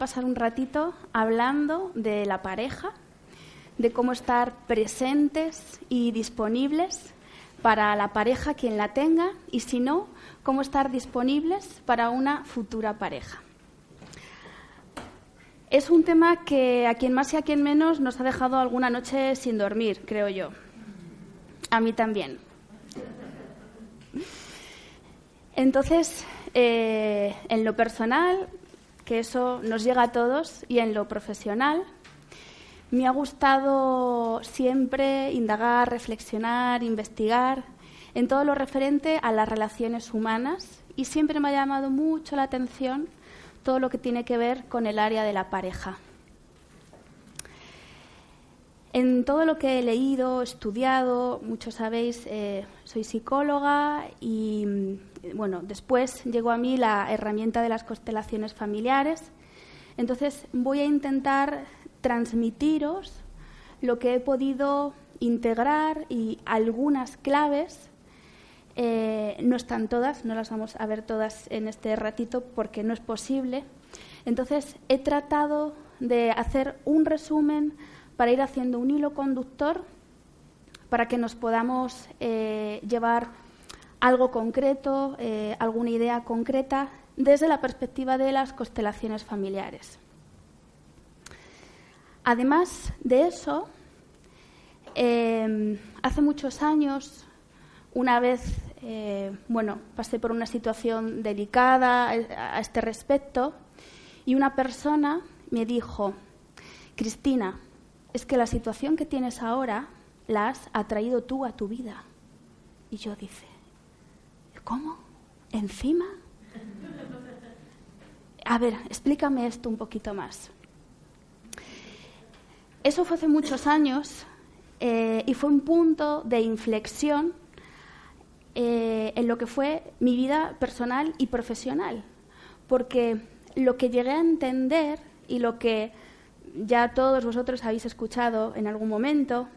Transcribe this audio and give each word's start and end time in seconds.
Pasar 0.00 0.24
un 0.24 0.34
ratito 0.34 0.94
hablando 1.12 1.92
de 1.94 2.24
la 2.24 2.40
pareja, 2.40 2.92
de 3.76 3.92
cómo 3.92 4.12
estar 4.12 4.54
presentes 4.66 5.78
y 5.90 6.10
disponibles 6.10 7.12
para 7.60 7.94
la 7.96 8.14
pareja 8.14 8.54
quien 8.54 8.78
la 8.78 8.94
tenga 8.94 9.32
y 9.50 9.60
si 9.60 9.78
no, 9.78 10.06
cómo 10.42 10.62
estar 10.62 10.90
disponibles 10.90 11.82
para 11.84 12.08
una 12.08 12.46
futura 12.46 12.94
pareja. 12.94 13.42
Es 15.68 15.90
un 15.90 16.02
tema 16.02 16.46
que 16.46 16.86
a 16.86 16.94
quien 16.94 17.12
más 17.12 17.34
y 17.34 17.36
a 17.36 17.42
quien 17.42 17.62
menos 17.62 18.00
nos 18.00 18.18
ha 18.20 18.24
dejado 18.24 18.56
alguna 18.56 18.88
noche 18.88 19.36
sin 19.36 19.58
dormir, 19.58 20.00
creo 20.06 20.30
yo. 20.30 20.48
A 21.70 21.78
mí 21.78 21.92
también. 21.92 22.38
Entonces, 25.56 26.24
eh, 26.54 27.36
en 27.50 27.66
lo 27.66 27.76
personal, 27.76 28.48
que 29.10 29.18
eso 29.18 29.60
nos 29.64 29.82
llega 29.82 30.02
a 30.02 30.12
todos 30.12 30.64
y 30.68 30.78
en 30.78 30.94
lo 30.94 31.08
profesional. 31.08 31.82
Me 32.92 33.08
ha 33.08 33.10
gustado 33.10 34.40
siempre 34.44 35.32
indagar, 35.32 35.90
reflexionar, 35.90 36.84
investigar 36.84 37.64
en 38.14 38.28
todo 38.28 38.44
lo 38.44 38.54
referente 38.54 39.18
a 39.20 39.32
las 39.32 39.48
relaciones 39.48 40.14
humanas 40.14 40.80
y 40.94 41.06
siempre 41.06 41.40
me 41.40 41.48
ha 41.48 41.52
llamado 41.52 41.90
mucho 41.90 42.36
la 42.36 42.44
atención 42.44 43.08
todo 43.64 43.80
lo 43.80 43.90
que 43.90 43.98
tiene 43.98 44.24
que 44.24 44.36
ver 44.36 44.66
con 44.66 44.86
el 44.86 45.00
área 45.00 45.24
de 45.24 45.32
la 45.32 45.50
pareja. 45.50 45.98
En 48.92 49.24
todo 49.24 49.44
lo 49.44 49.56
que 49.56 49.78
he 49.78 49.82
leído, 49.82 50.42
estudiado, 50.42 51.40
muchos 51.44 51.74
sabéis, 51.74 52.26
eh, 52.26 52.66
soy 52.82 53.04
psicóloga 53.04 54.08
y 54.18 54.64
mm, 54.66 55.36
bueno, 55.36 55.60
después 55.62 56.24
llegó 56.24 56.50
a 56.50 56.56
mí 56.56 56.76
la 56.76 57.12
herramienta 57.12 57.62
de 57.62 57.68
las 57.68 57.84
constelaciones 57.84 58.52
familiares. 58.52 59.30
Entonces 59.96 60.46
voy 60.52 60.80
a 60.80 60.84
intentar 60.84 61.66
transmitiros 62.00 63.12
lo 63.80 64.00
que 64.00 64.14
he 64.14 64.20
podido 64.20 64.92
integrar 65.20 66.06
y 66.08 66.38
algunas 66.44 67.16
claves. 67.16 67.90
Eh, 68.74 69.36
no 69.40 69.54
están 69.54 69.86
todas, 69.86 70.24
no 70.24 70.34
las 70.34 70.50
vamos 70.50 70.74
a 70.76 70.86
ver 70.86 71.02
todas 71.02 71.46
en 71.50 71.68
este 71.68 71.94
ratito 71.94 72.42
porque 72.42 72.82
no 72.82 72.92
es 72.92 73.00
posible. 73.00 73.62
Entonces 74.24 74.74
he 74.88 74.98
tratado 74.98 75.74
de 76.00 76.32
hacer 76.32 76.78
un 76.84 77.04
resumen 77.04 77.76
para 78.20 78.32
ir 78.32 78.42
haciendo 78.42 78.78
un 78.78 78.90
hilo 78.90 79.14
conductor 79.14 79.82
para 80.90 81.08
que 81.08 81.16
nos 81.16 81.34
podamos 81.34 82.06
eh, 82.20 82.82
llevar 82.86 83.28
algo 83.98 84.30
concreto, 84.30 85.16
eh, 85.18 85.56
alguna 85.58 85.88
idea 85.88 86.22
concreta 86.22 86.90
desde 87.16 87.48
la 87.48 87.62
perspectiva 87.62 88.18
de 88.18 88.30
las 88.32 88.52
constelaciones 88.52 89.24
familiares. 89.24 89.98
Además 92.22 92.92
de 93.02 93.26
eso, 93.26 93.70
em, 94.94 95.78
hace 96.02 96.20
muchos 96.20 96.62
años, 96.62 97.24
una 97.94 98.20
vez, 98.20 98.42
eh, 98.82 99.34
bueno, 99.48 99.78
pasé 99.96 100.18
por 100.18 100.30
una 100.30 100.44
situación 100.44 101.22
delicada 101.22 102.10
a 102.10 102.60
este 102.60 102.82
respecto 102.82 103.54
y 104.26 104.34
una 104.34 104.54
persona 104.54 105.22
me 105.50 105.64
dijo, 105.64 106.12
Cristina, 106.96 107.58
es 108.12 108.26
que 108.26 108.36
la 108.36 108.46
situación 108.46 108.96
que 108.96 109.06
tienes 109.06 109.42
ahora 109.42 109.88
la 110.26 110.48
has 110.48 110.70
atraído 110.72 111.22
tú 111.22 111.44
a 111.44 111.52
tu 111.52 111.68
vida. 111.68 112.04
Y 112.90 112.96
yo 112.96 113.14
dice, 113.16 113.46
¿cómo? 114.64 114.96
¿Encima? 115.52 116.06
A 118.44 118.58
ver, 118.58 118.74
explícame 118.86 119.46
esto 119.46 119.68
un 119.68 119.76
poquito 119.76 120.14
más. 120.14 120.50
Eso 122.82 123.04
fue 123.04 123.16
hace 123.16 123.28
muchos 123.28 123.66
años 123.66 124.24
eh, 124.80 125.22
y 125.26 125.34
fue 125.34 125.50
un 125.50 125.60
punto 125.60 126.22
de 126.22 126.40
inflexión 126.40 127.34
eh, 128.54 129.12
en 129.14 129.28
lo 129.28 129.36
que 129.38 129.46
fue 129.46 129.92
mi 130.00 130.16
vida 130.16 130.56
personal 130.58 131.14
y 131.18 131.26
profesional, 131.26 132.02
porque 132.68 133.20
lo 133.54 133.76
que 133.76 133.90
llegué 133.90 134.10
a 134.10 134.20
entender 134.20 134.98
y 135.28 135.38
lo 135.38 135.58
que 135.58 135.92
ya 136.54 136.94
todos 136.94 137.24
vosotros 137.24 137.64
habéis 137.64 137.86
escuchado 137.86 138.54
en 138.56 138.66
algún 138.66 138.88
momento, 138.88 139.48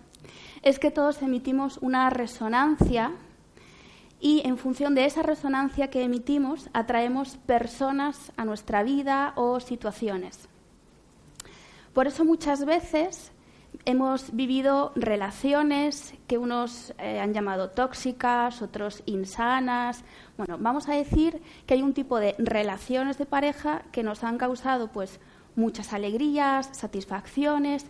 es 0.62 0.80
que 0.80 0.92
todos 0.92 1.22
emitimos 1.22 1.78
una 1.82 2.10
resonancia 2.10 3.12
y 4.20 4.42
en 4.46 4.58
función 4.58 4.96
de 4.96 5.06
esa 5.06 5.22
resonancia 5.22 5.90
que 5.90 6.04
emitimos 6.04 6.70
atraemos 6.72 7.38
personas 7.38 8.32
a 8.38 8.46
nuestra 8.46 8.82
vida 8.84 9.34
o 9.36 9.60
situaciones. 9.60 10.48
Por 11.94 12.08
eso 12.08 12.24
muchas 12.24 12.66
veces 12.66 13.34
hemos 13.86 14.34
vivido 14.34 14.94
relaciones 14.96 16.14
que 16.28 16.38
unos 16.38 16.94
eh, 16.98 17.20
han 17.20 17.34
llamado 17.34 17.70
tóxicas, 17.70 18.62
otros 18.62 19.04
insanas. 19.06 20.04
Bueno, 20.38 20.58
vamos 20.60 20.88
a 20.88 20.94
decir 20.94 21.42
que 21.66 21.74
hay 21.74 21.82
un 21.82 21.94
tipo 21.94 22.20
de 22.20 22.36
relaciones 22.38 23.18
de 23.18 23.26
pareja 23.26 23.84
que 23.92 24.04
nos 24.04 24.24
han 24.24 24.38
causado 24.38 24.88
pues 24.88 25.20
muchas 25.56 25.94
alegrías, 25.94 26.70
satisfacciones 26.72 27.86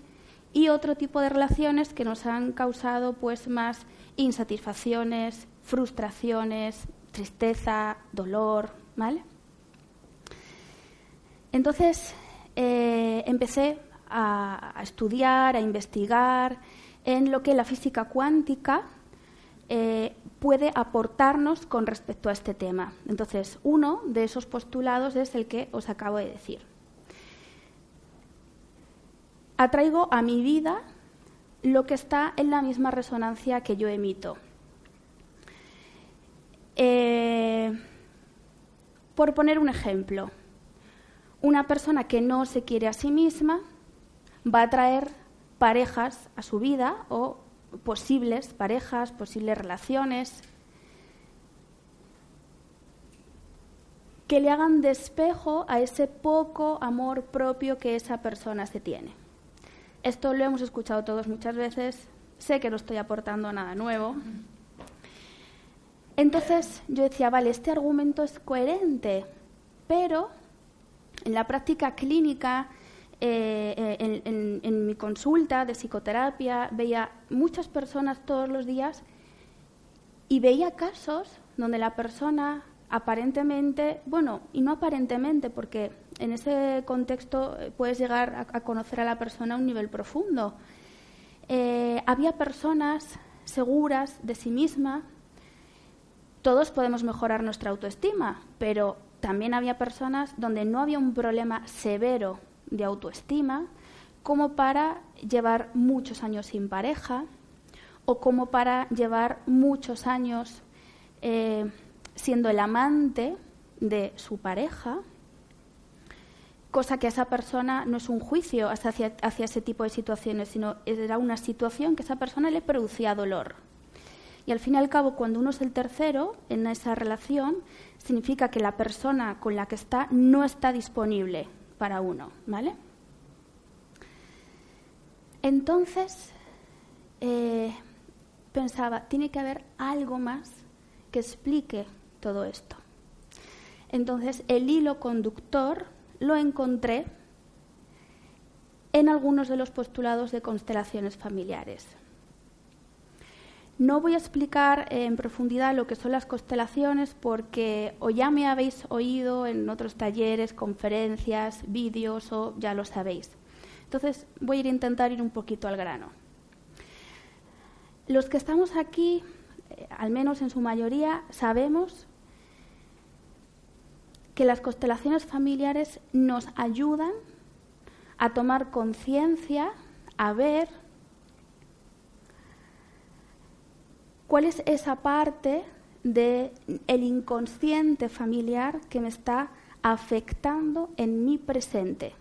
y 0.53 0.69
otro 0.69 0.95
tipo 0.95 1.19
de 1.19 1.29
relaciones 1.29 1.93
que 1.93 2.05
nos 2.05 2.25
han 2.25 2.51
causado 2.51 3.13
pues 3.13 3.47
más 3.47 3.85
insatisfacciones, 4.15 5.47
frustraciones, 5.63 6.87
tristeza, 7.11 7.97
dolor, 8.11 8.69
¿vale? 8.95 9.23
Entonces 11.51 12.13
eh, 12.55 13.23
empecé 13.25 13.79
a, 14.09 14.75
estudiar, 14.81 15.55
a 15.55 15.59
investigar 15.59 16.57
en 17.05 17.31
lo 17.31 17.41
que 17.41 17.53
la 17.53 17.65
física 17.65 18.05
cuántica 18.05 18.83
eh, 19.69 20.15
puede 20.39 20.71
aportarnos 20.75 21.65
con 21.65 21.87
respecto 21.87 22.29
a 22.29 22.31
este 22.31 22.53
tema. 22.53 22.93
Entonces, 23.07 23.59
uno 23.63 24.01
de 24.05 24.25
esos 24.25 24.45
postulados 24.45 25.15
es 25.15 25.33
el 25.35 25.47
que 25.47 25.69
os 25.71 25.89
acabo 25.89 26.17
de 26.17 26.25
decir 26.25 26.72
atraigo 29.57 30.07
a 30.11 30.21
mi 30.21 30.41
vida 30.41 30.81
lo 31.61 31.85
que 31.85 31.93
está 31.93 32.33
en 32.35 32.49
la 32.49 32.61
misma 32.61 32.91
resonancia 32.91 33.61
que 33.61 33.77
yo 33.77 33.87
emito. 33.87 34.37
Eh, 36.75 37.77
por 39.15 39.33
poner 39.33 39.59
un 39.59 39.69
ejemplo, 39.69 40.31
una 41.41 41.67
persona 41.67 42.05
que 42.05 42.21
no 42.21 42.45
se 42.45 42.63
quiere 42.63 42.87
a 42.87 42.93
sí 42.93 43.11
misma 43.11 43.59
va 44.45 44.63
a 44.63 44.69
traer 44.69 45.09
parejas 45.59 46.29
a 46.35 46.41
su 46.41 46.59
vida 46.59 47.05
o 47.09 47.37
posibles 47.83 48.53
parejas, 48.53 49.11
posibles 49.11 49.57
relaciones 49.57 50.41
que 54.27 54.39
le 54.39 54.49
hagan 54.49 54.81
despejo 54.81 55.65
a 55.67 55.79
ese 55.79 56.07
poco 56.07 56.79
amor 56.81 57.23
propio 57.25 57.77
que 57.77 57.95
esa 57.95 58.21
persona 58.21 58.65
se 58.65 58.79
tiene. 58.79 59.22
Esto 60.03 60.33
lo 60.33 60.43
hemos 60.43 60.61
escuchado 60.61 61.05
todos 61.05 61.27
muchas 61.27 61.55
veces, 61.55 62.09
sé 62.37 62.59
que 62.59 62.69
no 62.69 62.75
estoy 62.75 62.97
aportando 62.97 63.51
nada 63.53 63.73
nuevo. 63.73 64.17
Entonces 66.17 66.83
yo 66.89 67.03
decía, 67.03 67.29
vale, 67.29 67.49
este 67.49 67.71
argumento 67.71 68.21
es 68.21 68.37
coherente, 68.39 69.25
pero 69.87 70.29
en 71.23 71.33
la 71.33 71.47
práctica 71.47 71.95
clínica, 71.95 72.67
eh, 73.21 73.97
eh, 73.99 74.21
en, 74.25 74.85
mi 74.85 74.95
consulta 74.95 75.63
de 75.63 75.73
psicoterapia, 75.73 76.67
veía 76.73 77.09
muchas 77.29 77.69
personas 77.69 78.19
todos 78.25 78.49
los 78.49 78.65
días 78.65 79.03
y 80.27 80.41
veía 80.41 80.71
casos 80.71 81.39
donde 81.55 81.77
la 81.77 81.95
persona 81.95 82.63
aparentemente, 82.89 84.01
bueno, 84.05 84.41
y 84.51 84.61
no 84.61 84.73
aparentemente, 84.73 85.49
porque 85.49 85.91
en 86.19 86.31
ese 86.31 86.83
contexto 86.85 87.57
eh, 87.59 87.71
puedes 87.75 87.97
llegar 87.97 88.47
a, 88.51 88.61
conocer 88.61 88.99
a 88.99 89.05
la 89.05 89.17
persona 89.17 89.55
a 89.55 89.57
un 89.57 89.65
nivel 89.65 89.89
profundo. 89.89 90.55
había 92.05 92.33
personas 92.33 93.19
seguras 93.45 94.19
de 94.23 94.35
sí 94.35 94.49
misma, 94.49 95.03
todos 96.41 96.71
podemos 96.71 97.03
mejorar 97.03 97.43
nuestra 97.43 97.71
autoestima, 97.71 98.41
pero 98.57 98.97
también 99.21 99.53
había 99.53 99.77
personas 99.77 100.33
donde 100.37 100.65
no 100.65 100.81
había 100.81 100.99
un 100.99 101.13
problema 101.13 101.65
severo 101.67 102.39
de 102.69 102.83
autoestima, 102.83 103.67
como 104.23 104.53
para 104.53 105.01
llevar 105.27 105.69
muchos 105.73 106.23
años 106.23 106.47
sin 106.47 106.67
pareja 106.67 107.25
o 108.05 108.19
como 108.19 108.47
para 108.47 108.89
llevar 108.89 109.39
muchos 109.45 110.07
años 110.07 110.61
eh, 111.21 111.71
siendo 112.15 112.49
el 112.49 112.59
amante 112.59 113.37
de 113.79 114.11
su 114.17 114.37
pareja, 114.37 114.99
cosa 116.73 116.97
que 116.97 117.05
a 117.05 117.09
esa 117.09 117.25
persona 117.25 117.85
no 117.85 117.97
es 117.97 118.09
un 118.09 118.19
juicio 118.19 118.67
hacia, 118.67 119.13
hacia 119.21 119.45
ese 119.45 119.61
tipo 119.61 119.83
de 119.83 119.91
situaciones, 119.91 120.49
sino 120.49 120.77
era 120.87 121.19
una 121.19 121.37
situación 121.37 121.95
que 121.95 122.01
a 122.01 122.05
esa 122.05 122.15
persona 122.17 122.49
le 122.49 122.61
producía 122.61 123.13
dolor. 123.13 123.55
Y 124.47 124.51
al 124.51 124.59
fin 124.59 124.73
y 124.73 124.77
al 124.77 124.89
cabo, 124.89 125.15
cuando 125.15 125.39
uno 125.39 125.51
es 125.51 125.61
el 125.61 125.71
tercero 125.71 126.35
en 126.49 126.65
esa 126.65 126.95
relación, 126.95 127.57
significa 127.99 128.49
que 128.49 128.59
la 128.59 128.75
persona 128.75 129.39
con 129.39 129.55
la 129.55 129.67
que 129.67 129.75
está 129.75 130.07
no 130.09 130.43
está 130.43 130.73
disponible 130.73 131.47
para 131.77 132.01
uno, 132.01 132.31
¿vale? 132.47 132.75
Entonces, 135.43 136.31
eh, 137.21 137.71
pensaba, 138.51 139.01
tiene 139.01 139.29
que 139.29 139.39
haber 139.39 139.63
algo 139.77 140.17
más 140.17 140.51
que 141.11 141.19
explique 141.19 141.85
todo 142.19 142.45
esto. 142.45 142.77
Entonces, 143.89 144.43
el 144.47 144.71
hilo 144.71 144.99
conductor 144.99 145.92
lo 146.23 146.37
encontré 146.37 147.05
en 148.93 149.09
algunos 149.09 149.49
de 149.49 149.57
los 149.57 149.71
postulados 149.71 150.31
de 150.31 150.41
constelaciones 150.41 151.17
familiares. 151.17 151.85
No 153.77 153.99
voy 153.99 154.13
a 154.13 154.17
explicar 154.17 154.87
en 154.91 155.17
profundidad 155.17 155.75
lo 155.75 155.85
que 155.85 155.95
son 155.95 156.11
las 156.11 156.25
constelaciones 156.25 157.15
porque 157.19 157.95
o 157.99 158.09
ya 158.09 158.31
me 158.31 158.47
habéis 158.47 158.85
oído 158.89 159.47
en 159.47 159.67
otros 159.67 159.95
talleres, 159.95 160.53
conferencias, 160.53 161.63
vídeos 161.67 162.31
o 162.31 162.53
ya 162.57 162.73
lo 162.73 162.85
sabéis. 162.85 163.31
Entonces 163.83 164.25
voy 164.39 164.59
a 164.61 164.69
intentar 164.69 165.11
ir 165.11 165.21
un 165.21 165.31
poquito 165.31 165.67
al 165.67 165.75
grano. 165.75 166.09
Los 168.07 168.29
que 168.29 168.37
estamos 168.37 168.75
aquí, 168.77 169.23
eh, 169.71 169.87
al 169.89 170.11
menos 170.11 170.41
en 170.41 170.49
su 170.49 170.61
mayoría, 170.61 171.23
sabemos 171.31 172.07
que 174.35 174.45
las 174.45 174.61
constelaciones 174.61 175.25
familiares 175.25 175.99
nos 176.11 176.47
ayudan 176.55 177.11
a 178.17 178.33
tomar 178.33 178.71
conciencia, 178.71 179.71
a 180.17 180.33
ver 180.33 180.69
¿Cuál 184.33 184.45
es 184.45 184.63
esa 184.65 184.95
parte 184.95 185.63
del 186.03 186.53
el 186.87 187.03
inconsciente 187.03 188.09
familiar 188.09 188.81
que 188.89 188.99
me 188.99 189.07
está 189.07 189.51
afectando 189.83 190.89
en 190.97 191.23
mi 191.23 191.37
presente? 191.37 192.15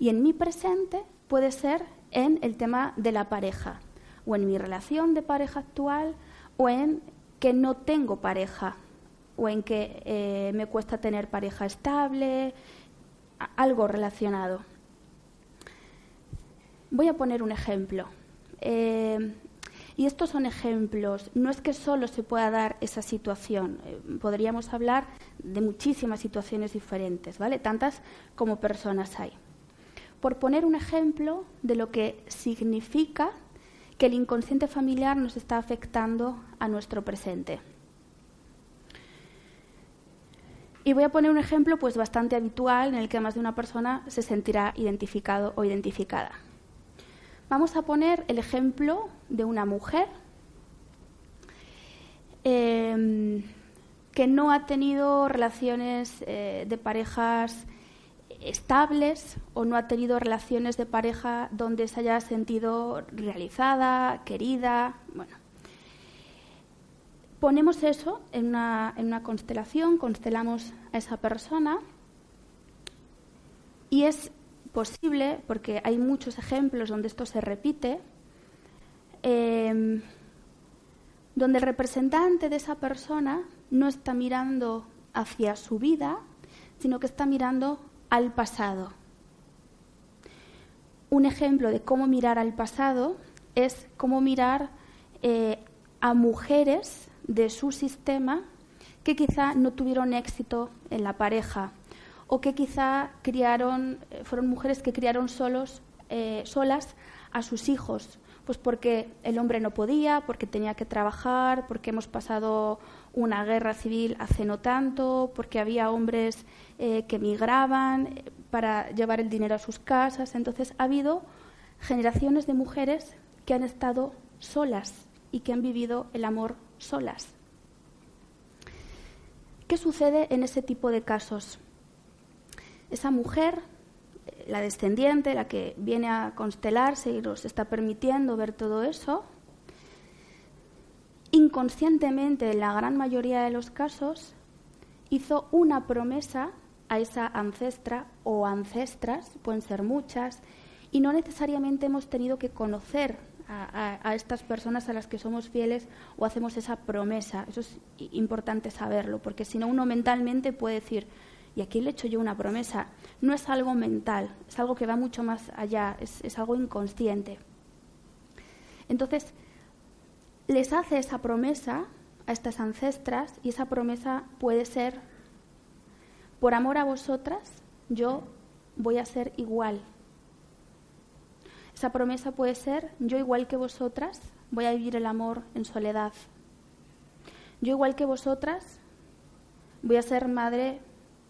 Y 0.00 0.08
en 0.08 0.24
mi 0.24 0.32
presente 0.32 1.04
puede 1.28 1.52
ser 1.52 1.84
en 2.10 2.40
el 2.42 2.56
tema 2.56 2.92
de 2.96 3.12
la 3.12 3.28
pareja, 3.28 3.78
o 4.26 4.34
en 4.34 4.48
mi 4.48 4.58
relación 4.58 5.14
de 5.14 5.22
pareja 5.22 5.60
actual, 5.60 6.16
o 6.56 6.68
en 6.68 7.02
que 7.38 7.52
no 7.52 7.76
tengo 7.76 8.16
pareja, 8.16 8.74
o 9.36 9.48
en 9.48 9.62
que 9.62 10.02
eh, 10.04 10.52
me 10.54 10.66
cuesta 10.66 10.98
tener 10.98 11.28
pareja 11.28 11.66
estable, 11.66 12.54
algo 13.56 13.88
relacionado. 13.88 14.60
Voy 16.90 17.08
a 17.08 17.14
poner 17.14 17.42
un 17.42 17.52
ejemplo. 17.52 18.06
Eh, 18.60 19.34
y 19.96 20.06
estos 20.06 20.30
son 20.30 20.46
ejemplos. 20.46 21.30
No 21.34 21.50
es 21.50 21.60
que 21.60 21.72
solo 21.72 22.08
se 22.08 22.22
pueda 22.22 22.50
dar 22.50 22.76
esa 22.80 23.02
situación. 23.02 23.78
Eh, 23.84 24.00
podríamos 24.20 24.72
hablar 24.72 25.06
de 25.38 25.60
muchísimas 25.60 26.20
situaciones 26.20 26.72
diferentes, 26.72 27.38
¿vale? 27.38 27.58
Tantas 27.58 28.02
como 28.34 28.60
personas 28.60 29.18
hay. 29.20 29.32
Por 30.20 30.38
poner 30.38 30.64
un 30.64 30.74
ejemplo 30.74 31.44
de 31.62 31.76
lo 31.76 31.90
que 31.90 32.22
significa 32.28 33.30
que 33.98 34.06
el 34.06 34.14
inconsciente 34.14 34.66
familiar 34.66 35.16
nos 35.16 35.36
está 35.36 35.58
afectando 35.58 36.42
a 36.58 36.66
nuestro 36.68 37.04
presente. 37.04 37.60
Y 40.84 40.92
voy 40.92 41.02
a 41.02 41.08
poner 41.08 41.30
un 41.30 41.38
ejemplo 41.38 41.78
pues 41.78 41.96
bastante 41.96 42.36
habitual 42.36 42.88
en 42.88 42.96
el 42.96 43.08
que 43.08 43.18
más 43.18 43.34
de 43.34 43.40
una 43.40 43.54
persona 43.54 44.02
se 44.06 44.20
sentirá 44.20 44.74
identificado 44.76 45.54
o 45.56 45.64
identificada. 45.64 46.32
Vamos 47.48 47.74
a 47.76 47.82
poner 47.82 48.24
el 48.28 48.38
ejemplo 48.38 49.08
de 49.30 49.44
una 49.44 49.64
mujer 49.64 50.08
em, 52.42 53.42
que 54.12 54.26
no 54.26 54.52
ha 54.52 54.66
tenido 54.66 55.28
relaciones 55.28 56.22
eh, 56.26 56.66
de 56.68 56.76
parejas 56.76 57.66
estables 58.40 59.36
o 59.54 59.64
no 59.64 59.76
ha 59.76 59.88
tenido 59.88 60.18
relaciones 60.18 60.76
de 60.76 60.84
pareja 60.84 61.48
donde 61.50 61.88
se 61.88 62.00
haya 62.00 62.20
sentido 62.20 63.06
realizada, 63.10 64.22
querida. 64.24 64.96
Bueno, 65.14 65.43
ponemos 67.44 67.82
eso 67.82 68.22
en 68.32 68.46
una, 68.46 68.94
en 68.96 69.08
una 69.08 69.22
constelación, 69.22 69.98
constelamos 69.98 70.72
a 70.94 70.96
esa 70.96 71.18
persona 71.18 71.78
y 73.90 74.04
es 74.04 74.32
posible, 74.72 75.40
porque 75.46 75.82
hay 75.84 75.98
muchos 75.98 76.38
ejemplos 76.38 76.88
donde 76.88 77.08
esto 77.08 77.26
se 77.26 77.42
repite, 77.42 78.00
em, 79.22 80.00
donde 81.34 81.58
el 81.58 81.64
representante 81.64 82.48
de 82.48 82.56
esa 82.56 82.76
persona 82.76 83.42
no 83.70 83.88
está 83.88 84.14
mirando 84.14 84.86
hacia 85.12 85.54
su 85.54 85.78
vida, 85.78 86.20
sino 86.78 86.98
que 86.98 87.06
está 87.06 87.26
mirando 87.26 87.78
al 88.08 88.32
pasado. 88.32 88.94
Un 91.10 91.26
ejemplo 91.26 91.68
de 91.68 91.82
cómo 91.82 92.06
mirar 92.06 92.38
al 92.38 92.54
pasado 92.54 93.18
es 93.54 93.86
cómo 93.98 94.22
mirar 94.22 94.70
eh, 95.20 95.62
a 96.00 96.14
mujeres 96.14 97.10
de 97.26 97.50
su 97.50 97.72
sistema 97.72 98.42
que 99.02 99.16
quizá 99.16 99.54
no 99.54 99.72
tuvieron 99.72 100.12
éxito 100.14 100.70
en 100.90 101.04
la 101.04 101.14
pareja 101.14 101.72
o 102.26 102.40
que 102.40 102.54
quizá 102.54 103.10
criaron, 103.22 103.98
eh, 104.10 104.22
fueron 104.24 104.48
mujeres 104.48 104.82
que 104.82 104.92
criaron 104.92 105.28
solos, 105.28 105.82
eh, 106.08 106.42
solas 106.46 106.96
a 107.32 107.42
sus 107.42 107.68
hijos, 107.68 108.18
pues 108.44 108.58
porque 108.58 109.08
el 109.22 109.38
hombre 109.38 109.60
no 109.60 109.70
podía, 109.70 110.22
porque 110.26 110.46
tenía 110.46 110.74
que 110.74 110.84
trabajar, 110.84 111.66
porque 111.66 111.90
hemos 111.90 112.06
pasado 112.06 112.78
una 113.12 113.44
guerra 113.44 113.74
civil 113.74 114.16
hace 114.18 114.44
no 114.44 114.58
tanto, 114.58 115.32
porque 115.34 115.60
había 115.60 115.90
hombres 115.90 116.44
eh, 116.78 117.04
que 117.06 117.18
migraban 117.18 118.22
para 118.50 118.90
llevar 118.90 119.20
el 119.20 119.30
dinero 119.30 119.54
a 119.54 119.58
sus 119.58 119.78
casas. 119.78 120.34
Entonces 120.34 120.74
ha 120.78 120.84
habido 120.84 121.22
generaciones 121.80 122.46
de 122.46 122.54
mujeres 122.54 123.16
que 123.46 123.54
han 123.54 123.62
estado 123.62 124.12
solas 124.38 125.06
y 125.32 125.40
que 125.40 125.52
han 125.52 125.62
vivido 125.62 126.06
el 126.12 126.24
amor 126.24 126.56
solas. 126.84 127.28
¿Qué 129.66 129.76
sucede 129.76 130.32
en 130.32 130.42
ese 130.42 130.62
tipo 130.62 130.90
de 130.90 131.02
casos? 131.02 131.58
esa 132.94 133.10
mujer, 133.10 133.60
la 134.46 134.60
descendiente, 134.60 135.34
la 135.34 135.48
que 135.48 135.74
viene 135.76 136.08
a 136.08 136.32
constelarse 136.34 137.10
y 137.10 137.20
nos 137.20 137.44
está 137.44 137.66
permitiendo 137.66 138.36
ver 138.36 138.52
todo 138.52 138.82
eso, 138.82 139.24
inconscientemente, 141.30 142.50
en 142.50 142.60
la 142.60 142.72
gran 142.72 142.96
mayoría 142.96 143.42
de 143.42 143.50
los 143.50 143.70
casos, 143.70 144.34
hizo 145.10 145.48
una 145.50 145.86
promesa 145.86 146.52
a 146.88 146.98
esa 147.00 147.26
ancestra 147.26 148.06
o 148.22 148.46
ancestras, 148.46 149.32
pueden 149.42 149.62
ser 149.62 149.82
muchas, 149.82 150.40
y 150.92 151.00
no 151.00 151.12
necesariamente 151.12 151.86
hemos 151.86 152.08
tenido 152.08 152.38
que 152.38 152.50
conocer 152.50 153.18
a, 153.48 154.14
estas 154.14 154.42
personas 154.42 154.88
a 154.88 154.92
las 154.92 155.06
que 155.06 155.18
somos 155.18 155.48
fieles 155.48 155.86
o 156.16 156.24
hacemos 156.24 156.56
esa 156.56 156.76
promesa. 156.76 157.46
Eso 157.48 157.60
es 157.60 157.78
importante 158.12 158.70
saberlo, 158.70 159.20
porque 159.20 159.44
si 159.44 159.58
no 159.58 159.66
uno 159.66 159.86
mentalmente 159.86 160.52
puede 160.52 160.76
decir, 160.76 161.06
y 161.56 161.62
aquí 161.62 161.80
le 161.80 161.90
echo 161.90 162.08
yo 162.08 162.20
una 162.20 162.36
promesa, 162.36 162.88
no 163.20 163.32
es 163.32 163.48
algo 163.48 163.74
mental, 163.74 164.34
es 164.48 164.58
algo 164.58 164.74
que 164.74 164.86
va 164.86 164.96
mucho 164.96 165.22
más 165.22 165.50
allá, 165.56 165.96
es, 166.00 166.38
algo 166.38 166.56
inconsciente. 166.56 167.38
Entonces, 168.88 169.32
les 170.48 170.72
hace 170.72 170.98
esa 170.98 171.18
promesa 171.18 171.86
a 172.26 172.32
estas 172.32 172.60
ancestras 172.60 173.38
y 173.42 173.50
esa 173.50 173.66
promesa 173.66 174.24
puede 174.38 174.64
ser, 174.64 175.00
por 176.40 176.54
amor 176.54 176.76
a 176.78 176.84
vosotras, 176.84 177.62
yo 177.88 178.24
voy 178.76 178.98
a 178.98 179.06
ser 179.06 179.32
igual. 179.36 179.80
Esa 181.84 181.92
promesa 181.92 182.32
puede 182.32 182.54
ser, 182.54 182.92
yo 182.98 183.18
igual 183.18 183.46
que 183.46 183.58
vosotras, 183.58 184.18
voy 184.50 184.64
a 184.64 184.72
vivir 184.72 184.96
el 184.96 185.04
amor 185.04 185.42
en 185.54 185.66
soledad. 185.66 186.14
Yo 187.60 187.72
igual 187.72 187.94
que 187.94 188.06
vosotras, 188.06 188.78
voy 189.82 189.96
a 189.96 190.02
ser 190.02 190.26
madre 190.26 190.80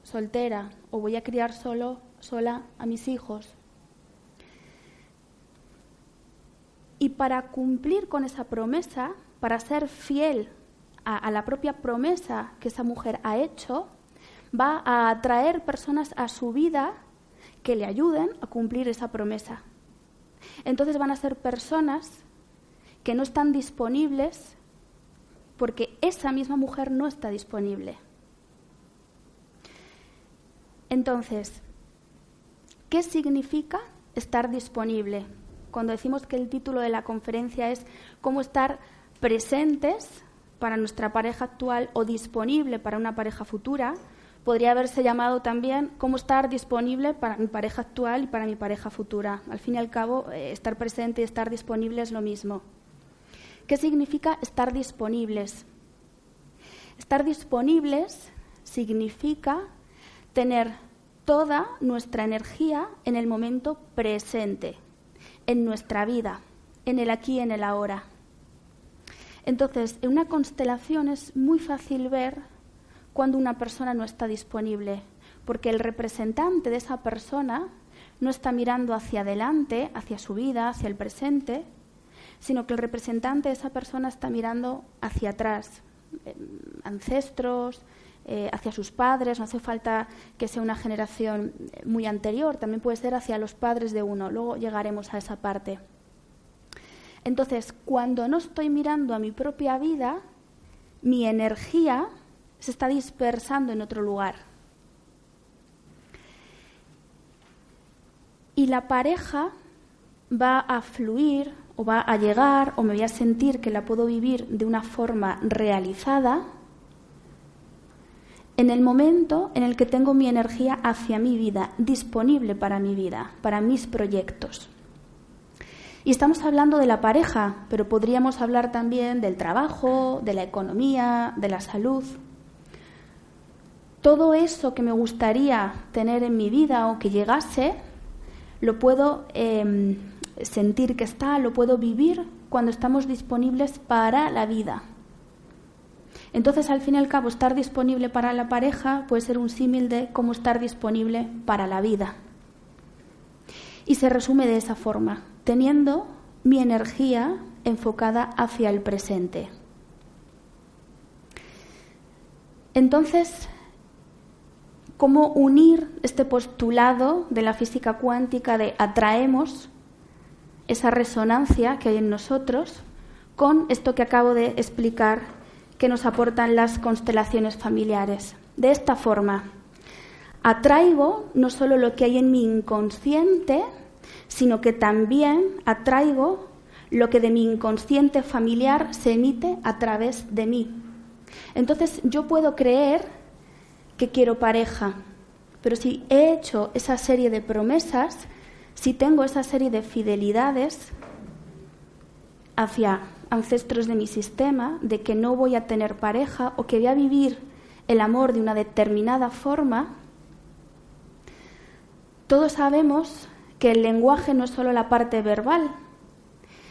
soltera 0.04 0.70
o 0.92 1.00
voy 1.00 1.16
a 1.16 1.25
criar 1.25 1.52
solo, 1.52 1.99
sola 2.20 2.62
a 2.78 2.87
mis 2.87 3.08
hijos. 3.08 3.52
Y 7.00 7.08
para 7.08 7.49
cumplir 7.49 8.08
con 8.08 8.23
esa 8.23 8.44
promesa, 8.44 9.11
para 9.40 9.58
ser 9.58 9.88
fiel 9.88 10.50
a, 11.04 11.32
la 11.32 11.44
propia 11.44 11.82
promesa 11.82 12.52
que 12.61 12.68
esa 12.68 12.84
mujer 12.84 13.18
ha 13.25 13.38
hecho, 13.38 13.88
va 14.54 14.82
a 14.84 15.11
atraer 15.11 15.64
personas 15.64 16.14
a 16.16 16.28
su 16.28 16.52
vida 16.52 16.92
que 17.64 17.75
le 17.75 17.87
ayuden 17.87 18.30
a 18.40 18.46
cumplir 18.46 18.87
esa 18.87 19.08
promesa. 19.11 19.64
Entonces 20.64 20.98
van 20.98 21.10
a 21.10 21.16
ser 21.16 21.36
personas 21.36 22.10
que 23.02 23.14
no 23.14 23.22
están 23.22 23.52
disponibles 23.52 24.56
porque 25.56 25.96
esa 26.00 26.32
misma 26.32 26.56
mujer 26.56 26.90
no 26.90 27.06
está 27.06 27.28
disponible. 27.30 27.96
Entonces, 30.88 31.60
¿qué 32.88 33.02
significa 33.02 33.80
estar 34.14 34.50
disponible? 34.50 35.26
Cuando 35.70 35.92
decimos 35.92 36.26
que 36.26 36.36
el 36.36 36.48
título 36.48 36.80
de 36.80 36.88
la 36.88 37.02
conferencia 37.02 37.70
es 37.70 37.84
cómo 38.20 38.40
estar 38.40 38.78
presentes 39.20 40.22
para 40.58 40.76
nuestra 40.76 41.12
pareja 41.12 41.46
actual 41.46 41.90
o 41.94 42.04
disponible 42.04 42.78
para 42.78 42.96
una 42.96 43.14
pareja 43.14 43.44
futura, 43.44 43.94
podría 44.44 44.72
haberse 44.72 45.02
llamado 45.02 45.40
también 45.40 45.90
cómo 45.98 46.16
estar 46.16 46.48
disponible 46.48 47.14
para 47.14 47.36
mi 47.36 47.46
pareja 47.46 47.82
actual 47.82 48.24
y 48.24 48.26
para 48.26 48.46
mi 48.46 48.56
pareja 48.56 48.90
futura. 48.90 49.42
Al 49.50 49.58
fin 49.58 49.74
y 49.74 49.78
al 49.78 49.90
cabo, 49.90 50.30
eh, 50.30 50.52
estar 50.52 50.76
presente 50.76 51.22
y 51.22 51.24
estar 51.24 51.50
disponible 51.50 52.02
es 52.02 52.12
lo 52.12 52.20
mismo. 52.20 52.62
¿Qué 53.66 53.78
significa 53.78 54.38
estar 54.42 54.72
disponibles? 54.72 55.64
Estar 56.98 57.24
disponibles 57.24 58.30
significa 58.62 59.62
tener 60.34 60.72
toda 61.24 61.66
nuestra 61.80 62.24
energía 62.24 62.88
en 63.04 63.16
el 63.16 63.26
momento 63.26 63.78
presente, 63.94 64.76
en 65.46 65.64
nuestra 65.64 66.04
vida, 66.04 66.40
en 66.84 66.98
el 66.98 67.08
aquí 67.08 67.36
y 67.36 67.40
en 67.40 67.50
el 67.50 67.64
ahora. 67.64 68.04
Entonces, 69.46 69.98
en 70.02 70.10
una 70.10 70.26
constelación 70.26 71.08
es 71.08 71.34
muy 71.34 71.58
fácil 71.58 72.08
ver 72.10 72.42
cuando 73.14 73.38
una 73.38 73.56
persona 73.56 73.94
no 73.94 74.04
está 74.04 74.26
disponible, 74.26 75.00
porque 75.47 75.71
el 75.71 75.78
representante 75.78 76.68
de 76.68 76.76
esa 76.76 76.99
persona 76.99 77.68
no 78.21 78.28
está 78.28 78.52
mirando 78.52 78.92
hacia 78.92 79.23
adelante, 79.23 79.90
hacia 79.94 80.18
su 80.18 80.35
vida, 80.35 80.68
hacia 80.68 80.88
el 80.88 80.97
presente, 80.97 81.64
sino 82.40 82.66
que 82.66 82.75
el 82.75 82.78
representante 82.78 83.49
de 83.49 83.54
esa 83.54 83.71
persona 83.71 84.09
está 84.09 84.28
mirando 84.30 84.85
hacia 85.00 85.30
atrás, 85.30 85.83
eh, 86.26 86.35
ancestros, 86.83 87.83
eh, 88.26 88.50
hacia 88.52 88.73
sus 88.73 88.90
padres, 88.90 89.38
no 89.38 89.44
hace 89.44 89.61
falta 89.61 90.09
que 90.37 90.49
sea 90.49 90.62
una 90.62 90.75
generación 90.75 91.52
muy 91.85 92.06
anterior, 92.06 92.56
también 92.56 92.80
puede 92.80 92.97
ser 92.97 93.14
hacia 93.14 93.38
los 93.38 93.54
padres 93.54 93.92
de 93.92 94.02
uno, 94.02 94.30
luego 94.30 94.56
llegaremos 94.56 95.14
a 95.14 95.18
esa 95.18 95.37
parte. 95.37 95.78
Entonces, 97.23 97.75
cuando 97.85 98.26
no 98.26 98.38
estoy 98.38 98.71
mirando 98.71 99.14
a 99.14 99.18
mi 99.18 99.30
propia 99.30 99.78
vida, 99.78 100.18
mi 101.00 101.26
energía 101.26 102.09
se 102.64 102.71
está 102.71 102.88
dispersando 102.88 103.75
en 103.75 103.83
otro 103.83 104.00
lugar. 104.00 104.37
Y 108.56 108.68
la 108.68 108.88
pareja 108.88 109.50
va 110.33 110.61
a 110.61 110.80
fluir 110.80 111.52
o 111.76 111.85
va 111.85 112.00
a 112.00 112.16
llegar 112.16 112.73
o 112.76 112.83
me 112.83 112.94
voy 112.94 113.02
a 113.02 113.09
sentir 113.09 113.61
que 113.61 113.71
la 113.71 113.85
puedo 113.85 114.06
vivir 114.06 114.47
de 114.49 114.64
una 114.64 114.83
forma 114.83 115.38
realizada 115.42 116.47
en 118.56 118.71
el 118.71 118.80
momento 118.80 119.50
en 119.54 119.62
el 119.62 119.76
que 119.76 119.85
tengo 119.85 120.14
mi 120.14 120.26
energía 120.26 120.78
hacia 120.83 121.18
mi 121.18 121.37
vida, 121.37 121.73
disponible 121.76 122.54
para 122.54 122.78
mi 122.78 122.94
vida, 122.94 123.33
para 123.42 123.61
mis 123.61 123.87
proyectos. 123.87 124.71
Y 126.04 126.11
estamos 126.11 126.42
hablando 126.42 126.78
de 126.78 126.87
la 126.87 127.02
pareja, 127.02 127.66
pero 127.68 127.90
podríamos 127.90 128.40
hablar 128.40 128.73
también 128.73 129.21
del 129.21 129.37
trabajo, 129.37 130.23
de 130.25 130.33
la 130.33 130.44
economía, 130.44 131.35
de 131.37 131.49
la 131.50 131.61
salud. 131.61 132.04
Todo 134.04 134.34
eso 134.34 134.75
que 134.75 134.82
me 134.82 134.92
gustaría 134.92 135.73
tener 135.92 136.23
en 136.23 136.37
mi 136.37 136.50
vida 136.50 136.88
o 136.88 136.99
que 136.99 137.08
llegase, 137.08 137.73
lo 138.61 138.78
puedo 138.78 139.25
em, 139.32 139.96
sentir 140.42 140.94
que 140.94 141.04
está, 141.04 141.38
lo 141.38 141.54
puedo 141.54 141.78
vivir 141.78 142.28
cuando 142.50 142.70
estamos 142.70 143.08
disponibles 143.08 143.78
para 143.78 144.30
la 144.30 144.44
vida, 144.44 144.82
entonces, 146.34 146.68
al 146.68 146.80
fin 146.80 146.96
y 146.96 146.99
al 146.99 147.06
cabo, 147.06 147.28
estar 147.28 147.54
disponible 147.54 148.08
para 148.08 148.32
la 148.32 148.49
pareja 148.49 149.04
puede 149.08 149.23
ser 149.23 149.38
un 149.38 149.49
símil 149.49 149.88
de 149.88 150.08
cómo 150.12 150.32
estar 150.32 150.58
disponible 150.58 151.28
para 151.46 151.68
la 151.68 151.80
vida. 151.80 152.16
Y 153.87 153.94
se 153.94 154.08
resume 154.08 154.49
de 154.49 154.56
esa 154.56 154.75
forma, 154.75 155.23
teniendo 155.44 156.08
mi 156.42 156.58
energía 156.58 157.38
enfocada 157.62 158.25
hacia 158.37 158.70
el 158.70 158.80
presente. 158.80 159.49
Entonces, 162.75 163.49
¿cómo 164.96 165.28
unir 165.28 165.90
este 166.02 166.24
postulado 166.24 167.26
de 167.30 167.42
la 167.42 167.54
física 167.54 167.94
cuántica 167.94 168.58
de 168.58 168.74
atraemos 168.78 169.68
esa 170.68 170.90
resonancia 170.90 171.78
que 171.78 171.90
hay 171.90 171.96
en 171.98 172.10
nosotros 172.10 172.80
con 173.36 173.66
esto 173.68 173.94
que 173.94 174.02
acabo 174.02 174.34
de 174.34 174.46
explicar 174.56 175.22
que 175.78 175.88
nos 175.88 176.06
aportan 176.06 176.56
las 176.56 176.78
constelaciones 176.78 177.56
familiares. 177.56 178.36
De 178.56 178.70
esta 178.70 178.96
forma, 178.96 179.44
atraigo 180.42 181.26
no 181.34 181.50
solo 181.50 181.76
lo 181.76 181.96
que 181.96 182.04
hay 182.04 182.18
en 182.18 182.30
mi 182.30 182.44
inconsciente, 182.44 183.62
sino 184.28 184.60
que 184.60 184.72
también 184.72 185.42
atraigo 185.64 186.48
lo 186.90 187.10
que 187.10 187.20
de 187.20 187.30
mi 187.30 187.44
inconsciente 187.44 188.22
familiar 188.22 188.94
se 188.94 189.12
emite 189.12 189.58
a 189.64 189.78
través 189.78 190.34
de 190.34 190.46
mí. 190.46 190.70
Entonces 191.54 192.00
yo 192.04 192.28
puedo 192.28 192.54
creer 192.54 193.04
que 193.96 194.10
quiero 194.10 194.38
pareja, 194.38 194.94
pero 195.62 195.76
si 195.76 196.04
he 196.08 196.32
hecho 196.32 196.70
esa 196.74 196.98
serie 196.98 197.30
de 197.30 197.40
promesas, 197.40 198.26
si 198.74 198.92
tengo 198.92 199.24
esa 199.24 199.42
serie 199.42 199.70
de 199.70 199.82
fidelidades 199.82 200.90
hacia 202.56 203.00
ancestros 203.30 203.86
de 203.86 203.94
mi 203.94 204.06
sistema, 204.06 204.78
de 204.82 205.00
que 205.00 205.14
no 205.14 205.36
voy 205.36 205.54
a 205.54 205.66
tener 205.66 205.96
pareja 205.96 206.52
o 206.56 206.66
que 206.66 206.78
voy 206.78 206.86
a 206.86 206.94
vivir 206.94 207.38
el 207.88 208.00
amor 208.00 208.32
de 208.32 208.40
una 208.40 208.54
determinada 208.54 209.30
forma, 209.30 209.96
todos 212.26 212.52
sabemos 212.52 213.28
que 213.58 213.72
el 213.72 213.82
lenguaje 213.82 214.34
no 214.34 214.44
es 214.44 214.50
solo 214.50 214.72
la 214.72 214.88
parte 214.88 215.22
verbal, 215.22 215.70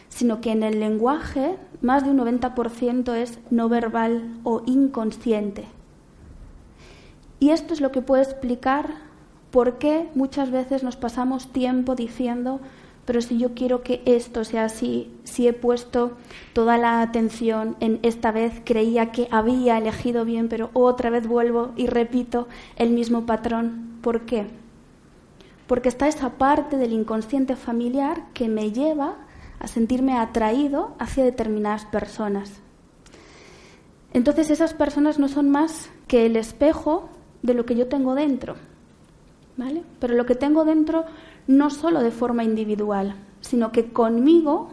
sino 0.10 0.42
que 0.42 0.51
en 0.51 0.63
el 0.63 0.80
lenguaje 0.80 1.58
más 1.82 2.03
de 2.03 2.12
un 2.12 2.20
90% 2.20 3.13
es 3.15 3.39
no 3.50 3.70
verbal 3.70 4.39
o 4.44 4.62
inconsciente. 4.65 5.65
Y 7.44 7.50
esto 7.50 7.74
es 7.74 7.82
lo 7.82 7.92
que 7.92 8.02
puede 8.02 8.24
explicar 8.24 8.88
por 9.52 9.78
qué 9.78 10.10
muchas 10.16 10.50
veces 10.50 10.82
nos 10.82 10.96
pasamos 10.96 11.52
tiempo 11.52 11.94
diciendo 11.94 12.62
pero 13.04 13.20
si 13.20 13.38
yo 13.38 13.54
quiero 13.54 13.84
que 13.84 14.02
esto 14.06 14.46
sea 14.46 14.64
así, 14.64 15.12
si 15.26 15.46
he 15.46 15.52
puesto 15.52 16.14
toda 16.54 16.78
la 16.78 17.02
atención 17.02 17.76
en 17.82 18.00
esta 18.02 18.32
vez, 18.32 18.62
creía 18.64 19.12
que 19.12 19.28
había 19.30 19.78
elegido 19.78 20.24
bien, 20.24 20.48
pero 20.48 20.70
otra 20.72 21.10
vez 21.10 21.28
vuelvo 21.28 21.74
y 21.76 21.88
repito 21.88 22.48
el 22.78 22.92
mismo 22.92 23.26
patrón. 23.26 23.98
¿Por 24.02 24.22
qué? 24.22 24.48
Porque 25.68 25.90
está 25.90 26.08
esa 26.08 26.38
parte 26.38 26.78
del 26.78 26.94
inconsciente 26.94 27.58
familiar 27.58 28.24
que 28.34 28.48
me 28.48 28.72
lleva 28.72 29.16
a 29.60 29.68
sentirme 29.68 30.18
atraído 30.18 30.96
hacia 30.98 31.26
determinadas 31.26 31.84
personas. 31.84 32.54
Entonces 34.14 34.50
esas 34.50 34.74
personas 34.74 35.20
no 35.20 35.28
son 35.28 35.50
más 35.50 35.90
que 36.08 36.26
el 36.26 36.38
espejo 36.38 37.10
de 37.44 37.54
lo 37.54 37.66
que 37.66 37.76
yo 37.76 37.88
tengo 37.88 38.16
dentro. 38.16 38.56
¿Vale? 39.56 39.84
Pero 40.00 40.16
lo 40.16 40.26
que 40.26 40.34
tengo 40.34 40.66
dentro 40.66 41.06
no 41.46 41.70
solo 41.70 42.02
de 42.02 42.10
forma 42.10 42.44
individual, 42.44 43.16
sino 43.42 43.72
que 43.72 43.94
conmigo 43.94 44.70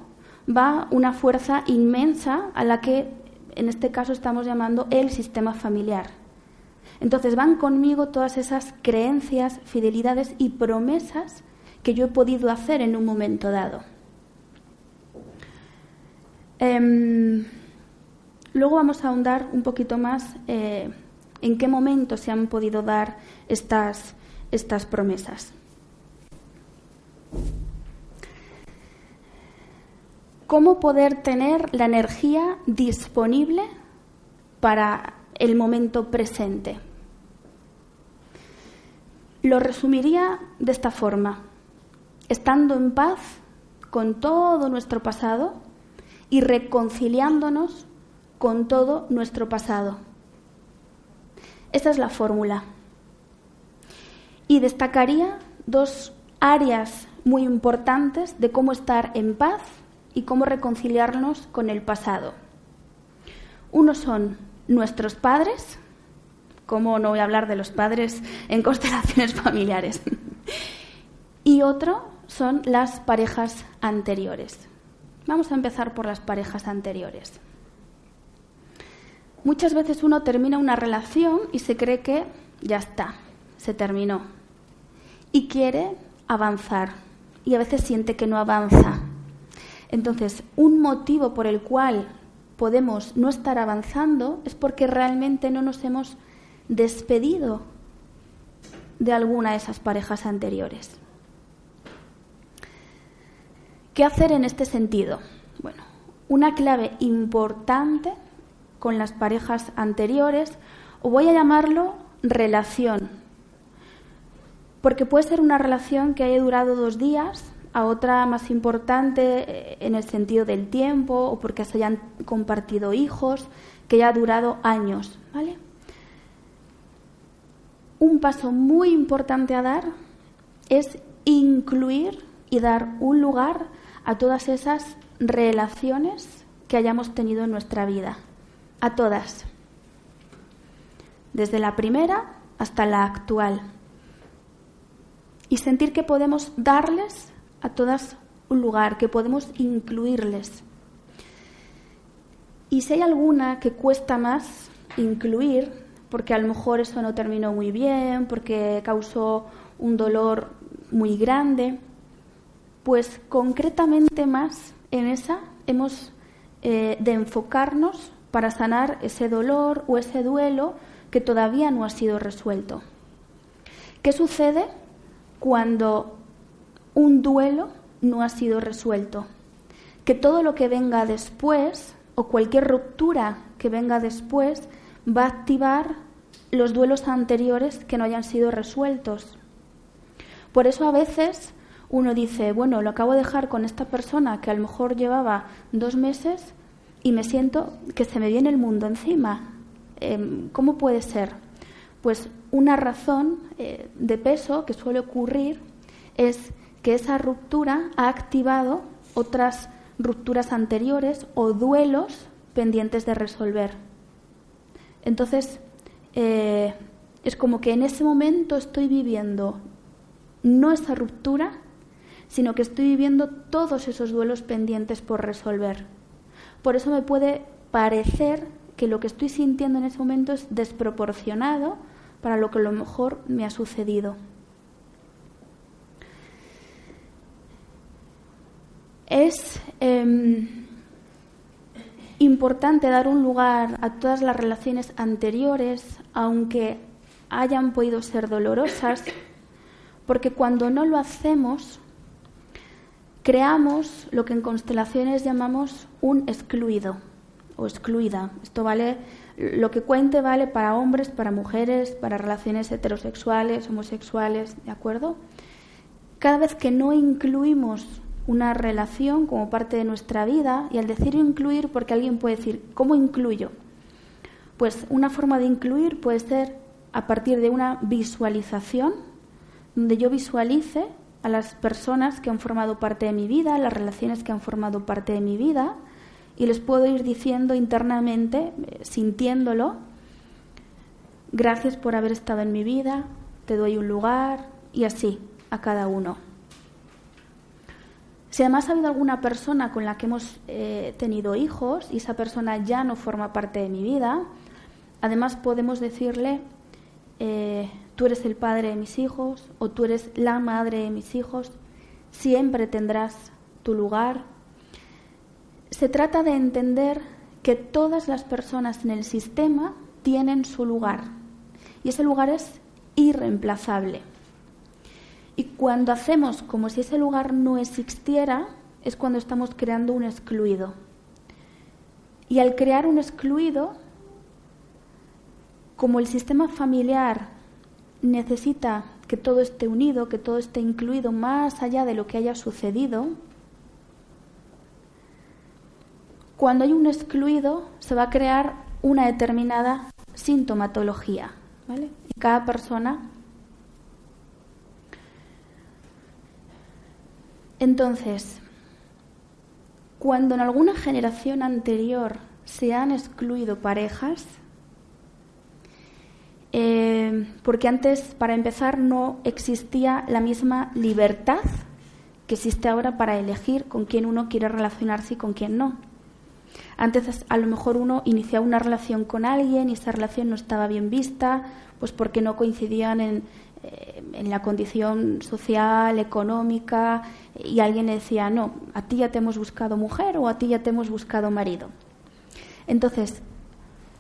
va 0.48 0.88
una 0.90 1.12
fuerza 1.12 1.64
inmensa 1.66 2.50
a 2.54 2.64
la 2.64 2.80
que 2.80 3.08
en 3.56 3.68
este 3.68 3.90
caso 3.90 4.12
estamos 4.12 4.46
llamando 4.46 4.86
el 4.90 5.10
sistema 5.10 5.52
familiar. 5.52 6.06
Entonces 7.00 7.34
van 7.34 7.56
conmigo 7.56 8.08
todas 8.08 8.38
esas 8.38 8.74
creencias, 8.82 9.60
fidelidades 9.64 10.34
y 10.38 10.50
promesas 10.50 11.44
que 11.82 11.94
yo 11.94 12.06
he 12.06 12.08
podido 12.08 12.50
hacer 12.50 12.80
en 12.80 12.96
un 12.96 13.04
momento 13.04 13.50
dado. 13.50 13.82
Em, 16.58 17.46
luego 18.52 18.76
vamos 18.76 19.04
a 19.04 19.08
ahondar 19.08 19.48
un 19.52 19.62
poquito 19.62 19.96
más 19.96 20.36
eh, 20.46 20.90
en 21.42 21.58
qué 21.58 21.68
momento 21.68 22.16
se 22.16 22.30
han 22.30 22.46
podido 22.46 22.82
dar 22.82 23.18
estas, 23.48 24.14
estas 24.50 24.86
promesas. 24.86 25.52
¿Cómo 30.46 30.80
poder 30.80 31.22
tener 31.22 31.72
la 31.72 31.84
energía 31.84 32.58
disponible 32.66 33.62
para 34.58 35.14
el 35.38 35.54
momento 35.54 36.10
presente? 36.10 36.80
Lo 39.42 39.60
resumiría 39.60 40.40
de 40.58 40.72
esta 40.72 40.90
forma. 40.90 41.42
Estando 42.28 42.74
en 42.74 42.90
paz 42.90 43.20
con 43.90 44.20
todo 44.20 44.68
nuestro 44.68 45.02
pasado 45.02 45.54
y 46.30 46.40
reconciliándonos 46.40 47.86
con 48.38 48.66
todo 48.68 49.06
nuestro 49.08 49.48
pasado. 49.48 50.09
Esa 51.72 51.90
es 51.90 51.98
la 51.98 52.08
fórmula. 52.08 52.64
Y 54.48 54.60
destacaría 54.60 55.38
dos 55.66 56.12
áreas 56.40 57.06
muy 57.24 57.42
importantes 57.42 58.40
de 58.40 58.50
cómo 58.50 58.72
estar 58.72 59.12
en 59.14 59.34
paz 59.34 59.62
y 60.14 60.22
cómo 60.22 60.44
reconciliarnos 60.44 61.46
con 61.52 61.70
el 61.70 61.82
pasado. 61.82 62.34
Uno 63.70 63.94
son 63.94 64.38
nuestros 64.66 65.14
padres, 65.14 65.78
cómo 66.66 66.98
no 66.98 67.10
voy 67.10 67.20
a 67.20 67.24
hablar 67.24 67.46
de 67.46 67.56
los 67.56 67.70
padres 67.70 68.22
en 68.48 68.62
constelaciones 68.64 69.34
familiares, 69.34 70.00
y 71.44 71.62
otro 71.62 72.08
son 72.26 72.62
las 72.64 73.00
parejas 73.00 73.64
anteriores. 73.80 74.68
Vamos 75.26 75.52
a 75.52 75.54
empezar 75.54 75.94
por 75.94 76.06
las 76.06 76.20
parejas 76.20 76.66
anteriores. 76.66 77.40
Muchas 79.44 79.74
veces 79.74 80.02
uno 80.02 80.22
termina 80.22 80.58
una 80.58 80.76
relación 80.76 81.40
y 81.52 81.60
se 81.60 81.76
cree 81.76 82.00
que 82.00 82.24
ya 82.60 82.76
está, 82.76 83.14
se 83.56 83.74
terminó. 83.74 84.22
Y 85.32 85.48
quiere 85.48 85.96
avanzar. 86.28 86.92
Y 87.44 87.54
a 87.54 87.58
veces 87.58 87.82
siente 87.82 88.16
que 88.16 88.26
no 88.26 88.36
avanza. 88.36 89.00
Entonces, 89.88 90.42
un 90.56 90.80
motivo 90.80 91.34
por 91.34 91.46
el 91.46 91.60
cual 91.62 92.06
podemos 92.56 93.16
no 93.16 93.28
estar 93.28 93.58
avanzando 93.58 94.40
es 94.44 94.54
porque 94.54 94.86
realmente 94.86 95.50
no 95.50 95.62
nos 95.62 95.82
hemos 95.84 96.16
despedido 96.68 97.62
de 98.98 99.12
alguna 99.12 99.52
de 99.52 99.56
esas 99.56 99.80
parejas 99.80 100.26
anteriores. 100.26 100.90
¿Qué 103.94 104.04
hacer 104.04 104.30
en 104.30 104.44
este 104.44 104.66
sentido? 104.66 105.18
Bueno, 105.62 105.82
una 106.28 106.54
clave 106.54 106.92
importante 107.00 108.12
con 108.80 108.98
las 108.98 109.12
parejas 109.12 109.70
anteriores, 109.76 110.50
o 111.02 111.10
voy 111.10 111.28
a 111.28 111.32
llamarlo 111.32 111.94
relación, 112.22 113.08
porque 114.80 115.06
puede 115.06 115.28
ser 115.28 115.40
una 115.40 115.58
relación 115.58 116.14
que 116.14 116.24
haya 116.24 116.42
durado 116.42 116.74
dos 116.74 116.98
días, 116.98 117.44
a 117.72 117.84
otra 117.84 118.26
más 118.26 118.50
importante 118.50 119.44
eh, 119.46 119.76
en 119.78 119.94
el 119.94 120.02
sentido 120.02 120.44
del 120.44 120.68
tiempo, 120.68 121.14
o 121.26 121.38
porque 121.38 121.64
se 121.64 121.78
hayan 121.78 122.00
compartido 122.24 122.92
hijos, 122.92 123.46
que 123.86 123.96
haya 123.96 124.12
durado 124.12 124.58
años, 124.62 125.18
¿vale? 125.32 125.56
Un 128.00 128.18
paso 128.18 128.50
muy 128.50 128.90
importante 128.90 129.54
a 129.54 129.62
dar 129.62 129.84
es 130.68 130.98
incluir 131.24 132.24
y 132.48 132.60
dar 132.60 132.88
un 132.98 133.20
lugar 133.20 133.66
a 134.04 134.16
todas 134.16 134.48
esas 134.48 134.96
relaciones 135.20 136.44
que 136.66 136.78
hayamos 136.78 137.14
tenido 137.14 137.44
en 137.44 137.50
nuestra 137.50 137.84
vida 137.84 138.16
a 138.80 138.94
todas, 138.94 139.44
desde 141.32 141.58
la 141.58 141.76
primera 141.76 142.36
hasta 142.58 142.86
la 142.86 143.04
actual, 143.04 143.60
y 145.48 145.56
sentir 145.58 145.92
que 145.92 146.02
podemos 146.02 146.52
darles 146.56 147.32
a 147.60 147.70
todas 147.70 148.16
un 148.48 148.60
lugar, 148.60 148.98
que 148.98 149.08
podemos 149.08 149.48
incluirles. 149.56 150.62
Y 152.68 152.82
si 152.82 152.94
hay 152.94 153.02
alguna 153.02 153.58
que 153.58 153.72
cuesta 153.72 154.16
más 154.16 154.70
incluir, 154.96 155.72
porque 156.08 156.34
a 156.34 156.38
lo 156.38 156.48
mejor 156.48 156.80
eso 156.80 157.02
no 157.02 157.14
terminó 157.14 157.52
muy 157.52 157.72
bien, 157.72 158.26
porque 158.26 158.80
causó 158.84 159.46
un 159.78 159.96
dolor 159.96 160.48
muy 160.90 161.16
grande, 161.16 161.78
pues 162.82 163.20
concretamente 163.28 164.26
más 164.26 164.74
en 164.90 165.06
esa 165.06 165.40
hemos 165.66 166.12
eh, 166.62 166.96
de 167.00 167.12
enfocarnos 167.12 168.12
para 168.30 168.50
sanar 168.50 168.98
ese 169.02 169.28
dolor 169.28 169.84
o 169.86 169.98
ese 169.98 170.22
duelo 170.22 170.74
que 171.10 171.20
todavía 171.20 171.70
no 171.70 171.84
ha 171.84 171.90
sido 171.90 172.18
resuelto. 172.18 172.82
¿Qué 174.02 174.12
sucede 174.12 174.66
cuando 175.38 176.16
un 176.94 177.22
duelo 177.22 177.68
no 178.00 178.22
ha 178.22 178.28
sido 178.28 178.60
resuelto? 178.60 179.26
Que 180.04 180.14
todo 180.14 180.42
lo 180.42 180.54
que 180.54 180.68
venga 180.68 181.04
después 181.06 181.94
o 182.14 182.24
cualquier 182.28 182.68
ruptura 182.68 183.38
que 183.58 183.68
venga 183.68 184.00
después 184.00 184.68
va 185.06 185.24
a 185.24 185.28
activar 185.28 185.96
los 186.50 186.72
duelos 186.72 187.08
anteriores 187.08 187.84
que 187.84 187.98
no 187.98 188.04
hayan 188.04 188.24
sido 188.24 188.50
resueltos. 188.50 189.36
Por 190.52 190.66
eso 190.66 190.88
a 190.88 190.92
veces 190.92 191.52
uno 191.90 192.14
dice, 192.14 192.52
bueno, 192.52 192.82
lo 192.82 192.90
acabo 192.90 193.12
de 193.12 193.18
dejar 193.18 193.48
con 193.48 193.64
esta 193.64 193.84
persona 193.84 194.40
que 194.40 194.50
a 194.50 194.54
lo 194.54 194.62
mejor 194.62 194.96
llevaba 194.96 195.46
dos 195.72 195.96
meses 195.96 196.54
y 197.02 197.12
me 197.12 197.24
siento 197.24 197.72
que 197.94 198.04
se 198.04 198.20
me 198.20 198.28
viene 198.28 198.50
el 198.50 198.58
mundo 198.58 198.86
encima. 198.86 199.54
Em, 200.00 200.48
¿Cómo 200.50 200.78
puede 200.78 201.02
ser? 201.02 201.30
Pues 202.02 202.28
una 202.50 202.76
razón 202.76 203.38
eh, 203.58 203.88
de 203.94 204.18
peso 204.18 204.64
que 204.64 204.72
suele 204.72 205.00
ocurrir 205.00 205.60
es 206.16 206.52
que 206.82 206.94
esa 206.94 207.18
ruptura 207.18 207.90
ha 207.96 208.08
activado 208.08 208.82
otras 209.14 209.68
rupturas 209.98 210.52
anteriores 210.52 211.26
o 211.34 211.52
duelos 211.52 212.26
pendientes 212.54 213.06
de 213.06 213.14
resolver. 213.14 213.72
Entonces, 215.04 215.60
eh, 216.14 216.74
es 217.24 217.36
como 217.36 217.60
que 217.60 217.72
en 217.72 217.82
ese 217.82 218.02
momento 218.02 218.56
estoy 218.56 218.88
viviendo 218.88 219.58
no 220.42 220.72
esa 220.72 220.94
ruptura, 220.94 221.52
sino 222.28 222.54
que 222.54 222.62
estoy 222.62 222.86
viviendo 222.86 223.28
todos 223.28 223.88
esos 223.88 224.10
duelos 224.10 224.42
pendientes 224.42 225.02
por 225.02 225.24
resolver. 225.24 225.86
Por 226.62 226.76
eso 226.76 226.90
me 226.90 227.02
puede 227.02 227.42
parecer 227.70 228.46
que 228.76 228.86
lo 228.86 229.00
que 229.00 229.06
estoy 229.06 229.28
sintiendo 229.28 229.78
en 229.78 229.84
ese 229.84 229.98
momento 229.98 230.32
es 230.32 230.46
desproporcionado 230.50 231.76
para 232.22 232.36
lo 232.36 232.50
que 232.50 232.58
a 232.58 232.62
lo 232.62 232.72
mejor 232.72 233.20
me 233.28 233.44
ha 233.44 233.50
sucedido. 233.50 234.16
Es 239.06 239.60
em, 239.80 240.66
importante 242.18 242.88
dar 242.88 243.08
un 243.08 243.22
lugar 243.22 243.78
a 243.80 243.94
todas 243.94 244.22
las 244.22 244.36
relaciones 244.36 244.92
anteriores, 244.96 245.98
aunque 246.12 246.78
hayan 247.28 247.72
podido 247.72 248.02
ser 248.02 248.28
dolorosas, 248.28 249.02
porque 250.06 250.30
cuando 250.30 250.70
no 250.70 250.84
lo 250.84 250.96
hacemos, 250.96 251.79
creamos 253.30 254.08
lo 254.10 254.24
que 254.24 254.32
en 254.32 254.40
constelaciones 254.40 255.22
llamamos 255.22 255.86
un 256.00 256.28
excluido 256.28 256.96
o 257.54 257.68
excluida. 257.68 258.32
Esto 258.42 258.64
vale, 258.64 258.96
lo 259.36 259.70
que 259.70 259.82
cuente 259.82 260.20
vale 260.20 260.48
para 260.48 260.74
hombres, 260.74 261.10
para 261.10 261.30
mujeres, 261.30 261.92
para 261.92 262.18
relaciones 262.18 262.72
heterosexuales, 262.72 263.68
homosexuales, 263.68 264.56
¿de 264.64 264.72
acuerdo? 264.72 265.14
Cada 266.18 266.38
vez 266.38 266.56
que 266.56 266.72
no 266.72 266.92
incluimos 266.92 268.02
una 268.26 268.52
relación 268.52 269.28
como 269.28 269.48
parte 269.48 269.76
de 269.76 269.84
nuestra 269.84 270.24
vida, 270.24 270.68
y 270.72 270.78
al 270.78 270.88
decir 270.88 271.14
incluir, 271.14 271.68
porque 271.68 271.94
alguien 271.94 272.18
puede 272.18 272.34
decir, 272.34 272.64
¿cómo 272.74 272.96
incluyo? 272.96 273.52
Pues 274.56 274.86
una 274.88 275.08
forma 275.08 275.38
de 275.38 275.44
incluir 275.44 276.00
puede 276.00 276.18
ser 276.18 276.56
a 276.92 277.06
partir 277.06 277.40
de 277.40 277.48
una 277.48 277.78
visualización, 277.82 278.92
donde 279.76 279.98
yo 279.98 280.10
visualice 280.10 280.88
a 281.22 281.28
las 281.28 281.54
personas 281.54 282.20
que 282.20 282.30
han 282.30 282.38
formado 282.38 282.78
parte 282.78 283.06
de 283.06 283.12
mi 283.12 283.28
vida, 283.28 283.58
las 283.58 283.72
relaciones 283.72 284.22
que 284.22 284.32
han 284.32 284.40
formado 284.40 284.86
parte 284.86 285.12
de 285.12 285.20
mi 285.20 285.36
vida, 285.36 285.74
y 286.36 286.46
les 286.46 286.60
puedo 286.60 286.86
ir 286.86 287.02
diciendo 287.02 287.54
internamente, 287.54 288.52
eh, 288.66 288.80
sintiéndolo, 288.82 289.76
gracias 291.32 291.76
por 291.76 291.94
haber 291.94 292.12
estado 292.12 292.40
en 292.40 292.52
mi 292.52 292.64
vida, 292.64 293.04
te 293.46 293.56
doy 293.56 293.76
un 293.76 293.88
lugar, 293.88 294.48
y 294.72 294.84
así, 294.84 295.18
a 295.50 295.60
cada 295.60 295.86
uno. 295.88 296.16
Si 298.30 298.42
además 298.42 298.68
ha 298.68 298.72
habido 298.72 298.88
alguna 298.88 299.20
persona 299.20 299.72
con 299.72 299.84
la 299.84 299.96
que 299.96 300.06
hemos 300.06 300.38
eh, 300.46 300.94
tenido 300.98 301.34
hijos 301.34 301.88
y 301.90 301.96
esa 301.96 302.14
persona 302.14 302.58
ya 302.58 302.84
no 302.84 302.94
forma 302.94 303.32
parte 303.32 303.58
de 303.58 303.68
mi 303.68 303.82
vida, 303.82 304.22
además 305.00 305.34
podemos 305.36 305.80
decirle 305.80 306.40
eh, 307.18 307.68
tú 308.00 308.06
eres 308.06 308.24
el 308.24 308.34
padre 308.34 308.68
de 308.68 308.76
mis 308.76 308.98
hijos 308.98 309.50
o 309.58 309.68
tú 309.68 309.84
eres 309.84 310.10
la 310.14 310.38
madre 310.38 310.78
de 310.78 310.88
mis 310.88 311.14
hijos, 311.14 311.52
siempre 312.10 312.66
tendrás 312.66 313.30
tu 313.62 313.74
lugar. 313.74 314.24
Se 315.70 315.90
trata 315.90 316.22
de 316.22 316.30
entender 316.30 317.02
que 317.42 317.56
todas 317.56 318.08
las 318.08 318.24
personas 318.24 318.86
en 318.86 318.92
el 318.92 319.04
sistema 319.04 319.74
tienen 320.02 320.46
su 320.46 320.64
lugar 320.64 321.08
y 321.84 321.90
ese 321.90 322.02
lugar 322.02 322.30
es 322.30 322.62
irreemplazable. 322.96 324.00
Y 325.36 325.44
cuando 325.58 325.92
hacemos 325.92 326.42
como 326.42 326.70
si 326.70 326.80
ese 326.80 326.96
lugar 326.96 327.34
no 327.34 327.58
existiera, 327.58 328.48
es 328.82 328.96
cuando 328.96 329.18
estamos 329.18 329.50
creando 329.54 329.92
un 329.92 330.04
excluido. 330.04 330.72
Y 332.30 332.38
al 332.38 332.54
crear 332.54 332.86
un 332.86 332.96
excluido, 332.96 333.74
como 335.76 336.00
el 336.00 336.06
sistema 336.06 336.48
familiar 336.48 337.39
necesita 338.02 338.84
que 339.08 339.16
todo 339.16 339.40
esté 339.40 339.68
unido, 339.68 340.08
que 340.08 340.18
todo 340.18 340.38
esté 340.38 340.60
incluido 340.60 341.12
más 341.12 341.62
allá 341.62 341.84
de 341.84 341.94
lo 341.94 342.06
que 342.06 342.18
haya 342.18 342.34
sucedido, 342.34 343.08
cuando 346.36 346.64
hay 346.64 346.72
un 346.72 346.86
excluido 346.86 347.68
se 347.80 347.94
va 347.94 348.04
a 348.04 348.10
crear 348.10 348.54
una 348.82 349.06
determinada 349.06 349.90
sintomatología. 350.14 351.32
¿vale? 351.68 351.84
En 351.84 352.20
cada 352.20 352.44
persona. 352.44 353.10
Entonces, 357.58 358.38
cuando 359.98 360.34
en 360.34 360.40
alguna 360.40 360.74
generación 360.74 361.42
anterior 361.42 362.16
se 362.46 362.72
han 362.72 362.90
excluido 362.90 363.56
parejas, 363.56 364.24
eh, 366.52 367.26
porque 367.42 367.68
antes, 367.68 368.14
para 368.18 368.34
empezar, 368.34 368.78
no 368.78 369.18
existía 369.24 370.04
la 370.08 370.20
misma 370.20 370.72
libertad 370.74 371.40
que 372.26 372.34
existe 372.34 372.68
ahora 372.68 372.96
para 372.96 373.18
elegir 373.18 373.64
con 373.64 373.84
quién 373.84 374.06
uno 374.06 374.28
quiere 374.28 374.48
relacionarse 374.48 375.14
y 375.14 375.16
con 375.16 375.32
quién 375.32 375.56
no. 375.56 375.76
Antes 376.76 377.24
a 377.28 377.36
lo 377.36 377.46
mejor 377.46 377.76
uno 377.76 378.02
iniciaba 378.04 378.44
una 378.44 378.58
relación 378.58 379.04
con 379.04 379.24
alguien 379.24 379.68
y 379.68 379.74
esa 379.74 379.92
relación 379.92 380.30
no 380.30 380.34
estaba 380.34 380.66
bien 380.66 380.90
vista, 380.90 381.44
pues 381.78 381.92
porque 381.92 382.20
no 382.20 382.36
coincidían 382.36 383.00
en, 383.00 383.22
eh, 383.62 384.02
en 384.14 384.30
la 384.30 384.42
condición 384.42 385.22
social, 385.22 385.98
económica, 385.98 387.02
y 387.44 387.60
alguien 387.60 387.86
le 387.86 387.94
decía, 387.94 388.30
no, 388.30 388.52
a 388.74 388.82
ti 388.82 388.96
ya 388.96 389.10
te 389.10 389.18
hemos 389.18 389.38
buscado 389.38 389.76
mujer 389.76 390.16
o 390.16 390.28
a 390.28 390.38
ti 390.38 390.48
ya 390.48 390.62
te 390.62 390.70
hemos 390.70 390.88
buscado 390.88 391.30
marido. 391.30 391.68
Entonces, 392.66 393.22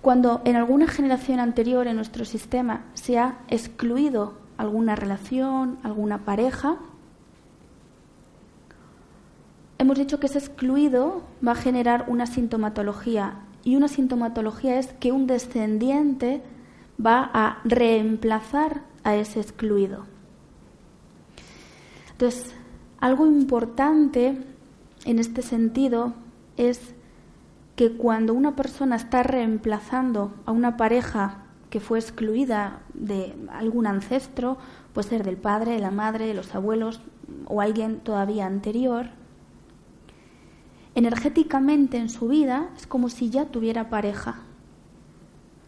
cuando 0.02 0.40
en 0.44 0.56
alguna 0.56 0.86
generación 0.86 1.40
anterior 1.40 1.86
en 1.86 1.96
nuestro 1.96 2.24
sistema 2.24 2.84
se 2.94 3.18
ha 3.18 3.38
excluido 3.48 4.34
alguna 4.56 4.96
relación, 4.96 5.78
alguna 5.82 6.24
pareja, 6.24 6.76
hemos 9.78 9.98
dicho 9.98 10.20
que 10.20 10.26
ese 10.26 10.38
excluido 10.38 11.22
va 11.46 11.52
a 11.52 11.56
generar 11.56 12.04
una 12.08 12.26
sintomatología 12.26 13.40
y 13.62 13.76
una 13.76 13.88
sintomatología 13.88 14.78
es 14.78 14.88
que 14.94 15.12
un 15.12 15.26
descendiente 15.26 16.42
va 17.04 17.30
a 17.32 17.60
reemplazar 17.64 18.82
a 19.04 19.16
ese 19.16 19.40
excluido. 19.40 20.04
Entonces, 22.12 22.54
algo 23.00 23.26
importante 23.26 24.36
en 25.04 25.18
este 25.18 25.42
sentido 25.42 26.12
es 26.56 26.94
que 27.80 27.92
cuando 27.92 28.34
una 28.34 28.56
persona 28.56 28.96
está 28.96 29.22
reemplazando 29.22 30.34
a 30.44 30.52
una 30.52 30.76
pareja 30.76 31.44
que 31.70 31.80
fue 31.80 31.98
excluida 31.98 32.82
de 32.92 33.34
algún 33.50 33.86
ancestro, 33.86 34.58
puede 34.92 35.08
ser 35.08 35.24
del 35.24 35.38
padre, 35.38 35.72
de 35.72 35.78
la 35.78 35.90
madre, 35.90 36.26
de 36.26 36.34
los 36.34 36.54
abuelos 36.54 37.00
o 37.46 37.62
alguien 37.62 38.00
todavía 38.00 38.44
anterior, 38.44 39.06
energéticamente 40.94 41.96
en 41.96 42.10
su 42.10 42.28
vida 42.28 42.68
es 42.76 42.86
como 42.86 43.08
si 43.08 43.30
ya 43.30 43.46
tuviera 43.46 43.88
pareja, 43.88 44.40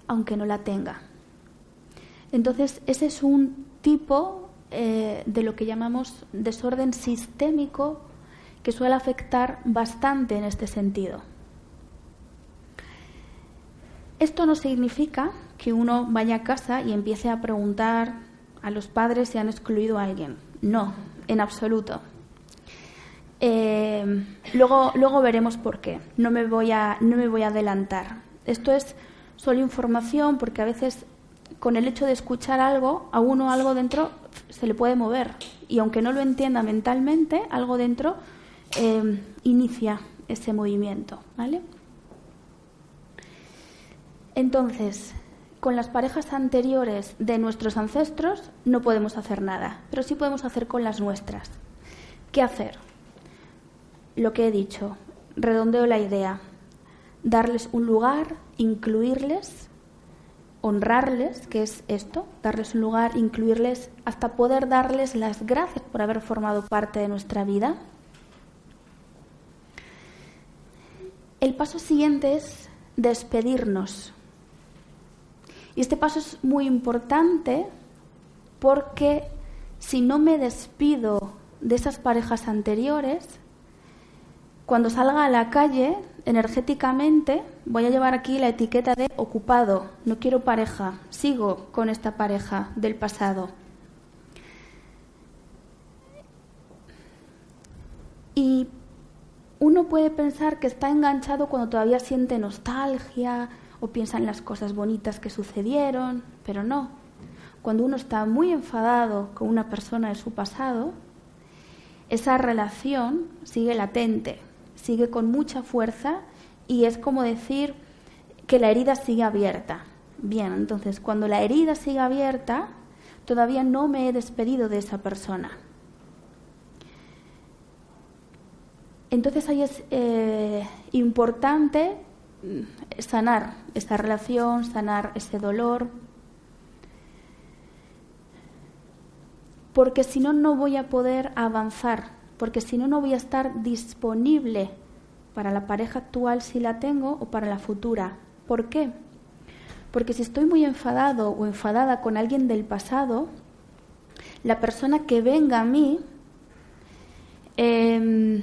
aunque 0.07 0.37
no 0.37 0.44
la 0.44 0.59
tenga. 0.59 1.01
Entonces, 2.31 2.83
ese 2.87 3.07
es 3.07 3.22
un 3.22 3.64
tipo 3.81 4.51
eh, 4.70 5.22
de 5.25 5.42
lo 5.42 5.57
que 5.57 5.64
llamamos 5.64 6.27
desorden 6.35 6.92
sistémico 6.92 8.03
que 8.62 8.70
suele 8.70 8.96
afectar 8.96 9.61
bastante 9.64 10.37
en 10.37 10.44
este 10.44 10.66
sentido. 10.66 11.32
Esto 14.23 14.47
no 14.47 14.55
significa 14.55 15.33
que 15.59 15.73
uno 15.73 16.07
vaya 16.09 16.37
a 16.37 16.43
casa 16.45 16.81
y 16.81 16.93
empiece 16.93 17.29
a 17.29 17.41
preguntar 17.41 18.21
a 18.63 18.71
los 18.71 18.87
padres 18.87 19.31
si 19.31 19.39
han 19.39 19.49
excluido 19.49 19.99
a 19.99 20.05
alguien. 20.05 20.37
No, 20.61 20.95
en 21.27 21.41
absoluto. 21.41 22.01
Eh, 23.41 24.25
luego, 24.55 24.93
luego 24.95 25.23
veremos 25.23 25.57
por 25.57 25.81
qué. 25.81 25.99
No 26.17 26.31
me, 26.31 26.47
voy 26.47 26.71
a, 26.71 26.99
no 27.01 27.17
me 27.17 27.27
voy 27.27 27.43
a 27.43 27.49
adelantar. 27.49 28.19
Esto 28.47 28.71
es 28.71 28.95
solo 29.35 29.59
información 29.59 30.39
porque 30.39 30.63
a 30.63 30.67
veces 30.67 31.05
con 31.59 31.75
el 31.75 31.89
hecho 31.89 32.07
de 32.07 32.13
escuchar 32.13 32.61
algo, 32.61 33.09
a 33.11 33.19
uno 33.19 33.51
algo 33.51 33.75
dentro 33.75 34.13
se 34.51 34.69
le 34.69 34.75
puede 34.75 34.95
mover. 34.95 35.33
Y 35.67 35.81
aunque 35.81 36.01
no 36.01 36.13
lo 36.13 36.21
entienda 36.21 36.63
mentalmente, 36.63 37.43
algo 37.51 37.77
dentro 37.77 38.15
eh, 38.79 39.21
inicia 39.43 40.01
ese 40.29 40.53
movimiento. 40.53 41.19
¿vale? 41.37 41.61
Entonces, 44.35 45.12
con 45.61 45.77
las 45.77 45.88
parejas 45.88 46.33
anteriores 46.33 47.14
de 47.18 47.38
nuestros 47.38 47.77
ancestros 47.77 48.51
no 48.64 48.83
podemos 48.83 49.16
hacer 49.16 49.42
nada, 49.42 49.81
pero 49.90 50.03
sí 50.03 50.14
podemos 50.14 50.45
hacer 50.45 50.66
con 50.66 50.85
las 50.85 51.01
nuestras. 51.01 51.51
¿Qué 52.33 52.42
hacer? 52.42 52.79
lo 54.16 54.33
que 54.33 54.47
he 54.47 54.51
dicho, 54.51 54.97
redondeo 55.37 55.87
la 55.87 55.99
idea, 55.99 56.40
darles 57.23 57.68
un 57.73 57.87
lugar, 57.87 58.37
incluirles, 58.57 59.68
honrarles, 60.61 61.47
que 61.47 61.62
es 61.62 61.83
esto, 61.88 62.27
darles 62.42 62.75
un 62.75 62.83
lugar, 62.83 63.16
incluirles, 63.16 63.90
hasta 64.05 64.37
poder 64.37 64.68
darles 64.68 65.14
las 65.14 65.47
gracias 65.47 65.85
por 65.90 66.03
haber 66.03 66.21
formado 66.21 66.62
parte 66.66 67.01
de 67.01 67.09
nuestra 67.09 67.45
vida. 67.45 67.77
El 71.40 71.55
paso 71.55 71.79
siguiente 71.79 72.35
es 72.35 72.68
despedirnos. 72.97 74.12
Y 75.75 75.81
este 75.81 75.97
paso 75.97 76.19
es 76.19 76.39
muy 76.43 76.67
importante 76.67 77.67
porque 78.59 79.25
si 79.79 80.01
no 80.01 80.19
me 80.19 80.39
despido 80.39 81.33
de 81.61 81.75
esas 81.75 81.99
parejas 81.99 82.49
anteriores, 82.49 83.27
cuando 84.67 84.91
salga 84.91 85.25
a 85.25 85.29
la 85.29 85.51
calle, 85.51 85.97
energéticamente, 86.25 87.43
voy 87.67 87.87
a 87.87 87.91
llevar 87.91 88.15
aquí 88.15 88.39
la 88.39 88.49
etiqueta 88.49 88.95
de 88.95 89.09
ocupado, 89.17 89.87
no 90.05 90.19
quiero 90.19 90.41
pareja, 90.45 90.95
sigo 91.11 91.67
con 91.73 91.89
esta 91.89 92.17
pareja 92.17 92.71
del 92.77 92.95
pasado. 92.95 93.49
Y 98.35 98.69
uno 99.59 99.85
puede 99.85 100.11
pensar 100.11 100.59
que 100.59 100.67
está 100.67 100.89
enganchado 100.91 101.49
cuando 101.49 101.69
todavía 101.69 101.99
siente 101.99 102.39
nostalgia 102.39 103.49
o 103.83 103.88
piensa 103.88 104.16
en 104.16 104.27
las 104.27 104.40
cosas 104.40 104.77
bonitas 104.77 105.18
que 105.18 105.29
sucedieron, 105.29 106.23
pero 106.47 106.62
no. 106.62 106.90
Cuando 107.62 107.85
uno 107.85 107.97
está 107.97 108.25
muy 108.27 108.53
enfadado 108.53 109.31
con 109.35 109.49
una 109.49 109.71
persona 109.71 110.11
de 110.11 110.14
su 110.14 110.31
pasado, 110.31 110.92
esa 112.09 112.38
relación 112.38 113.27
sigue 113.42 113.75
latente, 113.75 114.38
sigue 114.77 115.11
con 115.11 115.33
mucha 115.33 115.64
fuerza 115.64 116.21
y 116.68 116.85
es 116.85 116.97
como 116.97 117.25
decir 117.25 117.75
que 118.47 118.61
la 118.61 118.71
herida 118.71 118.95
sigue 118.95 119.25
abierta. 119.25 119.85
Bien, 120.18 120.53
entonces 120.53 121.01
cuando 121.01 121.27
la 121.27 121.42
herida 121.42 121.75
sigue 121.75 121.99
abierta, 121.99 122.68
todavía 123.25 123.64
no 123.64 123.88
me 123.88 124.09
he 124.09 124.12
despedido 124.12 124.68
de 124.68 124.79
esa 124.79 124.99
persona. 124.99 125.51
Entonces 129.11 129.49
ahí 129.49 129.62
es 129.62 129.83
eh, 129.90 130.68
importante 130.92 131.97
sanar 132.98 133.55
esa 133.74 133.96
relación, 133.96 134.64
sanar 134.64 135.12
ese 135.14 135.38
dolor, 135.38 135.88
porque 139.72 140.05
si 140.05 140.20
no, 140.20 140.33
no 140.33 140.57
voy 140.57 140.76
a 140.76 140.88
poder 140.88 141.33
avanzar 141.35 142.22
porque 142.42 142.61
si 142.61 142.76
no, 142.76 142.88
no 142.88 143.00
voy 143.00 143.14
a 143.14 143.18
estar 143.18 143.62
disponible 143.62 144.70
para 145.33 145.52
la 145.52 145.68
pareja 145.68 146.00
actual 146.00 146.42
si 146.42 146.59
la 146.59 146.81
tengo 146.81 147.16
o 147.20 147.26
para 147.26 147.46
la 147.46 147.61
futura. 147.61 148.16
¿Por 148.48 148.68
qué? 148.68 148.90
Porque 149.92 150.12
si 150.12 150.22
estoy 150.22 150.46
muy 150.46 150.64
enfadado 150.64 151.31
o 151.31 151.46
enfadada 151.46 152.00
con 152.00 152.16
alguien 152.16 152.48
del 152.48 152.64
pasado, 152.64 153.28
la 154.42 154.59
persona 154.59 155.07
que 155.07 155.22
venga 155.22 155.61
a 155.61 155.64
mí 155.64 156.00
em, 157.57 158.42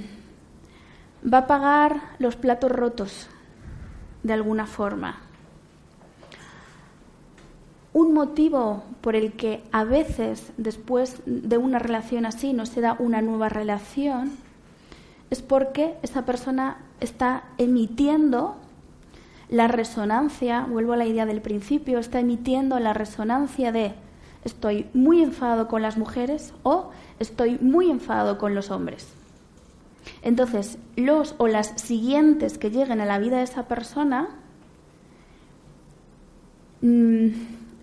va 1.21 1.39
a 1.39 1.47
pagar 1.47 2.01
los 2.19 2.38
platos 2.38 2.71
rotos 2.71 3.27
de 4.23 4.34
alguna 4.34 4.65
forma. 4.65 5.21
un 7.91 8.13
motivo 8.13 8.84
por 9.01 9.15
el 9.15 9.34
que 9.34 9.63
a 9.71 9.84
veces 9.84 10.53
después 10.58 11.21
de 11.25 11.58
una 11.58 11.79
relación 11.79 12.25
así 12.25 12.53
no 12.53 12.65
se 12.65 12.82
da 12.82 12.95
una 12.99 13.21
nueva 13.21 13.49
relación 13.49 14.32
es 15.29 15.41
porque 15.41 15.95
esa 16.01 16.23
persona 16.25 16.77
está 16.99 17.43
emitiendo 17.58 18.55
la 19.49 19.67
resonancia, 19.67 20.65
vuelvo 20.69 20.93
a 20.93 20.97
la 20.97 21.08
idea 21.08 21.25
del 21.25 21.41
principio, 21.41 21.99
está 21.99 22.19
emitiendo 22.19 22.79
la 22.79 22.93
resonancia 22.93 23.71
de 23.71 23.93
estoy 24.45 24.88
muy 24.93 25.21
enfadado 25.21 25.67
con 25.67 25.82
las 25.82 25.97
mujeres 25.97 26.53
o 26.63 26.91
estoy 27.19 27.58
muy 27.60 27.89
enfadado 27.89 28.38
con 28.38 28.55
los 28.55 28.71
hombres. 28.71 29.18
Entonces, 30.21 30.77
los 30.95 31.35
o 31.38 31.47
las 31.47 31.73
siguientes 31.81 32.57
que 32.57 32.71
lleguen 32.71 33.01
a 33.01 33.05
la 33.05 33.19
vida 33.19 33.38
de 33.38 33.43
esa 33.43 33.67
persona 33.67 34.29
mm, 36.81 37.27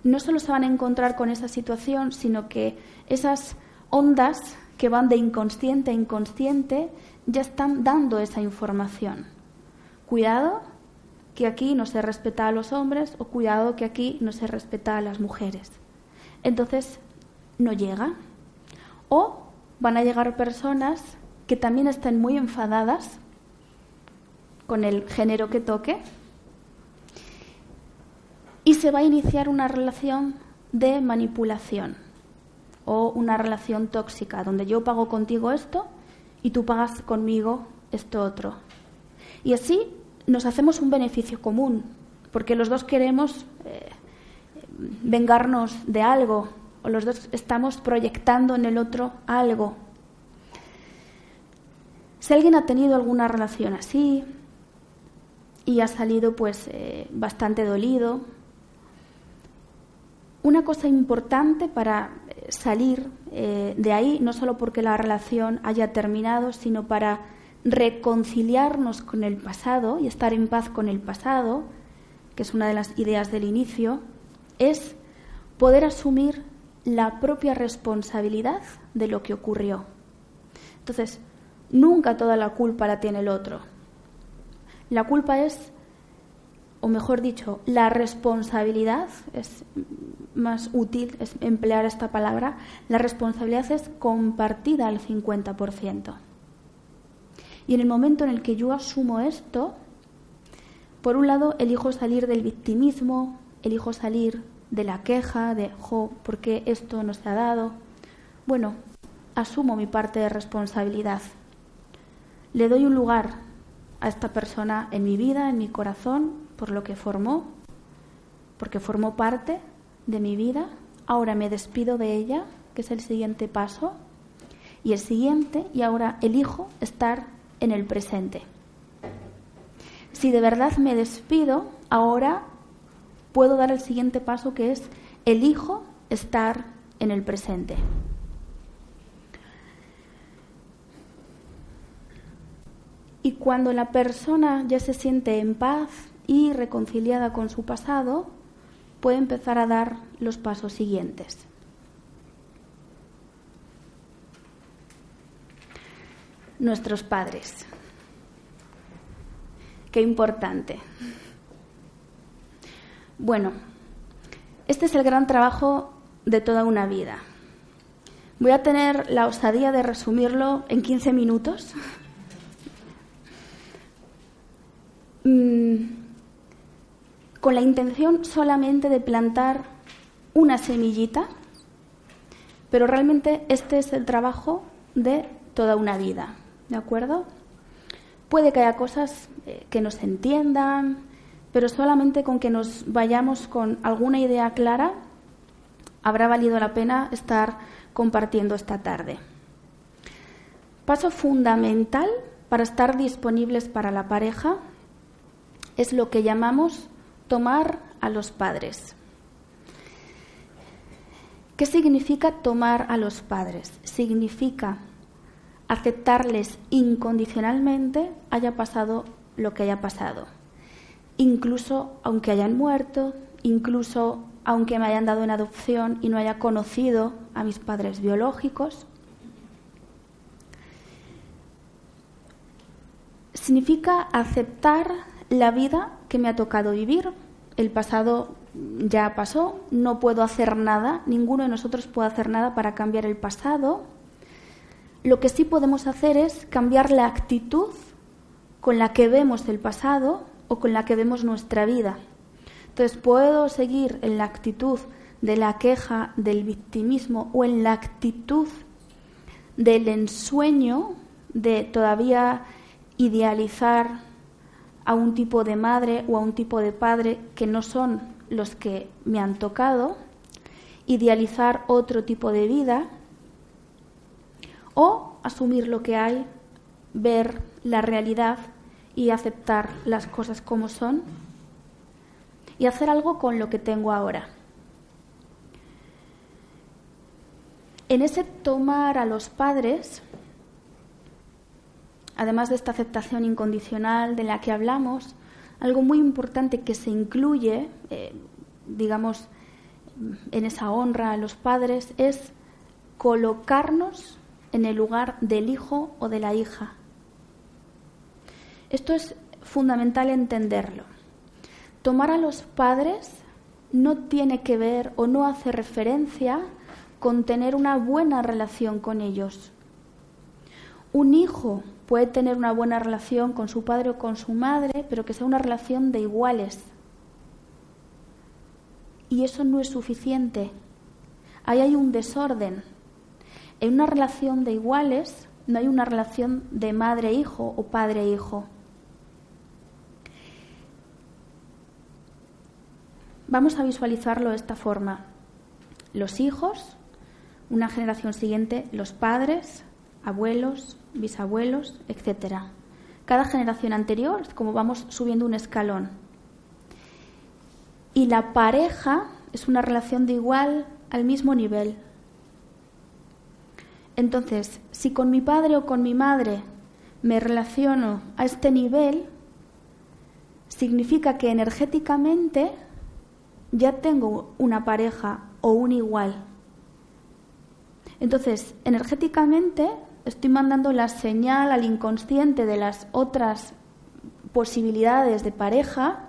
no 0.04 0.20
solo 0.20 0.38
se 0.38 0.52
van 0.52 0.64
a 0.64 0.66
encontrar 0.66 1.16
con 1.16 1.30
esa 1.30 1.48
situación, 1.48 2.12
sino 2.12 2.48
que 2.48 2.78
esas 3.08 3.56
ondas 3.90 4.56
que 4.78 4.88
van 4.88 5.08
de 5.08 5.16
inconsciente 5.16 5.90
a 5.90 5.94
inconsciente 5.94 6.90
ya 7.26 7.40
están 7.40 7.84
dando 7.84 8.18
esa 8.18 8.40
información. 8.40 9.26
Cuidado 10.06 10.62
que 11.34 11.46
aquí 11.46 11.74
no 11.74 11.86
se 11.86 12.02
respeta 12.02 12.46
a 12.46 12.52
los 12.52 12.72
hombres 12.72 13.14
o 13.18 13.24
cuidado 13.26 13.76
que 13.76 13.84
aquí 13.84 14.18
no 14.20 14.32
se 14.32 14.46
respeta 14.46 14.96
a 14.96 15.00
las 15.00 15.20
mujeres. 15.20 15.70
Entonces, 16.42 17.00
no 17.58 17.72
llega. 17.72 18.14
O 19.08 19.42
van 19.80 19.96
a 19.96 20.04
llegar 20.04 20.36
personas 20.36 21.02
que 21.46 21.56
también 21.56 21.86
estén 21.86 22.20
muy 22.20 22.36
enfadadas 22.36 23.18
con 24.66 24.84
el 24.84 25.08
género 25.08 25.48
que 25.48 25.60
toque 25.60 25.98
y 28.64 28.74
se 28.74 28.90
va 28.90 28.98
a 29.00 29.04
iniciar 29.04 29.48
una 29.48 29.68
relación 29.68 30.34
de 30.72 31.00
manipulación 31.00 31.96
o 32.84 33.10
una 33.10 33.36
relación 33.36 33.86
tóxica 33.86 34.42
donde 34.44 34.66
yo 34.66 34.82
pago 34.84 35.08
contigo 35.08 35.52
esto 35.52 35.86
y 36.42 36.50
tú 36.50 36.64
pagas 36.64 37.02
conmigo 37.02 37.66
esto 37.92 38.22
otro. 38.22 38.54
Y 39.44 39.52
así 39.52 39.80
nos 40.26 40.46
hacemos 40.46 40.80
un 40.80 40.90
beneficio 40.90 41.40
común, 41.40 41.84
porque 42.32 42.56
los 42.56 42.68
dos 42.68 42.84
queremos 42.84 43.44
eh, 43.64 43.90
vengarnos 45.02 45.74
de 45.86 46.02
algo, 46.02 46.48
o 46.82 46.88
los 46.88 47.04
dos 47.04 47.28
estamos 47.32 47.78
proyectando 47.78 48.54
en 48.54 48.64
el 48.64 48.78
otro 48.78 49.12
algo. 49.26 49.76
Si 52.26 52.34
alguien 52.34 52.56
ha 52.56 52.66
tenido 52.66 52.96
alguna 52.96 53.28
relación 53.28 53.74
así 53.74 54.24
y 55.64 55.78
ha 55.78 55.86
salido 55.86 56.34
pues 56.34 56.68
eh, 56.72 57.06
bastante 57.12 57.64
dolido, 57.64 58.22
una 60.42 60.64
cosa 60.64 60.88
importante 60.88 61.68
para 61.68 62.10
eh, 62.26 62.46
salir 62.48 63.10
eh, 63.30 63.74
de 63.78 63.92
ahí, 63.92 64.18
no 64.20 64.32
solo 64.32 64.58
porque 64.58 64.82
la 64.82 64.96
relación 64.96 65.60
haya 65.62 65.92
terminado, 65.92 66.52
sino 66.52 66.88
para 66.88 67.20
reconciliarnos 67.64 69.02
con 69.02 69.22
el 69.22 69.36
pasado 69.36 70.00
y 70.00 70.08
estar 70.08 70.32
en 70.32 70.48
paz 70.48 70.68
con 70.68 70.88
el 70.88 70.98
pasado, 70.98 71.62
que 72.34 72.42
es 72.42 72.54
una 72.54 72.66
de 72.66 72.74
las 72.74 72.98
ideas 72.98 73.30
del 73.30 73.44
inicio, 73.44 74.00
es 74.58 74.96
poder 75.58 75.84
asumir 75.84 76.42
la 76.84 77.20
propia 77.20 77.54
responsabilidad 77.54 78.62
de 78.94 79.06
lo 79.06 79.22
que 79.22 79.32
ocurrió. 79.32 79.84
Entonces, 80.80 81.20
nunca 81.70 82.16
toda 82.16 82.36
la 82.36 82.50
culpa 82.50 82.86
la 82.86 83.00
tiene 83.00 83.20
el 83.20 83.28
otro. 83.28 83.60
La 84.90 85.04
culpa 85.04 85.40
es, 85.40 85.72
o 86.80 86.88
mejor 86.88 87.20
dicho, 87.20 87.60
la 87.66 87.88
responsabilidad 87.90 89.08
es 89.32 89.64
más 90.36 90.70
útil 90.72 91.16
es 91.18 91.34
emplear 91.40 91.84
esta 91.84 92.08
palabra, 92.08 92.58
la 92.88 92.98
responsabilidad 92.98 93.70
es 93.72 93.90
compartida 93.98 94.86
al 94.86 95.00
50%. 95.00 96.14
Y 97.66 97.74
en 97.74 97.80
el 97.80 97.86
momento 97.86 98.24
en 98.24 98.30
el 98.30 98.42
que 98.42 98.54
yo 98.54 98.72
asumo 98.72 99.20
esto, 99.20 99.74
por 101.02 101.16
un 101.16 101.26
lado 101.26 101.56
elijo 101.58 101.90
salir 101.90 102.26
del 102.26 102.42
victimismo, 102.42 103.38
elijo 103.62 103.92
salir 103.92 104.44
de 104.70 104.84
la 104.84 105.02
queja, 105.02 105.54
de, 105.54 105.70
jo, 105.80 106.12
¿por 106.22 106.38
qué 106.38 106.62
esto 106.66 107.02
no 107.02 107.14
se 107.14 107.28
ha 107.28 107.34
dado? 107.34 107.72
Bueno, 108.46 108.74
asumo 109.34 109.74
mi 109.74 109.86
parte 109.86 110.20
de 110.20 110.28
responsabilidad. 110.28 111.22
Le 112.56 112.70
doy 112.70 112.86
un 112.86 112.94
lugar 112.94 113.34
a 114.00 114.08
esta 114.08 114.32
persona 114.32 114.88
en 114.90 115.04
mi 115.04 115.18
vida, 115.18 115.50
en 115.50 115.58
mi 115.58 115.68
corazón, 115.68 116.32
por 116.56 116.70
lo 116.70 116.82
que 116.84 116.96
formó, 116.96 117.44
porque 118.56 118.80
formó 118.80 119.14
parte 119.14 119.60
de 120.06 120.20
mi 120.20 120.36
vida, 120.36 120.70
ahora 121.06 121.34
me 121.34 121.50
despido 121.50 121.98
de 121.98 122.14
ella, 122.14 122.44
que 122.74 122.80
es 122.80 122.90
el 122.90 123.00
siguiente 123.00 123.46
paso, 123.46 123.92
y 124.82 124.94
el 124.94 124.98
siguiente, 124.98 125.66
y 125.74 125.82
ahora 125.82 126.16
elijo 126.22 126.70
estar 126.80 127.26
en 127.60 127.72
el 127.72 127.84
presente. 127.84 128.40
Si 130.14 130.30
de 130.30 130.40
verdad 130.40 130.78
me 130.78 130.94
despido, 130.94 131.66
ahora 131.90 132.44
puedo 133.32 133.58
dar 133.58 133.70
el 133.70 133.80
siguiente 133.80 134.18
paso 134.18 134.54
que 134.54 134.72
es 134.72 134.88
elijo 135.26 135.82
estar 136.08 136.64
en 137.00 137.10
el 137.10 137.22
presente. 137.22 137.76
Y 143.26 143.32
cuando 143.32 143.72
la 143.72 143.90
persona 143.90 144.62
ya 144.68 144.78
se 144.78 144.94
siente 144.94 145.40
en 145.40 145.56
paz 145.56 145.90
y 146.28 146.52
reconciliada 146.52 147.32
con 147.32 147.50
su 147.50 147.64
pasado, 147.64 148.28
puede 149.00 149.16
empezar 149.16 149.58
a 149.58 149.66
dar 149.66 149.96
los 150.20 150.38
pasos 150.38 150.72
siguientes. 150.72 151.44
Nuestros 156.60 157.02
padres. 157.02 157.66
Qué 159.90 160.02
importante. 160.02 160.78
Bueno, 163.18 163.50
este 164.68 164.86
es 164.86 164.94
el 164.94 165.02
gran 165.02 165.26
trabajo 165.26 165.92
de 166.26 166.40
toda 166.40 166.62
una 166.62 166.86
vida. 166.86 167.18
Voy 168.38 168.52
a 168.52 168.62
tener 168.62 169.10
la 169.10 169.26
osadía 169.26 169.72
de 169.72 169.82
resumirlo 169.82 170.64
en 170.68 170.82
15 170.82 171.12
minutos. 171.12 171.74
Mm, 175.26 175.88
con 177.40 177.56
la 177.56 177.60
intención 177.60 178.24
solamente 178.24 178.88
de 178.88 179.00
plantar 179.00 179.62
una 180.34 180.56
semillita, 180.56 181.26
pero 182.70 182.86
realmente 182.86 183.44
este 183.48 183.80
es 183.80 183.92
el 183.92 184.04
trabajo 184.04 184.62
de 184.94 185.28
toda 185.54 185.74
una 185.74 185.98
vida, 185.98 186.36
¿de 186.68 186.76
acuerdo? 186.76 187.24
Puede 188.28 188.52
que 188.52 188.60
haya 188.60 188.76
cosas 188.76 189.28
eh, 189.46 189.66
que 189.68 189.80
no 189.80 189.90
se 189.90 190.04
entiendan, 190.04 190.98
pero 191.52 191.68
solamente 191.68 192.22
con 192.22 192.38
que 192.38 192.50
nos 192.50 192.84
vayamos 192.86 193.48
con 193.48 193.80
alguna 193.82 194.20
idea 194.20 194.54
clara 194.54 194.92
habrá 196.04 196.28
valido 196.28 196.60
la 196.60 196.72
pena 196.72 197.08
estar 197.10 197.58
compartiendo 197.94 198.54
esta 198.54 198.78
tarde. 198.78 199.18
Paso 200.84 201.10
fundamental 201.10 202.08
para 202.48 202.62
estar 202.62 202.96
disponibles 202.96 203.68
para 203.68 203.90
la 203.90 204.06
pareja 204.06 204.58
es 205.76 205.92
lo 205.92 206.10
que 206.10 206.22
llamamos 206.22 206.88
tomar 207.28 207.80
a 208.00 208.08
los 208.08 208.30
padres. 208.30 208.94
¿Qué 211.56 211.66
significa 211.66 212.32
tomar 212.32 212.86
a 212.90 212.96
los 212.96 213.22
padres? 213.22 213.72
Significa 213.82 214.78
aceptarles 215.68 216.58
incondicionalmente 216.70 218.12
haya 218.30 218.56
pasado 218.56 219.04
lo 219.36 219.54
que 219.54 219.62
haya 219.62 219.80
pasado. 219.80 220.26
Incluso 221.16 221.98
aunque 222.02 222.30
hayan 222.30 222.56
muerto, 222.56 223.14
incluso 223.42 224.22
aunque 224.44 224.78
me 224.78 224.86
hayan 224.86 225.06
dado 225.06 225.24
en 225.24 225.30
adopción 225.30 225.98
y 226.02 226.08
no 226.08 226.18
haya 226.18 226.38
conocido 226.38 227.14
a 227.34 227.42
mis 227.42 227.58
padres 227.58 228.00
biológicos. 228.00 228.86
Significa 233.32 234.02
aceptar 234.12 234.90
la 235.30 235.50
vida 235.50 235.92
que 236.08 236.18
me 236.18 236.28
ha 236.28 236.36
tocado 236.36 236.72
vivir. 236.72 237.10
El 237.56 237.70
pasado 237.70 238.34
ya 238.78 239.14
pasó, 239.14 239.60
no 239.70 240.00
puedo 240.00 240.22
hacer 240.22 240.56
nada, 240.56 241.02
ninguno 241.06 241.42
de 241.42 241.48
nosotros 241.48 241.86
puede 241.86 242.08
hacer 242.08 242.28
nada 242.28 242.54
para 242.54 242.74
cambiar 242.74 243.06
el 243.06 243.16
pasado. 243.16 243.82
Lo 245.02 245.20
que 245.20 245.28
sí 245.28 245.44
podemos 245.44 245.86
hacer 245.86 246.16
es 246.16 246.46
cambiar 246.50 246.90
la 246.90 247.06
actitud 247.06 247.70
con 248.60 248.78
la 248.78 248.92
que 248.92 249.08
vemos 249.08 249.48
el 249.48 249.58
pasado 249.58 250.24
o 250.48 250.58
con 250.58 250.72
la 250.72 250.84
que 250.84 250.96
vemos 250.96 251.24
nuestra 251.24 251.66
vida. 251.66 251.98
Entonces 252.68 252.96
puedo 252.98 253.48
seguir 253.48 253.98
en 254.02 254.18
la 254.18 254.24
actitud 254.24 254.78
de 255.22 255.36
la 255.36 255.58
queja, 255.58 256.12
del 256.16 256.44
victimismo 256.44 257.30
o 257.32 257.44
en 257.44 257.62
la 257.62 257.72
actitud 257.72 258.48
del 259.56 259.88
ensueño 259.88 260.94
de 261.32 261.64
todavía 261.64 262.42
idealizar 262.98 264.05
a 264.86 264.94
un 264.94 265.14
tipo 265.14 265.44
de 265.44 265.56
madre 265.56 266.04
o 266.08 266.16
a 266.16 266.20
un 266.20 266.32
tipo 266.32 266.60
de 266.60 266.72
padre 266.72 267.18
que 267.34 267.46
no 267.46 267.60
son 267.60 268.00
los 268.30 268.54
que 268.54 268.88
me 269.04 269.20
han 269.20 269.34
tocado 269.34 269.96
idealizar 270.86 271.64
otro 271.66 272.04
tipo 272.04 272.32
de 272.32 272.46
vida 272.46 272.88
o 274.74 275.16
asumir 275.22 275.66
lo 275.66 275.82
que 275.82 275.96
hay, 275.96 276.24
ver 276.94 277.42
la 277.64 277.82
realidad 277.82 278.38
y 278.94 279.10
aceptar 279.10 279.70
las 279.84 280.06
cosas 280.06 280.40
como 280.40 280.68
son 280.68 281.02
y 282.58 282.66
hacer 282.66 282.88
algo 282.88 283.18
con 283.18 283.38
lo 283.38 283.50
que 283.50 283.58
tengo 283.58 283.92
ahora. 283.92 284.28
En 287.88 288.02
ese 288.02 288.24
tomar 288.24 288.98
a 288.98 289.04
los 289.04 289.28
padres, 289.28 290.02
además 292.16 292.48
de 292.48 292.54
esta 292.54 292.70
aceptación 292.70 293.24
incondicional 293.24 294.16
de 294.16 294.24
la 294.24 294.40
que 294.40 294.52
hablamos, 294.52 295.14
algo 295.60 295.82
muy 295.82 295.98
importante 295.98 296.60
que 296.60 296.74
se 296.74 296.90
incluye, 296.90 297.68
eh, 297.90 298.12
digamos, 298.66 299.28
en 300.30 300.44
esa 300.44 300.70
honra 300.70 301.12
a 301.12 301.16
los 301.16 301.34
padres 301.34 301.94
es 301.96 302.32
colocarnos 302.98 304.18
en 304.52 304.64
el 304.64 304.76
lugar 304.76 305.16
del 305.20 305.48
hijo 305.48 305.94
o 305.98 306.08
de 306.08 306.20
la 306.20 306.34
hija. 306.34 306.74
Esto 308.70 308.94
es 308.94 309.14
fundamental 309.42 310.10
entenderlo. 310.10 310.82
Tomar 311.82 312.10
a 312.10 312.18
los 312.18 312.42
padres 312.42 313.10
no 313.72 313.96
tiene 313.96 314.42
que 314.42 314.56
ver 314.56 314.92
o 314.96 315.06
no 315.06 315.26
hace 315.26 315.52
referencia 315.52 316.40
con 316.98 317.24
tener 317.24 317.54
una 317.54 317.76
buena 317.76 318.22
relación 318.22 318.80
con 318.80 319.00
ellos. 319.00 319.52
Un 320.92 321.14
hijo 321.14 321.62
puede 321.86 322.06
tener 322.06 322.36
una 322.36 322.52
buena 322.52 322.78
relación 322.78 323.32
con 323.32 323.48
su 323.48 323.64
padre 323.64 323.90
o 323.90 323.98
con 323.98 324.16
su 324.16 324.32
madre, 324.32 324.84
pero 324.88 325.04
que 325.04 325.14
sea 325.14 325.26
una 325.26 325.38
relación 325.38 325.92
de 325.92 326.00
iguales. 326.00 326.64
Y 329.08 329.24
eso 329.24 329.44
no 329.44 329.60
es 329.60 329.68
suficiente. 329.68 330.50
Ahí 331.44 331.60
hay 331.60 331.76
un 331.76 331.92
desorden. 331.92 332.64
En 333.60 333.74
una 333.74 333.86
relación 333.86 334.44
de 334.44 334.52
iguales 334.52 335.28
no 335.46 335.58
hay 335.58 335.68
una 335.68 335.84
relación 335.84 336.42
de 336.50 336.72
madre-hijo 336.72 337.54
o 337.56 337.62
padre-hijo. 337.64 338.46
Vamos 343.28 343.58
a 343.58 343.64
visualizarlo 343.64 344.30
de 344.30 344.36
esta 344.36 344.56
forma. 344.56 345.06
Los 345.92 346.20
hijos, 346.20 346.76
una 347.48 347.68
generación 347.68 348.12
siguiente, 348.12 348.68
los 348.72 348.92
padres, 348.92 349.64
abuelos, 350.04 350.76
bisabuelos, 351.00 351.80
etc. 351.88 352.42
Cada 353.04 353.24
generación 353.24 353.72
anterior 353.72 354.22
como 354.34 354.52
vamos 354.52 354.86
subiendo 354.88 355.26
un 355.26 355.34
escalón. 355.34 355.90
Y 357.94 358.06
la 358.06 358.32
pareja 358.32 359.06
es 359.32 359.48
una 359.48 359.62
relación 359.62 360.06
de 360.06 360.14
igual 360.14 360.66
al 360.90 361.04
mismo 361.04 361.34
nivel. 361.34 361.76
Entonces, 363.96 364.60
si 364.70 364.92
con 364.92 365.10
mi 365.10 365.20
padre 365.20 365.56
o 365.56 365.64
con 365.64 365.82
mi 365.82 365.94
madre 365.94 366.42
me 367.02 367.20
relaciono 367.20 368.02
a 368.16 368.24
este 368.24 368.50
nivel, 368.50 369.06
significa 370.48 371.16
que 371.18 371.30
energéticamente 371.30 372.52
ya 373.52 373.80
tengo 373.80 374.34
una 374.38 374.64
pareja 374.64 375.20
o 375.40 375.52
un 375.52 375.72
igual. 375.72 376.16
Entonces, 378.00 378.54
energéticamente 378.64 379.70
estoy 380.06 380.30
mandando 380.30 380.72
la 380.72 380.88
señal 380.88 381.52
al 381.52 381.64
inconsciente 381.64 382.46
de 382.46 382.56
las 382.56 382.86
otras 382.92 383.52
posibilidades 384.32 385.24
de 385.24 385.32
pareja 385.32 386.08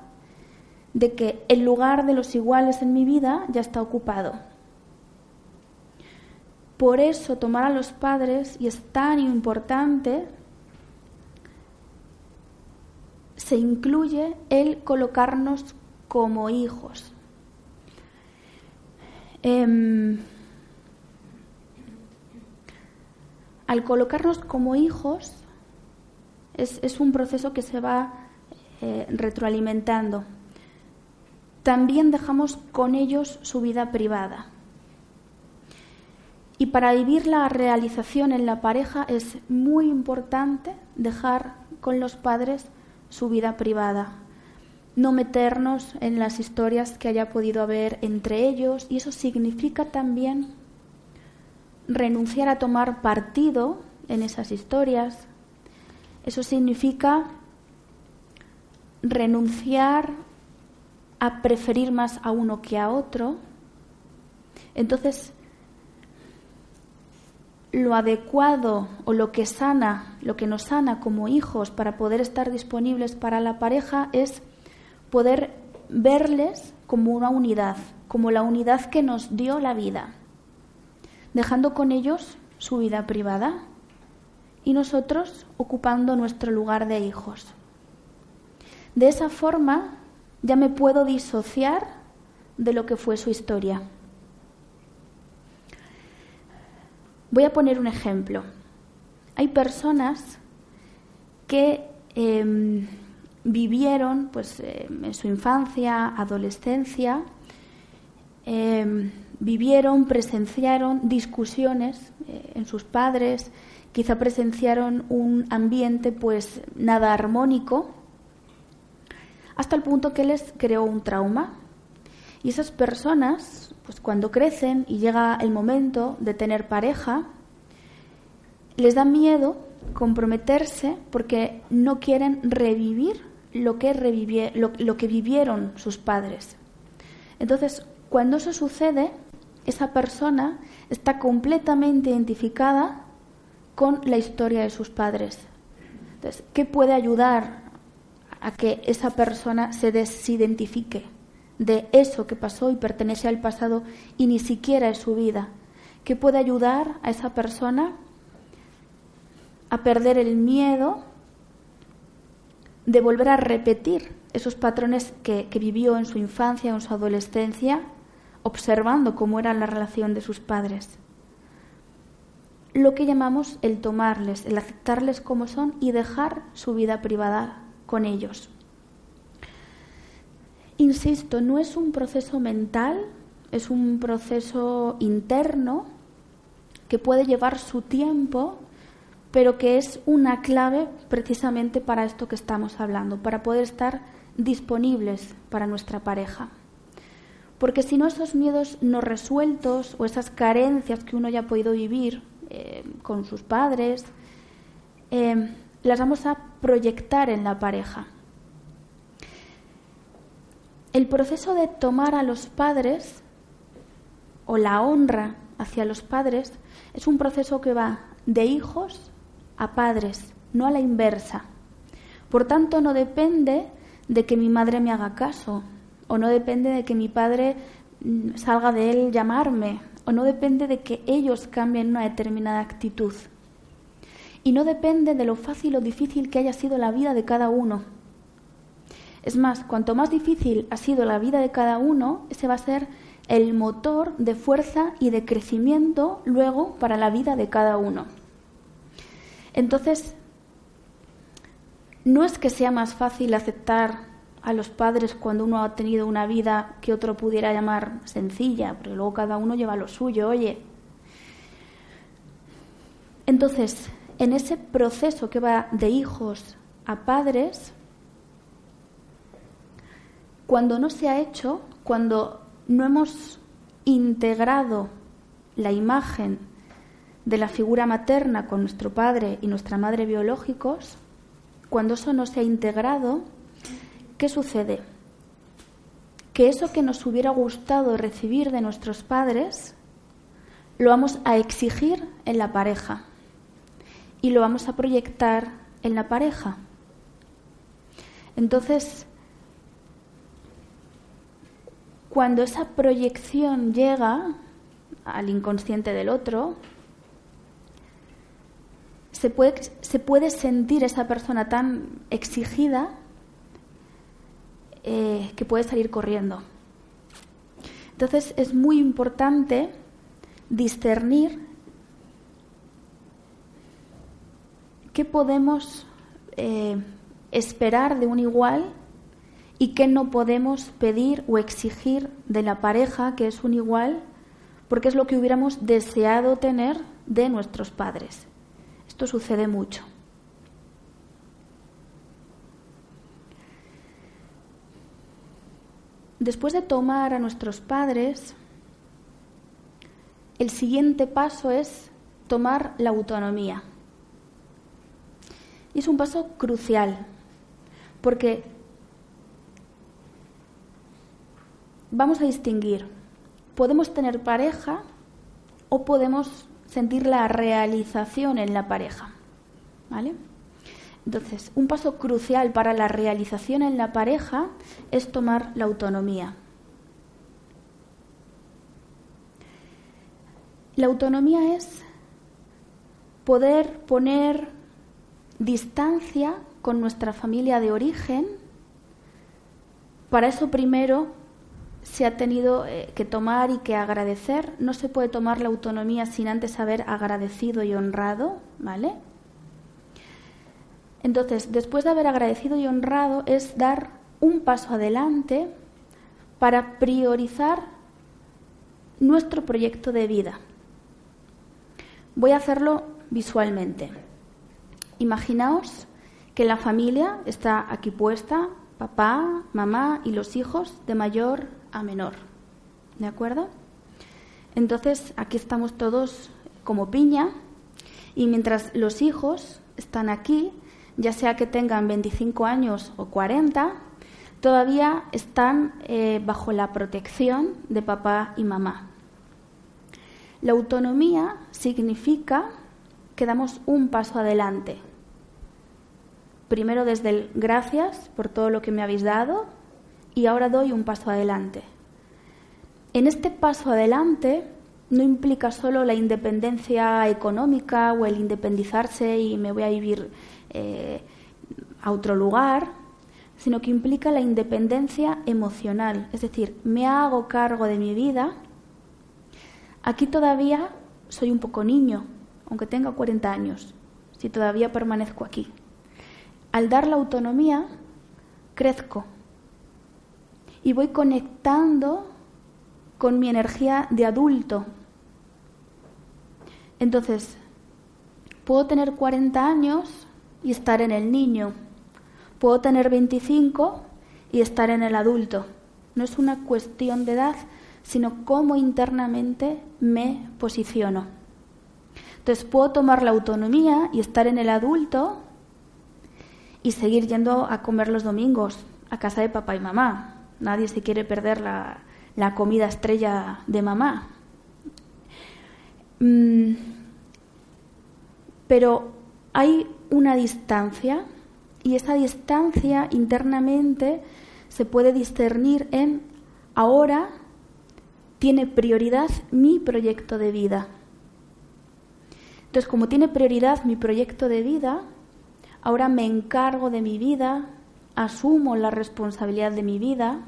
de 0.93 1.13
que 1.13 1.43
el 1.49 1.65
lugar 1.65 2.05
de 2.05 2.13
los 2.13 2.35
iguales 2.35 2.81
en 2.81 2.93
mi 2.93 3.05
vida 3.05 3.45
ya 3.49 3.61
está 3.61 3.81
ocupado. 3.81 4.33
Por 6.77 6.99
eso 6.99 7.37
tomar 7.37 7.63
a 7.63 7.69
los 7.71 7.91
padres, 7.91 8.55
y 8.59 8.67
es 8.67 8.79
tan 8.91 9.19
importante, 9.19 10.27
se 13.35 13.55
incluye 13.57 14.35
el 14.49 14.83
colocarnos 14.83 15.75
como 16.07 16.49
hijos. 16.49 17.13
Em, 19.41 20.19
al 23.67 23.83
colocarnos 23.83 24.39
como 24.39 24.75
hijos, 24.75 25.33
es, 26.55 26.99
un 26.99 27.11
proceso 27.11 27.53
que 27.53 27.61
se 27.61 27.79
va 27.79 28.13
eh, 28.81 29.05
retroalimentando. 29.09 30.23
También 31.63 32.09
dejamos 32.09 32.57
con 32.71 32.95
ellos 32.95 33.39
su 33.41 33.61
vida 33.61 33.91
privada. 33.91 34.47
Y 36.57 36.67
para 36.67 36.93
vivir 36.93 37.27
la 37.27 37.47
realización 37.49 38.31
en 38.31 38.47
la 38.47 38.61
pareja 38.61 39.05
es 39.07 39.37
muy 39.47 39.87
importante 39.87 40.73
dejar 40.95 41.55
con 41.81 41.99
los 41.99 42.15
padres 42.15 42.65
su 43.09 43.29
vida 43.29 43.57
privada, 43.57 44.13
no 44.95 45.11
meternos 45.11 45.93
en 46.01 46.17
las 46.17 46.39
historias 46.39 46.97
que 46.97 47.09
haya 47.09 47.29
podido 47.29 47.61
haber 47.61 47.99
entre 48.01 48.47
ellos 48.47 48.87
y 48.89 48.97
eso 48.97 49.11
significa 49.11 49.85
también 49.85 50.47
renunciar 51.87 52.49
a 52.49 52.59
tomar 52.59 53.01
partido 53.01 53.79
en 54.07 54.21
esas 54.21 54.51
historias. 54.51 55.27
Eso 56.25 56.43
significa 56.43 57.25
renunciar 59.01 60.11
a 61.19 61.41
preferir 61.41 61.91
más 61.91 62.19
a 62.23 62.31
uno 62.31 62.61
que 62.61 62.77
a 62.77 62.89
otro. 62.89 63.35
Entonces, 64.75 65.33
lo 67.71 67.95
adecuado 67.95 68.87
o 69.05 69.13
lo 69.13 69.31
que 69.31 69.45
sana, 69.45 70.17
lo 70.21 70.35
que 70.35 70.47
nos 70.47 70.63
sana 70.63 70.99
como 70.99 71.27
hijos 71.27 71.71
para 71.71 71.97
poder 71.97 72.21
estar 72.21 72.51
disponibles 72.51 73.15
para 73.15 73.39
la 73.39 73.59
pareja 73.59 74.09
es 74.13 74.41
poder 75.09 75.53
verles 75.89 76.73
como 76.85 77.11
una 77.11 77.29
unidad, 77.29 77.77
como 78.07 78.31
la 78.31 78.41
unidad 78.41 78.85
que 78.89 79.03
nos 79.03 79.35
dio 79.37 79.59
la 79.59 79.73
vida 79.73 80.16
dejando 81.37 81.75
con 81.75 81.91
ellos 81.91 82.35
su 82.57 82.79
vida 82.79 83.05
privada 83.05 83.59
y 84.63 84.73
nosotros 84.73 85.45
ocupando 85.57 86.15
nuestro 86.15 86.51
lugar 86.51 86.87
de 86.87 86.99
hijos. 86.99 87.45
De 88.95 89.07
esa 89.07 89.29
forma 89.29 89.99
ya 90.41 90.55
me 90.55 90.69
puedo 90.69 91.05
disociar 91.05 91.85
de 92.57 92.73
lo 92.73 92.87
que 92.87 92.97
fue 92.97 93.17
su 93.17 93.29
historia. 93.29 93.83
Voy 97.29 97.43
a 97.43 97.53
poner 97.53 97.79
un 97.79 97.85
ejemplo. 97.85 98.41
Hay 99.35 99.49
personas 99.49 100.39
que 101.45 101.83
em, 102.15 102.87
vivieron 103.43 104.29
pues, 104.33 104.59
em, 104.59 105.05
en 105.05 105.13
su 105.13 105.27
infancia, 105.27 106.15
adolescencia, 106.17 107.21
em, 108.43 109.11
vivieron, 109.39 110.05
presenciaron 110.05 111.07
discusiones 111.09 112.11
eh, 112.27 112.51
en 112.55 112.65
sus 112.65 112.83
padres, 112.83 113.51
quizá 113.91 114.17
presenciaron 114.19 115.05
un 115.09 115.45
ambiente 115.49 116.11
pues 116.11 116.61
nada 116.75 117.13
armónico, 117.13 117.91
hasta 119.55 119.75
el 119.75 119.83
punto 119.83 120.13
que 120.13 120.23
les 120.23 120.53
creó 120.57 120.83
un 120.83 121.01
trauma. 121.01 121.53
Y 122.43 122.49
esas 122.49 122.71
personas, 122.71 123.73
pues 123.85 123.99
cuando 123.99 124.31
crecen 124.31 124.85
y 124.87 124.99
llega 124.99 125.37
el 125.41 125.51
momento 125.51 126.15
de 126.19 126.33
tener 126.33 126.67
pareja, 126.67 127.23
les 128.75 128.93
da 128.93 129.05
miedo 129.05 129.57
comprometerse 129.93 130.97
porque 131.09 131.61
no 131.71 131.99
quieren 131.99 132.39
revivir 132.43 133.21
lo 133.53 133.79
que, 133.79 134.51
lo 134.53 134.97
que 134.97 135.07
vivieron 135.07 135.73
sus 135.75 135.97
padres. 135.97 136.55
Entonces, 137.39 137.85
cuando 138.09 138.37
eso 138.37 138.53
sucede, 138.53 139.11
esa 139.67 139.91
persona 139.93 140.57
está 140.89 141.19
completamente 141.19 142.09
identificada 142.09 143.03
con 143.75 144.01
la 144.05 144.17
historia 144.17 144.63
de 144.63 144.69
sus 144.71 144.89
padres. 144.89 145.37
Entonces, 146.15 146.43
¿qué 146.53 146.65
puede 146.65 146.93
ayudar 146.93 147.67
a 148.41 148.51
que 148.51 148.81
esa 148.85 149.11
persona 149.11 149.73
se 149.73 149.91
desidentifique 149.91 151.03
de 151.59 151.87
eso 151.91 152.27
que 152.27 152.35
pasó 152.35 152.71
y 152.71 152.75
pertenece 152.75 153.27
al 153.27 153.41
pasado 153.41 153.83
y 154.17 154.27
ni 154.27 154.39
siquiera 154.39 154.89
es 154.89 154.99
su 154.99 155.15
vida? 155.15 155.49
¿Qué 156.05 156.15
puede 156.15 156.37
ayudar 156.37 156.95
a 157.03 157.09
esa 157.09 157.33
persona 157.33 157.91
a 159.69 159.83
perder 159.83 160.17
el 160.17 160.37
miedo 160.37 161.03
de 162.85 163.01
volver 163.01 163.27
a 163.27 163.35
repetir 163.35 164.13
esos 164.31 164.55
patrones 164.55 165.13
que, 165.23 165.47
que 165.49 165.59
vivió 165.59 165.97
en 165.97 166.05
su 166.05 166.17
infancia 166.19 166.71
o 166.71 166.75
en 166.75 166.81
su 166.81 166.93
adolescencia 166.93 167.81
observando 168.47 169.15
cómo 169.15 169.39
era 169.39 169.53
la 169.53 169.65
relación 169.65 170.13
de 170.13 170.21
sus 170.21 170.39
padres. 170.39 170.97
Lo 172.73 172.95
que 172.95 173.05
llamamos 173.05 173.59
el 173.61 173.81
tomarles, 173.81 174.45
el 174.45 174.57
aceptarles 174.57 175.21
como 175.21 175.47
son 175.47 175.75
y 175.79 175.91
dejar 175.91 176.43
su 176.53 176.73
vida 176.73 177.01
privada 177.01 177.63
con 177.85 178.05
ellos. 178.05 178.49
Insisto, 180.77 181.41
no 181.41 181.59
es 181.59 181.75
un 181.75 181.91
proceso 181.91 182.39
mental 182.39 183.05
es 183.51 183.69
un 183.69 183.99
proceso 183.99 184.97
interno 184.99 185.85
que 186.89 186.99
puede 186.99 187.25
llevar 187.25 187.59
su 187.59 187.81
tiempo, 187.81 188.57
pero 189.31 189.57
que 189.57 189.77
es 189.77 189.99
una 190.05 190.41
clave 190.41 190.87
precisamente 191.09 191.81
para 191.81 192.05
esto 192.05 192.27
que 192.27 192.35
estamos 192.35 192.79
hablando, 192.79 193.17
para 193.17 193.43
poder 193.43 193.63
estar 193.63 194.01
disponibles 194.37 195.33
para 195.49 195.67
nuestra 195.67 195.99
pareja. 195.99 196.49
Porque 197.57 197.81
si 197.81 197.97
no, 197.97 198.07
esos 198.07 198.35
miedos 198.35 198.77
no 198.81 199.01
resueltos 199.01 199.95
o 199.97 200.05
esas 200.05 200.29
carencias 200.29 201.03
que 201.03 201.15
uno 201.15 201.29
ya 201.29 201.41
ha 201.41 201.47
podido 201.47 201.71
vivir 201.71 202.21
eh, 202.49 202.83
con 203.01 203.25
sus 203.25 203.41
padres, 203.41 204.05
eh, 205.09 205.55
las 205.83 205.99
vamos 205.99 206.25
a 206.25 206.37
proyectar 206.61 207.29
en 207.29 207.43
la 207.43 207.57
pareja. 207.59 208.07
El 210.93 211.07
proceso 211.07 211.53
de 211.53 211.67
tomar 211.67 212.15
a 212.15 212.23
los 212.23 212.47
padres 212.47 213.21
o 214.45 214.57
la 214.57 214.81
honra 214.81 215.35
hacia 215.57 215.85
los 215.85 216.01
padres 216.01 216.53
es 216.93 217.07
un 217.07 217.17
proceso 217.17 217.61
que 217.61 217.73
va 217.73 217.99
de 218.25 218.45
hijos 218.45 219.11
a 219.57 219.73
padres, 219.73 220.33
no 220.53 220.67
a 220.67 220.71
la 220.71 220.79
inversa. 220.79 221.45
Por 222.29 222.45
tanto, 222.45 222.81
no 222.81 222.93
depende 222.93 223.67
de 224.07 224.25
que 224.25 224.37
mi 224.37 224.49
madre 224.49 224.79
me 224.79 224.91
haga 224.91 225.15
caso, 225.15 225.63
o 226.07 226.17
no 226.17 226.27
depende 226.29 226.69
de 226.69 226.85
que 226.85 226.95
mi 226.95 227.09
padre 227.09 227.55
mm, 228.01 228.35
salga 228.35 228.71
de 228.71 228.89
él 228.89 229.11
llamarme, 229.11 229.79
o 230.05 230.11
no 230.11 230.23
depende 230.23 230.67
de 230.67 230.79
que 230.79 231.01
ellos 231.05 231.47
cambien 231.47 231.89
una 231.89 232.03
determinada 232.03 232.59
actitud. 232.59 233.13
Y 234.43 234.53
no 234.53 234.63
depende 234.63 235.15
de 235.15 235.25
lo 235.25 235.35
fácil 235.35 235.75
o 235.75 235.81
difícil 235.81 236.29
que 236.29 236.39
haya 236.39 236.53
sido 236.53 236.77
la 236.77 236.91
vida 236.91 237.13
de 237.13 237.25
cada 237.25 237.49
uno. 237.49 237.83
Es 239.23 239.35
más, 239.35 239.65
cuanto 239.65 239.93
más 239.93 240.09
difícil 240.09 240.67
ha 240.69 240.77
sido 240.77 241.03
la 241.03 241.19
vida 241.19 241.41
de 241.41 241.51
cada 241.51 241.77
uno, 241.77 242.25
ese 242.29 242.47
va 242.47 242.53
a 242.53 242.57
ser 242.57 242.87
el 243.27 243.53
motor 243.53 244.15
de 244.17 244.35
fuerza 244.35 244.93
y 245.01 245.09
de 245.09 245.25
crecimiento 245.25 246.21
luego 246.23 246.75
para 246.75 246.95
la 246.95 247.09
vida 247.09 247.35
de 247.35 247.49
cada 247.49 247.75
uno. 247.75 248.05
Entonces, 249.53 250.15
no 252.05 252.23
es 252.23 252.39
que 252.39 252.49
sea 252.49 252.71
más 252.71 252.93
fácil 252.93 253.33
aceptar 253.33 254.05
a 254.47 254.53
los 254.53 254.69
padres 254.69 255.13
cuando 255.13 255.43
uno 255.43 255.61
ha 255.61 255.75
tenido 255.75 256.07
una 256.07 256.25
vida 256.25 256.77
que 256.79 256.93
otro 256.93 257.17
pudiera 257.17 257.51
llamar 257.51 257.99
sencilla, 258.05 258.75
porque 258.75 258.95
luego 258.95 259.13
cada 259.13 259.35
uno 259.35 259.55
lleva 259.55 259.75
lo 259.75 259.89
suyo, 259.89 260.29
oye. 260.29 260.59
Entonces, 263.25 263.89
en 264.17 264.31
ese 264.31 264.55
proceso 264.55 265.29
que 265.29 265.41
va 265.41 265.67
de 265.73 265.89
hijos 265.89 266.55
a 266.85 266.95
padres, 267.01 267.73
cuando 270.45 270.79
no 270.79 270.89
se 270.89 271.09
ha 271.09 271.19
hecho, 271.19 271.59
cuando 271.83 272.39
no 272.69 272.85
hemos 272.85 273.39
integrado 273.83 274.87
la 275.57 275.73
imagen 275.73 276.39
de 277.25 277.37
la 277.37 277.49
figura 277.49 277.85
materna 277.85 278.47
con 278.47 278.61
nuestro 278.61 278.91
padre 278.91 279.39
y 279.41 279.47
nuestra 279.47 279.77
madre 279.77 280.05
biológicos, 280.05 280.97
cuando 281.69 281.95
eso 281.95 282.13
no 282.13 282.25
se 282.25 282.39
ha 282.39 282.43
integrado, 282.43 283.23
¿qué 284.17 284.29
sucede? 284.29 284.79
Que 286.33 286.49
eso 286.49 286.71
que 286.71 286.83
nos 286.83 287.05
hubiera 287.05 287.29
gustado 287.31 287.97
recibir 287.97 288.51
de 288.51 288.61
nuestros 288.61 289.03
padres, 289.03 289.75
lo 290.77 290.89
vamos 290.89 291.19
a 291.25 291.37
exigir 291.37 292.07
en 292.25 292.37
la 292.37 292.51
pareja 292.51 293.03
y 294.21 294.29
lo 294.31 294.41
vamos 294.41 294.67
a 294.67 294.75
proyectar 294.75 295.51
en 295.83 295.95
la 295.95 296.07
pareja. 296.07 296.57
Entonces, 298.35 299.05
cuando 302.09 302.43
esa 302.43 302.65
proyección 302.69 303.73
llega 303.73 304.35
al 305.05 305.29
inconsciente 305.29 305.93
del 305.93 306.09
otro, 306.09 306.55
se 309.11 309.31
puede, 309.31 309.55
se 309.81 309.99
puede 309.99 310.29
sentir 310.29 310.83
esa 310.83 311.07
persona 311.07 311.49
tan 311.49 312.01
exigida 312.11 312.89
eh, 314.89 315.33
que 315.35 315.43
puede 315.43 315.65
salir 315.65 315.89
corriendo. 315.89 316.43
Entonces 317.91 318.33
es 318.37 318.53
muy 318.53 318.79
importante 318.79 319.69
discernir 320.49 321.45
qué 324.93 325.03
podemos 325.03 325.85
eh, 326.37 326.77
esperar 327.33 327.99
de 327.99 328.05
un 328.05 328.19
igual 328.19 328.71
y 329.59 329.73
qué 329.73 329.89
no 329.89 330.09
podemos 330.09 330.71
pedir 330.79 331.25
o 331.27 331.37
exigir 331.37 332.09
de 332.29 332.43
la 332.43 332.61
pareja 332.61 333.17
que 333.17 333.27
es 333.27 333.43
un 333.43 333.55
igual, 333.55 334.01
porque 334.69 334.87
es 334.87 334.95
lo 334.95 335.05
que 335.05 335.17
hubiéramos 335.17 335.65
deseado 335.65 336.37
tener 336.37 336.79
de 337.07 337.27
nuestros 337.27 337.71
padres. 337.71 338.25
Esto 338.87 339.05
sucede 339.05 339.49
mucho. 339.49 339.83
Después 346.19 346.53
de 346.53 346.61
tomar 346.61 347.13
a 347.13 347.19
nuestros 347.19 347.59
padres, 347.59 348.35
el 350.39 350.49
siguiente 350.49 351.07
paso 351.07 351.51
es 351.51 351.91
tomar 352.27 352.73
la 352.77 352.89
autonomía. 352.89 353.63
Y 355.73 355.79
es 355.79 355.87
un 355.87 355.97
paso 355.97 356.29
crucial, 356.37 357.05
porque 358.01 358.43
vamos 361.91 362.19
a 362.21 362.25
distinguir, 362.25 362.87
podemos 363.55 363.93
tener 363.93 364.21
pareja 364.23 364.81
o 365.69 365.85
podemos 365.85 366.47
sentir 366.65 367.05
la 367.05 367.27
realización 367.27 368.37
en 368.37 368.53
la 368.53 368.67
pareja. 368.67 369.11
¿Vale? 369.89 370.15
Entonces, 371.07 371.53
un 371.55 371.67
paso 371.67 371.97
crucial 371.97 372.51
para 372.51 372.73
la 372.73 372.89
realización 372.89 373.61
en 373.61 373.77
la 373.77 373.93
pareja 373.93 374.49
es 374.91 375.09
tomar 375.09 375.53
la 375.55 375.63
autonomía. 375.63 376.35
La 380.75 380.87
autonomía 380.87 381.55
es 381.55 381.81
poder 383.23 383.79
poner 383.85 384.49
distancia 385.39 386.35
con 386.61 386.81
nuestra 386.81 387.13
familia 387.13 387.61
de 387.61 387.71
origen. 387.71 388.27
Para 390.09 390.27
eso 390.27 390.51
primero 390.51 391.07
se 391.83 392.05
ha 392.05 392.17
tenido 392.17 392.65
eh, 392.65 392.91
que 392.95 393.05
tomar 393.05 393.49
y 393.49 393.59
que 393.59 393.77
agradecer. 393.77 394.51
No 394.59 394.73
se 394.73 394.89
puede 394.89 395.07
tomar 395.07 395.39
la 395.39 395.47
autonomía 395.47 396.05
sin 396.05 396.27
antes 396.27 396.59
haber 396.59 396.81
agradecido 396.81 397.63
y 397.63 397.73
honrado, 397.75 398.41
¿vale? 398.59 399.06
Entonces, 401.03 401.51
después 401.51 401.83
de 401.83 401.91
haber 401.91 402.07
agradecido 402.07 402.57
y 402.57 402.67
honrado, 402.67 403.23
es 403.25 403.57
dar 403.57 403.89
un 404.19 404.41
paso 404.41 404.73
adelante 404.73 405.47
para 406.39 406.79
priorizar 406.79 407.63
nuestro 408.99 409.45
proyecto 409.45 409.91
de 409.91 410.07
vida. 410.07 410.39
Voy 412.15 412.31
a 412.31 412.37
hacerlo 412.37 412.83
visualmente. 413.09 413.91
Imaginaos 414.99 415.87
que 416.33 416.45
la 416.45 416.57
familia 416.57 417.19
está 417.25 417.65
aquí 417.71 417.91
puesta, 417.91 418.49
papá, 418.77 419.43
mamá 419.53 420.01
y 420.03 420.11
los 420.11 420.35
hijos 420.35 420.73
de 420.87 420.95
mayor 420.95 421.47
a 421.71 421.83
menor. 421.83 422.13
¿De 422.99 423.07
acuerdo? 423.07 423.49
Entonces 424.55 425.13
aquí 425.15 425.37
estamos 425.37 425.73
todos 425.73 426.29
como 426.63 426.89
piña 426.89 427.29
y 428.15 428.25
mientras 428.27 428.75
los 428.75 429.01
hijos 429.03 429.59
están 429.77 430.09
aquí, 430.09 430.51
ya 430.97 431.13
sea 431.13 431.35
que 431.35 431.45
tengan 431.45 431.87
25 431.87 432.45
años 432.45 432.91
o 432.97 433.05
40, 433.05 433.73
todavía 434.41 435.03
están 435.11 435.73
eh, 435.83 436.21
bajo 436.25 436.51
la 436.51 436.73
protección 436.73 437.53
de 437.69 437.81
papá 437.81 438.33
y 438.35 438.43
mamá. 438.43 438.89
La 440.41 440.51
autonomía 440.51 441.37
significa 441.51 442.49
que 443.15 443.25
damos 443.25 443.61
un 443.65 443.89
paso 443.89 444.19
adelante. 444.19 444.77
Primero 446.47 446.85
desde 446.85 447.09
el 447.09 447.29
gracias 447.33 448.09
por 448.15 448.29
todo 448.29 448.49
lo 448.49 448.61
que 448.61 448.71
me 448.71 448.81
habéis 448.81 449.03
dado 449.03 449.45
y 450.15 450.27
ahora 450.27 450.49
doy 450.49 450.71
un 450.71 450.83
paso 450.83 451.09
adelante. 451.09 451.63
En 452.93 453.05
este 453.05 453.29
paso 453.29 453.71
adelante 453.71 454.43
no 454.89 455.03
implica 455.03 455.51
solo 455.51 455.83
la 455.83 455.93
independencia 455.93 457.07
económica 457.09 457.93
o 457.93 458.05
el 458.05 458.17
independizarse 458.17 459.19
y 459.19 459.37
me 459.37 459.51
voy 459.51 459.63
a 459.63 459.69
vivir 459.69 460.09
eh, 460.49 461.01
a 461.81 461.91
otro 461.91 462.15
lugar, 462.15 462.69
sino 463.37 463.61
que 463.61 463.69
implica 463.69 464.11
la 464.11 464.21
independencia 464.21 465.19
emocional, 465.25 466.09
es 466.11 466.21
decir, 466.21 466.59
me 466.63 466.87
hago 466.87 467.27
cargo 467.27 467.65
de 467.65 467.77
mi 467.77 467.93
vida. 467.93 468.33
Aquí 469.83 470.07
todavía 470.07 470.69
soy 471.09 471.31
un 471.31 471.39
poco 471.39 471.63
niño, 471.63 472.05
aunque 472.49 472.65
tenga 472.65 472.91
40 472.91 473.31
años, 473.31 473.73
si 474.17 474.29
todavía 474.29 474.71
permanezco 474.71 475.23
aquí. 475.23 475.51
Al 476.51 476.69
dar 476.69 476.87
la 476.87 476.95
autonomía, 476.95 477.67
crezco 478.55 479.05
y 480.63 480.73
voy 480.73 480.89
conectando 480.89 482.07
con 482.97 483.19
mi 483.19 483.29
energía 483.29 483.87
de 483.91 484.05
adulto. 484.05 484.65
Entonces, 486.79 487.37
puedo 488.45 488.67
tener 488.67 488.93
40 488.93 489.45
años 489.45 490.07
y 490.43 490.51
estar 490.51 490.81
en 490.81 490.91
el 490.91 491.11
niño. 491.11 491.53
Puedo 492.39 492.61
tener 492.61 492.89
25 492.89 493.81
y 494.31 494.41
estar 494.41 494.69
en 494.69 494.83
el 494.83 494.95
adulto. 494.95 495.45
No 495.95 496.03
es 496.03 496.17
una 496.17 496.43
cuestión 496.43 497.05
de 497.05 497.13
edad, 497.13 497.35
sino 497.83 498.25
cómo 498.25 498.55
internamente 498.55 499.61
me 499.79 500.29
posiciono. 500.37 501.05
Entonces 502.19 502.45
puedo 502.45 502.71
tomar 502.71 503.03
la 503.03 503.11
autonomía 503.11 503.89
y 503.93 503.99
estar 503.99 504.27
en 504.27 504.37
el 504.37 504.49
adulto 504.49 505.19
y 506.61 506.73
seguir 506.73 507.07
yendo 507.07 507.47
a 507.49 507.61
comer 507.61 507.87
los 507.87 508.03
domingos 508.03 508.65
a 508.89 508.99
casa 508.99 509.21
de 509.21 509.29
papá 509.29 509.55
y 509.55 509.59
mamá. 509.59 510.15
Nadie 510.39 510.67
se 510.67 510.81
quiere 510.81 511.05
perder 511.05 511.39
la, 511.39 511.79
la 512.15 512.35
comida 512.35 512.67
estrella 512.67 513.39
de 513.47 513.61
mamá. 513.61 514.09
Mm, 515.99 516.53
pero 518.47 518.91
hay 519.33 519.67
una 519.89 520.15
distancia 520.15 521.05
y 521.63 521.75
esa 521.75 521.95
distancia 521.95 522.87
internamente 522.91 524.01
se 524.49 524.65
puede 524.65 524.93
discernir 524.93 525.67
en 525.71 526.01
ahora 526.55 527.09
tiene 528.19 528.47
prioridad 528.47 529.09
mi 529.31 529.59
proyecto 529.59 530.17
de 530.17 530.31
vida. 530.31 530.67
Entonces, 532.45 532.67
como 532.67 532.87
tiene 532.87 533.07
prioridad 533.07 533.63
mi 533.65 533.75
proyecto 533.75 534.29
de 534.29 534.41
vida, 534.41 534.81
ahora 535.61 535.89
me 535.89 536.05
encargo 536.05 536.69
de 536.69 536.81
mi 536.81 536.97
vida, 536.97 537.49
asumo 537.95 538.55
la 538.55 538.71
responsabilidad 538.71 539.51
de 539.51 539.63
mi 539.63 539.77
vida, 539.77 540.23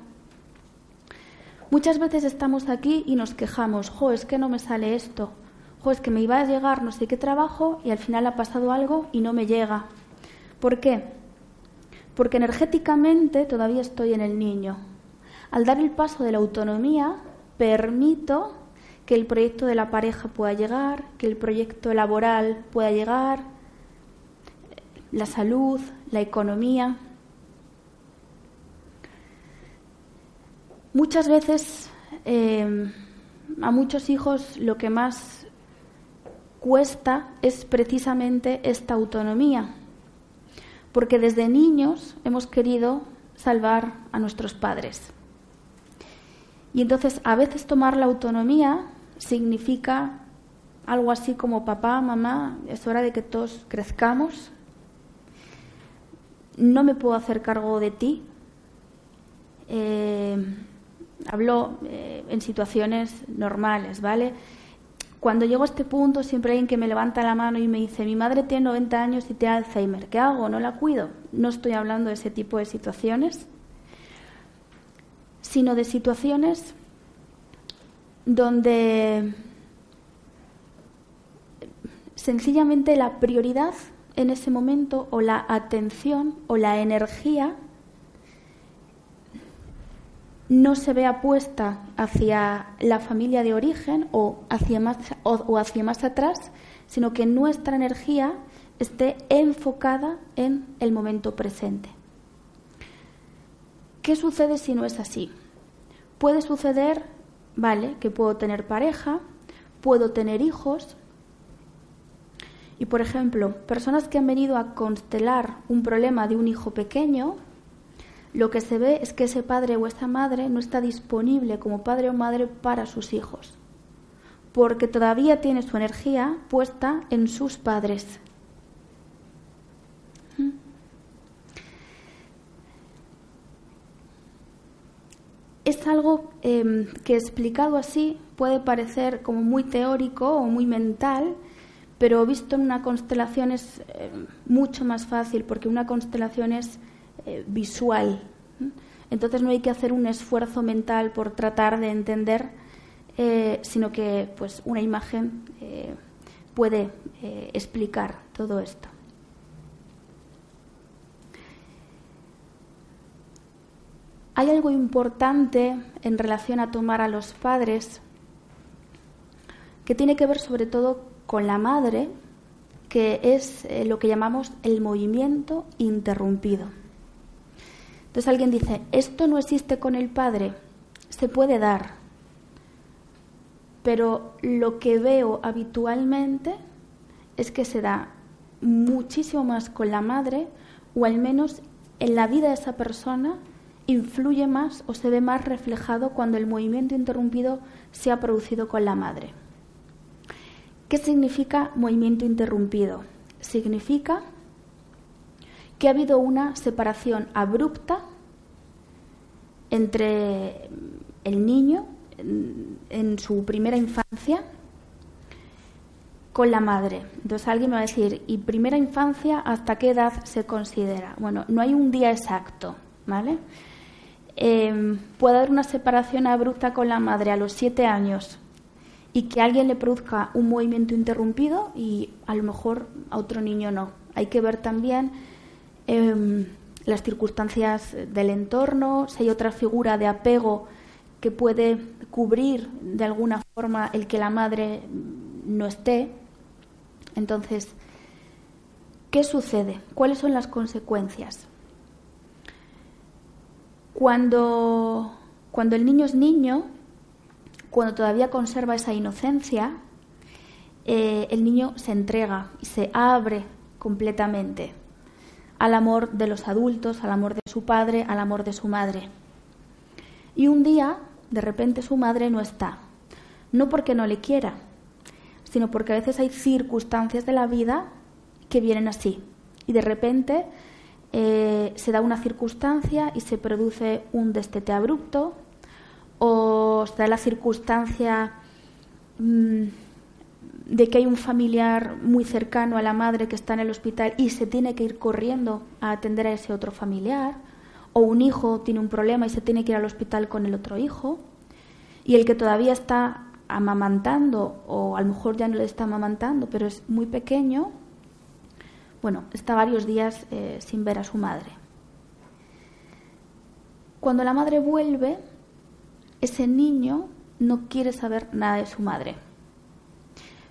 Muchas 1.71 1.99
veces 1.99 2.23
estamos 2.23 2.67
aquí 2.67 3.03
y 3.05 3.15
nos 3.15 3.35
quejamos, 3.35 3.91
jo, 3.91 4.11
es 4.11 4.25
que 4.25 4.39
no 4.39 4.49
me 4.49 4.57
sale 4.57 4.95
esto, 4.95 5.29
jo, 5.83 5.91
que 6.01 6.11
me 6.11 6.21
iba 6.21 6.39
a 6.39 6.45
llegar 6.45 6.83
no 6.83 6.91
sé 6.91 7.07
qué 7.07 7.17
trabajo 7.17 7.81
y 7.83 7.91
al 7.91 7.97
final 7.97 8.27
ha 8.27 8.35
pasado 8.35 8.71
algo 8.71 9.07
y 9.11 9.21
no 9.21 9.33
me 9.33 9.45
llega. 9.45 9.85
¿Por 10.59 10.79
qué? 10.79 11.03
Porque 12.15 12.37
energéticamente 12.37 13.45
todavía 13.45 13.81
estoy 13.81 14.13
en 14.13 14.21
el 14.21 14.37
niño. 14.37 14.77
Al 15.51 15.65
dar 15.65 15.79
el 15.79 15.91
paso 15.91 16.23
de 16.23 16.31
la 16.31 16.37
autonomía, 16.37 17.15
permito 17.57 18.53
que 19.05 19.15
el 19.15 19.25
proyecto 19.25 19.65
de 19.65 19.75
la 19.75 19.89
pareja 19.89 20.27
pueda 20.27 20.53
llegar, 20.53 21.05
que 21.17 21.27
el 21.27 21.37
proyecto 21.37 21.93
laboral 21.93 22.65
pueda 22.71 22.91
llegar, 22.91 23.39
la 25.11 25.25
salud, 25.25 25.79
la 26.11 26.21
economía. 26.21 26.97
Muchas 30.93 31.27
veces 31.27 31.89
eh, 32.25 32.91
a 33.61 33.71
muchos 33.71 34.09
hijos 34.09 34.57
lo 34.57 34.77
que 34.77 34.89
más 34.89 35.38
cuesta 36.59 37.27
es 37.41 37.65
precisamente 37.65 38.59
esta 38.63 38.93
autonomía, 38.93 39.73
porque 40.91 41.19
desde 41.19 41.47
niños 41.49 42.15
hemos 42.23 42.47
querido 42.47 43.01
salvar 43.35 43.93
a 44.11 44.19
nuestros 44.19 44.53
padres. 44.53 45.11
Y 46.73 46.81
entonces 46.81 47.21
a 47.23 47.35
veces 47.35 47.65
tomar 47.65 47.97
la 47.97 48.05
autonomía 48.05 48.85
significa 49.17 50.19
algo 50.85 51.11
así 51.11 51.33
como 51.33 51.65
papá, 51.65 52.01
mamá, 52.01 52.57
es 52.67 52.85
hora 52.87 53.01
de 53.01 53.11
que 53.11 53.21
todos 53.21 53.65
crezcamos, 53.67 54.51
no 56.57 56.83
me 56.83 56.95
puedo 56.95 57.15
hacer 57.15 57.41
cargo 57.41 57.79
de 57.79 57.91
ti. 57.91 58.23
Eh, 59.69 60.37
Hablo 61.27 61.77
eh, 61.85 62.23
en 62.29 62.41
situaciones 62.41 63.27
normales, 63.27 64.01
¿vale? 64.01 64.33
Cuando 65.19 65.45
llego 65.45 65.63
a 65.63 65.65
este 65.65 65.83
punto, 65.83 66.23
siempre 66.23 66.53
hay 66.53 66.59
alguien 66.59 66.67
que 66.67 66.77
me 66.77 66.87
levanta 66.87 67.23
la 67.23 67.35
mano 67.35 67.59
y 67.59 67.67
me 67.67 67.79
dice, 67.79 68.05
mi 68.05 68.15
madre 68.15 68.43
tiene 68.43 68.65
90 68.65 69.03
años 69.03 69.25
y 69.29 69.33
tiene 69.33 69.55
Alzheimer, 69.55 70.07
¿qué 70.07 70.17
hago? 70.17 70.47
¿No 70.47 70.59
la 70.59 70.75
cuido? 70.75 71.09
No 71.33 71.49
estoy 71.49 71.73
hablando 71.73 72.07
de 72.07 72.13
ese 72.13 72.31
tipo 72.31 72.57
de 72.57 72.65
situaciones, 72.65 73.47
sino 75.41 75.75
de 75.75 75.83
situaciones 75.83 76.73
donde 78.25 79.33
sencillamente 82.15 82.95
la 82.95 83.19
prioridad 83.19 83.73
en 84.15 84.29
ese 84.29 84.51
momento 84.51 85.07
o 85.09 85.19
la 85.19 85.45
atención 85.49 86.35
o 86.47 86.55
la 86.55 86.79
energía 86.79 87.55
no 90.49 90.75
se 90.75 90.93
vea 90.93 91.21
puesta 91.21 91.79
hacia 91.95 92.67
la 92.79 92.99
familia 92.99 93.43
de 93.43 93.53
origen 93.53 94.07
o 94.11 94.39
hacia 94.49 94.79
más, 94.79 94.97
o, 95.23 95.57
hacia 95.57 95.83
más 95.83 96.03
atrás, 96.03 96.51
sino 96.87 97.13
que 97.13 97.27
nuestra 97.27 97.75
energía 97.75 98.33
esté 98.79 99.15
enfocada 99.29 100.17
en 100.35 100.65
el 100.79 100.91
momento 100.91 101.35
presente. 101.35 101.89
¿Qué 104.01 104.15
sucede 104.15 104.57
si 104.57 104.73
no 104.73 104.85
es 104.85 104.99
así? 104.99 105.31
Puede 106.17 106.41
suceder, 106.41 107.03
vale, 107.55 107.95
que 107.99 108.09
puedo 108.09 108.37
tener 108.37 108.65
pareja, 108.65 109.19
puedo 109.81 110.11
tener 110.11 110.41
hijos, 110.41 110.97
y 112.79 112.85
por 112.85 113.01
ejemplo, 113.01 113.53
personas 113.67 114.07
que 114.07 114.17
han 114.17 114.25
venido 114.25 114.57
a 114.57 114.73
constelar 114.73 115.57
un 115.67 115.83
problema 115.83 116.27
de 116.27 116.37
un 116.37 116.47
hijo 116.47 116.71
pequeño, 116.71 117.35
lo 118.33 118.51
que 118.51 118.61
se 118.61 118.77
ve 118.77 118.99
es 119.01 119.13
que 119.13 119.23
ese 119.23 119.43
padre 119.43 119.75
o 119.75 119.87
esa 119.87 120.07
madre 120.07 120.49
no 120.49 120.59
está 120.59 120.81
disponible 120.81 121.57
como 121.59 121.83
padre 121.83 122.09
o 122.09 122.13
madre 122.13 122.47
para 122.47 122.85
sus 122.85 123.13
hijos, 123.13 123.53
porque 124.53 124.87
todavía 124.87 125.41
tiene 125.41 125.63
su 125.63 125.77
energía 125.77 126.37
puesta 126.47 127.05
en 127.09 127.27
sus 127.27 127.57
padres. 127.57 128.19
¿Mm? 130.37 130.49
Es 135.65 135.87
algo 135.87 136.31
em, 136.43 136.87
que 137.03 137.15
explicado 137.15 137.77
así 137.77 138.17
puede 138.35 138.59
parecer 138.59 139.23
como 139.23 139.41
muy 139.41 139.63
teórico 139.63 140.29
o 140.33 140.45
muy 140.45 140.67
mental, 140.67 141.35
pero 141.97 142.25
visto 142.27 142.55
en 142.55 142.61
una 142.61 142.83
constelación 142.83 143.51
es 143.51 143.81
em, 143.95 144.27
mucho 144.45 144.85
más 144.85 145.07
fácil, 145.07 145.43
porque 145.43 145.67
una 145.67 145.87
constelación 145.87 146.53
es 146.53 146.79
eh, 147.25 147.43
visual. 147.47 148.21
Entonces 149.09 149.41
no 149.41 149.49
hay 149.49 149.59
que 149.59 149.69
hacer 149.69 149.91
un 149.91 150.05
esfuerzo 150.05 150.61
mental 150.61 151.11
por 151.11 151.31
tratar 151.31 151.79
de 151.79 151.89
entender, 151.89 152.49
eh, 153.17 153.59
sino 153.63 153.91
que 153.91 154.29
pues 154.37 154.61
una 154.65 154.81
imagen 154.81 155.43
eh, 155.61 155.95
puede 156.53 156.91
explicar 157.53 158.19
todo 158.33 158.59
esto. 158.59 158.87
Hay 164.35 164.49
algo 164.49 164.71
importante 164.71 165.75
en 166.01 166.17
relación 166.17 166.59
a 166.59 166.71
tomar 166.71 167.01
a 167.01 167.09
los 167.09 167.33
padres 167.33 168.01
que 169.83 169.95
tiene 169.95 170.15
que 170.15 170.25
ver 170.25 170.39
sobre 170.39 170.65
todo 170.65 171.01
con 171.25 171.45
la 171.45 171.57
madre, 171.57 172.09
que 172.87 173.19
es 173.21 173.67
lo 173.85 173.99
que 173.99 174.07
llamamos 174.07 174.51
el 174.63 174.79
movimiento 174.81 175.65
interrumpido. 175.77 176.78
Entonces 178.19 178.33
alguien 178.33 178.51
dice, 178.51 178.81
esto 178.91 179.27
no 179.27 179.37
existe 179.37 179.79
con 179.79 179.95
el 179.95 180.09
Padre, 180.09 180.51
se 181.07 181.29
puede 181.29 181.57
dar, 181.57 181.91
pero 183.81 184.33
lo 184.41 184.77
que 184.77 184.99
veo 184.99 185.39
habitualmente 185.41 186.55
es 187.37 187.49
que 187.49 187.63
se 187.63 187.79
da 187.79 188.09
muchísimo 188.59 189.45
más 189.45 189.69
con 189.69 189.89
la 189.89 190.01
madre 190.01 190.49
o 190.95 191.05
al 191.05 191.17
menos 191.17 191.61
en 192.01 192.15
la 192.15 192.27
vida 192.27 192.49
de 192.49 192.55
esa 192.55 192.75
persona 192.75 193.35
influye 193.87 194.47
más 194.47 194.83
o 194.85 194.93
se 194.93 195.09
ve 195.09 195.21
más 195.21 195.45
reflejado 195.45 196.09
cuando 196.09 196.35
el 196.37 196.45
movimiento 196.45 196.95
interrumpido 196.95 197.59
se 197.93 198.11
ha 198.11 198.19
producido 198.19 198.67
con 198.67 198.83
la 198.83 198.95
madre. 198.95 199.29
¿Qué 200.89 200.97
significa 200.97 201.71
movimiento 201.73 202.25
interrumpido? 202.25 202.99
Significa 203.39 204.23
que 205.79 205.87
ha 205.87 205.91
habido 205.91 206.19
una 206.19 206.55
separación 206.57 207.29
abrupta 207.33 208.01
entre 209.71 210.69
el 211.23 211.45
niño 211.45 211.87
en, 212.17 213.17
su 213.17 213.45
primera 213.45 213.77
infancia 213.77 214.43
con 216.33 216.51
la 216.51 216.59
madre. 216.59 217.03
Entonces 217.23 217.47
alguien 217.47 217.69
me 217.69 217.75
va 217.75 217.79
a 217.79 217.85
decir, 217.85 218.21
¿y 218.27 218.37
primera 218.39 218.77
infancia 218.77 219.39
hasta 219.39 219.77
qué 219.77 219.91
edad 219.91 220.23
se 220.25 220.45
considera? 220.45 221.15
Bueno, 221.17 221.45
no 221.47 221.61
hay 221.61 221.73
un 221.73 221.91
día 221.91 222.11
exacto, 222.11 222.75
¿vale? 223.07 223.37
Em, 224.35 224.99
puede 225.17 225.37
haber 225.37 225.49
una 225.49 225.63
separación 225.63 226.27
abrupta 226.27 226.73
con 226.73 226.89
la 226.89 226.99
madre 226.99 227.31
a 227.31 227.37
los 227.37 227.53
siete 227.53 227.85
años 227.85 228.37
y 229.13 229.23
que 229.23 229.41
alguien 229.41 229.67
le 229.67 229.75
produzca 229.75 230.29
un 230.33 230.49
movimiento 230.49 230.93
interrumpido 230.93 231.71
y 231.75 232.11
a 232.27 232.35
lo 232.35 232.43
mejor 232.43 232.87
a 233.09 233.17
otro 233.17 233.41
niño 233.41 233.71
no. 233.71 233.91
Hay 234.15 234.27
que 234.27 234.41
ver 234.41 234.57
también 234.57 235.11
Em, 235.91 236.45
las 236.85 237.01
circunstancias 237.01 237.95
del 238.13 238.29
entorno, 238.29 239.07
si 239.07 239.23
hay 239.23 239.31
otra 239.31 239.51
figura 239.51 239.97
de 239.97 240.05
apego 240.05 240.67
que 241.19 241.31
puede 241.31 241.79
cubrir 242.11 242.69
de 242.79 243.05
alguna 243.05 243.41
forma 243.55 243.89
el 243.91 244.05
que 244.05 244.19
la 244.19 244.29
madre 244.29 244.83
no 245.47 245.65
esté. 245.65 246.11
Entonces, 247.15 247.69
¿qué 249.09 249.23
sucede? 249.23 249.81
¿Cuáles 249.95 250.19
son 250.19 250.31
las 250.31 250.45
consecuencias? 250.45 251.47
Cuando, 253.95 255.17
cuando 255.49 255.75
el 255.75 255.85
niño 255.85 256.05
es 256.05 256.13
niño, 256.13 256.65
cuando 257.71 257.95
todavía 257.95 258.29
conserva 258.29 258.75
esa 258.75 258.93
inocencia, 258.93 259.77
eh, 260.85 261.25
el 261.31 261.43
niño 261.43 261.73
se 261.77 261.93
entrega 261.93 262.51
y 262.61 262.67
se 262.67 262.91
abre 262.93 263.43
completamente 263.79 264.78
al 265.59 265.73
amor 265.73 266.11
de 266.11 266.27
los 266.27 266.47
adultos, 266.47 267.03
al 267.03 267.11
amor 267.11 267.35
de 267.35 267.41
su 267.45 267.63
padre, 267.63 268.05
al 268.07 268.19
amor 268.19 268.43
de 268.43 268.53
su 268.53 268.67
madre. 268.67 269.09
Y 270.35 270.47
un 270.47 270.63
día, 270.63 270.97
de 271.31 271.41
repente, 271.41 271.81
su 271.81 271.97
madre 271.97 272.29
no 272.29 272.39
está. 272.39 272.79
No 273.51 273.67
porque 273.67 273.93
no 273.93 274.07
le 274.07 274.19
quiera, 274.19 274.53
sino 275.43 275.69
porque 275.69 275.93
a 275.93 275.97
veces 275.97 276.19
hay 276.19 276.29
circunstancias 276.29 277.25
de 277.25 277.33
la 277.33 277.45
vida 277.45 277.87
que 278.47 278.61
vienen 278.61 278.87
así. 278.87 279.21
Y 279.67 279.73
de 279.73 279.81
repente 279.81 280.45
eh, 281.11 281.73
se 281.75 281.91
da 281.91 282.01
una 282.01 282.21
circunstancia 282.21 283.11
y 283.13 283.21
se 283.21 283.37
produce 283.37 284.03
un 284.13 284.31
destete 284.31 284.71
abrupto, 284.71 285.33
o 286.19 286.85
se 286.85 286.95
da 287.01 287.07
la 287.07 287.17
circunstancia 287.17 288.33
mm, 289.17 289.63
de 290.69 290.87
que 290.87 290.99
hay 290.99 291.07
un 291.07 291.17
familiar 291.17 291.97
muy 292.01 292.23
cercano 292.23 292.77
a 292.77 292.83
la 292.83 292.93
madre 292.93 293.27
que 293.27 293.35
está 293.35 293.55
en 293.55 293.61
el 293.61 293.71
hospital 293.71 294.13
y 294.17 294.29
se 294.29 294.45
tiene 294.45 294.75
que 294.75 294.83
ir 294.83 294.99
corriendo 294.99 295.63
a 295.81 295.91
atender 295.91 296.27
a 296.27 296.31
ese 296.31 296.53
otro 296.53 296.71
familiar, 296.71 297.35
o 297.93 298.01
un 298.01 298.21
hijo 298.21 298.61
tiene 298.61 298.79
un 298.79 298.87
problema 298.87 299.25
y 299.25 299.29
se 299.29 299.41
tiene 299.41 299.65
que 299.65 299.71
ir 299.71 299.77
al 299.77 299.85
hospital 299.85 300.29
con 300.29 300.45
el 300.45 300.53
otro 300.53 300.77
hijo, 300.77 301.17
y 302.05 302.15
el 302.15 302.25
que 302.25 302.35
todavía 302.35 302.71
está 302.71 303.23
amamantando, 303.47 304.63
o 304.67 304.95
a 304.95 305.01
lo 305.01 305.07
mejor 305.07 305.37
ya 305.37 305.47
no 305.47 305.55
le 305.55 305.63
está 305.63 305.85
amamantando, 305.85 306.47
pero 306.47 306.67
es 306.67 306.83
muy 306.87 307.07
pequeño, 307.07 307.71
bueno, 309.01 309.23
está 309.33 309.55
varios 309.55 309.87
días 309.87 310.27
eh, 310.29 310.59
sin 310.61 310.85
ver 310.85 310.99
a 310.99 311.03
su 311.03 311.17
madre. 311.17 311.49
Cuando 313.99 314.23
la 314.23 314.33
madre 314.33 314.59
vuelve, 314.59 315.17
ese 316.21 316.45
niño 316.47 317.07
no 317.39 317.61
quiere 317.69 317.91
saber 317.91 318.27
nada 318.33 318.57
de 318.57 318.67
su 318.67 318.83
madre 318.83 319.15